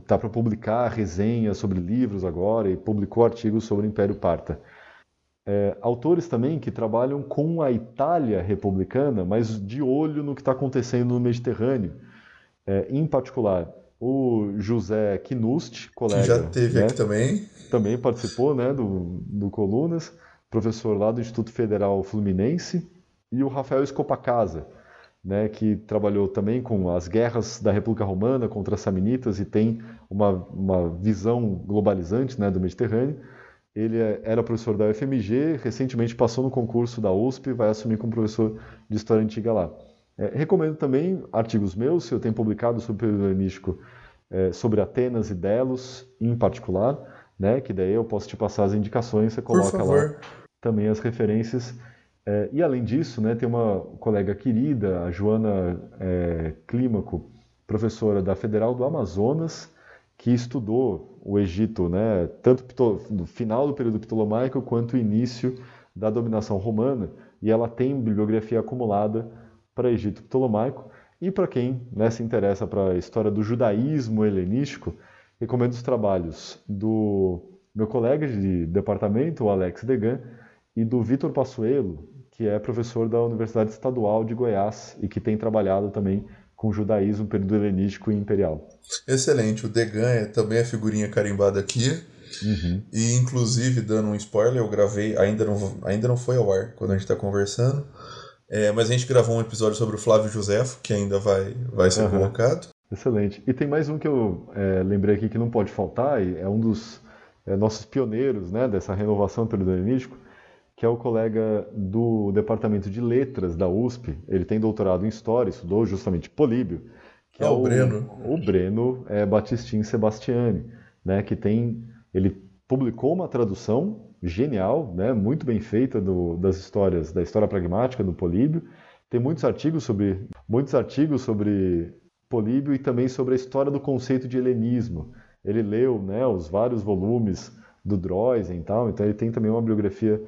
está 0.02 0.18
para 0.18 0.28
publicar 0.28 0.88
resenhas 0.88 1.56
sobre 1.56 1.80
livros 1.80 2.24
agora 2.24 2.70
e 2.70 2.76
publicou 2.76 3.24
artigos 3.24 3.64
sobre 3.64 3.86
o 3.86 3.88
Império 3.88 4.14
Parta. 4.14 4.60
É, 5.46 5.76
autores 5.80 6.28
também 6.28 6.58
que 6.58 6.70
trabalham 6.70 7.22
com 7.22 7.62
a 7.62 7.72
Itália 7.72 8.42
republicana, 8.42 9.24
mas 9.24 9.64
de 9.66 9.82
olho 9.82 10.22
no 10.22 10.34
que 10.34 10.42
está 10.42 10.52
acontecendo 10.52 11.14
no 11.14 11.20
Mediterrâneo 11.20 11.92
é, 12.66 12.86
em 12.90 13.06
particular, 13.06 13.68
o 13.98 14.52
José 14.58 15.18
Knust, 15.18 15.90
colega. 15.94 16.22
Que 16.22 16.28
já 16.28 16.42
teve 16.42 16.78
né, 16.78 16.84
aqui 16.84 16.94
também. 16.94 17.48
Também 17.70 17.98
participou 17.98 18.54
né, 18.54 18.72
do, 18.72 19.20
do 19.26 19.50
Colunas, 19.50 20.12
professor 20.50 20.96
lá 20.96 21.10
do 21.10 21.20
Instituto 21.20 21.50
Federal 21.50 22.02
Fluminense, 22.02 22.88
e 23.30 23.42
o 23.44 23.48
Rafael 23.48 23.82
Escopacasa, 23.82 24.66
né, 25.24 25.48
que 25.48 25.76
trabalhou 25.76 26.26
também 26.28 26.62
com 26.62 26.90
as 26.90 27.06
guerras 27.06 27.60
da 27.60 27.70
República 27.70 28.04
Romana 28.04 28.48
contra 28.48 28.74
as 28.74 28.80
Samnitas 28.80 29.38
e 29.38 29.44
tem 29.44 29.80
uma, 30.08 30.30
uma 30.30 30.88
visão 30.88 31.54
globalizante 31.54 32.40
né, 32.40 32.50
do 32.50 32.58
Mediterrâneo. 32.58 33.20
Ele 33.74 33.98
é, 33.98 34.20
era 34.24 34.42
professor 34.42 34.76
da 34.76 34.86
UFMG, 34.86 35.60
recentemente 35.62 36.16
passou 36.16 36.42
no 36.42 36.50
concurso 36.50 37.00
da 37.00 37.12
USP 37.12 37.50
e 37.50 37.52
vai 37.52 37.68
assumir 37.68 37.98
como 37.98 38.12
professor 38.12 38.58
de 38.88 38.96
História 38.96 39.22
Antiga 39.22 39.52
lá. 39.52 39.70
É, 40.18 40.32
recomendo 40.34 40.76
também 40.76 41.22
artigos 41.32 41.74
meus, 41.74 42.10
eu 42.10 42.18
tenho 42.18 42.34
publicado 42.34 42.80
sobre 42.80 43.06
o 43.06 43.08
período 43.08 43.26
helenístico, 43.26 43.78
é, 44.30 44.52
sobre 44.52 44.80
Atenas 44.80 45.30
e 45.30 45.34
Delos 45.34 46.06
em 46.20 46.36
particular, 46.36 46.98
né, 47.38 47.60
que 47.60 47.72
daí 47.72 47.92
eu 47.92 48.04
posso 48.04 48.28
te 48.28 48.36
passar 48.36 48.64
as 48.64 48.74
indicações, 48.74 49.32
você 49.32 49.42
coloca 49.42 49.82
lá 49.82 50.14
também 50.60 50.88
as 50.88 50.98
referências. 50.98 51.74
É, 52.30 52.48
e 52.52 52.62
além 52.62 52.84
disso, 52.84 53.20
né, 53.20 53.34
tem 53.34 53.48
uma 53.48 53.80
colega 53.98 54.36
querida, 54.36 55.02
a 55.02 55.10
Joana 55.10 55.80
é, 55.98 56.54
Clímaco, 56.64 57.28
professora 57.66 58.22
da 58.22 58.36
Federal 58.36 58.72
do 58.72 58.84
Amazonas, 58.84 59.74
que 60.16 60.30
estudou 60.32 61.18
o 61.24 61.40
Egito, 61.40 61.88
né, 61.88 62.28
tanto 62.40 63.00
no 63.10 63.26
final 63.26 63.66
do 63.66 63.74
período 63.74 63.98
ptolomaico 63.98 64.62
quanto 64.62 64.92
o 64.92 64.96
início 64.96 65.56
da 65.94 66.08
dominação 66.08 66.56
romana, 66.56 67.10
e 67.42 67.50
ela 67.50 67.68
tem 67.68 68.00
bibliografia 68.00 68.60
acumulada 68.60 69.28
para 69.74 69.90
Egito 69.90 70.22
Ptolomaico. 70.22 70.88
E 71.20 71.32
para 71.32 71.48
quem 71.48 71.80
né, 71.92 72.10
se 72.10 72.22
interessa 72.22 72.64
para 72.64 72.92
a 72.92 72.96
história 72.96 73.30
do 73.30 73.42
judaísmo 73.42 74.24
helenístico, 74.24 74.94
recomendo 75.40 75.72
os 75.72 75.82
trabalhos 75.82 76.62
do 76.68 77.42
meu 77.74 77.88
colega 77.88 78.28
de 78.28 78.66
departamento, 78.66 79.44
o 79.44 79.50
Alex 79.50 79.82
Degan, 79.82 80.20
e 80.76 80.84
do 80.84 81.02
Vitor 81.02 81.32
Passuelo, 81.32 82.08
que 82.40 82.48
é 82.48 82.58
professor 82.58 83.06
da 83.06 83.20
Universidade 83.20 83.68
Estadual 83.68 84.24
de 84.24 84.32
Goiás 84.32 84.96
e 85.02 85.06
que 85.06 85.20
tem 85.20 85.36
trabalhado 85.36 85.90
também 85.90 86.24
com 86.56 86.72
judaísmo, 86.72 87.26
período 87.26 87.54
helenístico 87.54 88.10
e 88.10 88.14
imperial. 88.16 88.66
Excelente. 89.06 89.66
O 89.66 89.68
Degan 89.68 90.08
é 90.08 90.24
também 90.24 90.58
a 90.58 90.64
figurinha 90.64 91.06
carimbada 91.10 91.60
aqui. 91.60 92.02
Uhum. 92.42 92.82
E 92.90 93.12
inclusive, 93.16 93.82
dando 93.82 94.08
um 94.08 94.14
spoiler, 94.14 94.56
eu 94.56 94.70
gravei, 94.70 95.18
ainda 95.18 95.44
não, 95.44 95.76
ainda 95.82 96.08
não 96.08 96.16
foi 96.16 96.38
ao 96.38 96.50
ar 96.50 96.72
quando 96.76 96.92
a 96.92 96.94
gente 96.94 97.02
está 97.02 97.14
conversando, 97.14 97.86
é, 98.48 98.72
mas 98.72 98.88
a 98.88 98.92
gente 98.94 99.06
gravou 99.06 99.36
um 99.36 99.42
episódio 99.42 99.76
sobre 99.76 99.96
o 99.96 99.98
Flávio 99.98 100.30
Josefo, 100.30 100.80
que 100.82 100.94
ainda 100.94 101.18
vai, 101.18 101.54
vai 101.70 101.90
ser 101.90 102.04
uhum. 102.04 102.10
colocado. 102.10 102.68
Excelente. 102.90 103.42
E 103.46 103.52
tem 103.52 103.68
mais 103.68 103.90
um 103.90 103.98
que 103.98 104.08
eu 104.08 104.48
é, 104.54 104.82
lembrei 104.82 105.16
aqui 105.16 105.28
que 105.28 105.36
não 105.36 105.50
pode 105.50 105.70
faltar, 105.70 106.22
e 106.22 106.38
é 106.38 106.48
um 106.48 106.58
dos 106.58 107.02
é, 107.46 107.54
nossos 107.54 107.84
pioneiros 107.84 108.50
né, 108.50 108.66
dessa 108.66 108.94
renovação 108.94 109.44
do 109.44 109.50
período 109.50 109.72
helenístico, 109.72 110.16
que 110.80 110.86
é 110.86 110.88
o 110.88 110.96
colega 110.96 111.68
do 111.74 112.32
Departamento 112.32 112.88
de 112.88 113.02
Letras 113.02 113.54
da 113.54 113.68
USP. 113.68 114.16
Ele 114.26 114.46
tem 114.46 114.58
doutorado 114.58 115.04
em 115.04 115.10
História, 115.10 115.50
estudou 115.50 115.84
justamente 115.84 116.30
Políbio. 116.30 116.80
Que 117.32 117.42
é, 117.42 117.46
é 117.46 117.50
o, 117.50 117.58
o 117.58 117.62
Breno. 117.64 118.10
O 118.24 118.38
Breno 118.38 119.04
é, 119.06 119.26
Batistin 119.26 119.82
Sebastiani, 119.82 120.64
né, 121.04 121.22
que 121.22 121.36
tem... 121.36 121.84
Ele 122.14 122.42
publicou 122.66 123.12
uma 123.12 123.28
tradução 123.28 124.06
genial, 124.22 124.94
né, 124.96 125.12
muito 125.12 125.44
bem 125.44 125.60
feita 125.60 126.00
do, 126.00 126.38
das 126.38 126.56
histórias, 126.56 127.12
da 127.12 127.20
história 127.20 127.46
pragmática 127.46 128.02
do 128.02 128.14
Políbio. 128.14 128.62
Tem 129.10 129.20
muitos 129.20 129.44
artigos 129.44 129.84
sobre 129.84 130.28
muitos 130.48 130.74
artigos 130.74 131.20
sobre 131.20 131.92
Políbio 132.26 132.72
e 132.72 132.78
também 132.78 133.06
sobre 133.06 133.34
a 133.34 133.36
história 133.36 133.70
do 133.70 133.80
conceito 133.80 134.26
de 134.26 134.38
helenismo. 134.38 135.12
Ele 135.44 135.60
leu, 135.60 136.00
né, 136.00 136.26
os 136.26 136.48
vários 136.48 136.82
volumes 136.82 137.54
do 137.84 137.98
Droysen 137.98 138.60
e 138.60 138.62
tal, 138.62 138.88
então 138.88 139.04
ele 139.04 139.14
tem 139.14 139.30
também 139.30 139.50
uma 139.50 139.60
biografia 139.60 140.18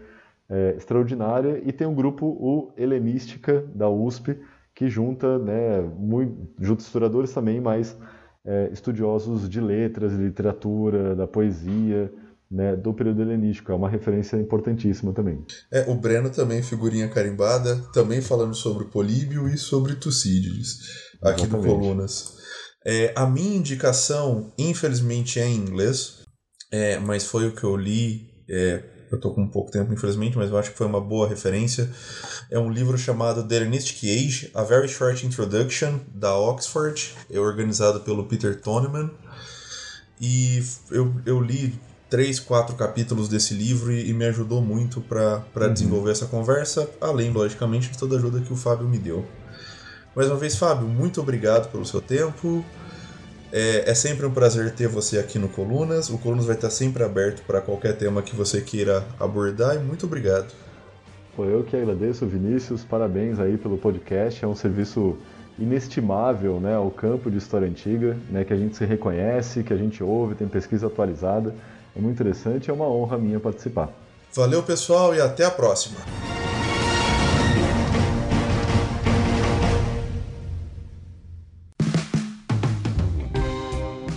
é, 0.52 0.74
extraordinária 0.76 1.62
e 1.64 1.72
tem 1.72 1.86
um 1.86 1.94
grupo 1.94 2.26
o 2.26 2.74
Helenística 2.76 3.64
da 3.74 3.88
USP 3.88 4.38
que 4.74 4.88
junta, 4.88 5.38
né, 5.38 5.80
muito, 5.80 6.46
junta 6.60 6.82
historiadores 6.82 7.32
também, 7.32 7.60
mas 7.60 7.96
é, 8.44 8.68
estudiosos 8.70 9.48
de 9.48 9.60
letras, 9.60 10.12
de 10.12 10.22
literatura, 10.22 11.14
da 11.14 11.26
poesia, 11.26 12.12
né, 12.50 12.76
do 12.76 12.92
período 12.92 13.22
helenístico. 13.22 13.72
É 13.72 13.74
uma 13.74 13.88
referência 13.88 14.36
importantíssima 14.36 15.12
também. 15.12 15.42
É, 15.72 15.90
o 15.90 15.94
Breno 15.94 16.28
também, 16.28 16.62
figurinha 16.62 17.08
carimbada, 17.08 17.76
também 17.92 18.20
falando 18.20 18.54
sobre 18.54 18.84
Políbio 18.86 19.48
e 19.48 19.56
sobre 19.56 19.94
Tucídides, 19.94 20.80
aqui 21.22 21.42
Exatamente. 21.42 21.68
no 21.68 21.78
Colunas. 21.78 22.36
É, 22.84 23.12
a 23.16 23.26
minha 23.26 23.56
indicação, 23.56 24.52
infelizmente, 24.58 25.40
é 25.40 25.46
em 25.46 25.56
inglês, 25.56 26.22
é, 26.70 26.98
mas 26.98 27.24
foi 27.24 27.46
o 27.46 27.54
que 27.54 27.64
eu 27.64 27.76
li 27.76 28.28
é, 28.50 28.82
eu 29.14 29.20
tô 29.20 29.30
com 29.30 29.42
um 29.42 29.48
pouco 29.48 29.70
tempo, 29.70 29.92
infelizmente, 29.92 30.36
mas 30.36 30.50
eu 30.50 30.58
acho 30.58 30.70
que 30.70 30.76
foi 30.76 30.86
uma 30.86 31.00
boa 31.00 31.28
referência. 31.28 31.90
É 32.50 32.58
um 32.58 32.70
livro 32.70 32.96
chamado 32.96 33.46
The 33.46 33.56
Hellenistic 33.56 34.04
Age, 34.04 34.50
A 34.54 34.62
Very 34.62 34.88
Short 34.88 35.26
Introduction, 35.26 35.98
da 36.14 36.36
Oxford, 36.36 37.14
é 37.30 37.38
organizado 37.38 38.00
pelo 38.00 38.24
Peter 38.24 38.60
Toneman. 38.60 39.10
E 40.20 40.62
eu, 40.90 41.14
eu 41.26 41.40
li 41.40 41.78
três, 42.08 42.38
quatro 42.38 42.76
capítulos 42.76 43.28
desse 43.28 43.54
livro 43.54 43.90
e, 43.90 44.10
e 44.10 44.12
me 44.12 44.26
ajudou 44.26 44.60
muito 44.60 45.00
para 45.00 45.42
uhum. 45.56 45.72
desenvolver 45.72 46.10
essa 46.10 46.26
conversa, 46.26 46.88
além, 47.00 47.32
logicamente, 47.32 47.90
de 47.90 47.98
toda 47.98 48.16
a 48.16 48.18
ajuda 48.18 48.40
que 48.40 48.52
o 48.52 48.56
Fábio 48.56 48.88
me 48.88 48.98
deu. 48.98 49.26
Mais 50.14 50.28
uma 50.28 50.36
vez, 50.36 50.56
Fábio, 50.56 50.86
muito 50.86 51.20
obrigado 51.22 51.70
pelo 51.70 51.86
seu 51.86 52.00
tempo. 52.00 52.62
É, 53.52 53.90
é, 53.90 53.94
sempre 53.94 54.24
um 54.24 54.30
prazer 54.30 54.72
ter 54.72 54.88
você 54.88 55.18
aqui 55.18 55.38
no 55.38 55.46
Colunas. 55.46 56.08
O 56.08 56.16
Colunas 56.16 56.46
vai 56.46 56.54
estar 56.56 56.70
sempre 56.70 57.04
aberto 57.04 57.42
para 57.42 57.60
qualquer 57.60 57.94
tema 57.98 58.22
que 58.22 58.34
você 58.34 58.62
queira 58.62 59.04
abordar 59.20 59.76
e 59.76 59.78
muito 59.78 60.06
obrigado. 60.06 60.50
Foi 61.36 61.52
eu 61.52 61.62
que 61.62 61.76
agradeço, 61.76 62.26
Vinícius. 62.26 62.82
Parabéns 62.82 63.38
aí 63.38 63.58
pelo 63.58 63.76
podcast. 63.76 64.42
É 64.42 64.48
um 64.48 64.54
serviço 64.54 65.18
inestimável 65.58 66.58
né, 66.58 66.74
ao 66.74 66.90
campo 66.90 67.30
de 67.30 67.36
história 67.36 67.68
antiga, 67.68 68.16
né, 68.30 68.42
que 68.42 68.54
a 68.54 68.56
gente 68.56 68.74
se 68.74 68.86
reconhece, 68.86 69.62
que 69.62 69.72
a 69.72 69.76
gente 69.76 70.02
ouve, 70.02 70.34
tem 70.34 70.48
pesquisa 70.48 70.86
atualizada. 70.86 71.54
É 71.94 72.00
muito 72.00 72.14
interessante, 72.14 72.70
é 72.70 72.72
uma 72.72 72.88
honra 72.88 73.18
minha 73.18 73.38
participar. 73.38 73.90
Valeu, 74.34 74.62
pessoal, 74.62 75.14
e 75.14 75.20
até 75.20 75.44
a 75.44 75.50
próxima. 75.50 75.98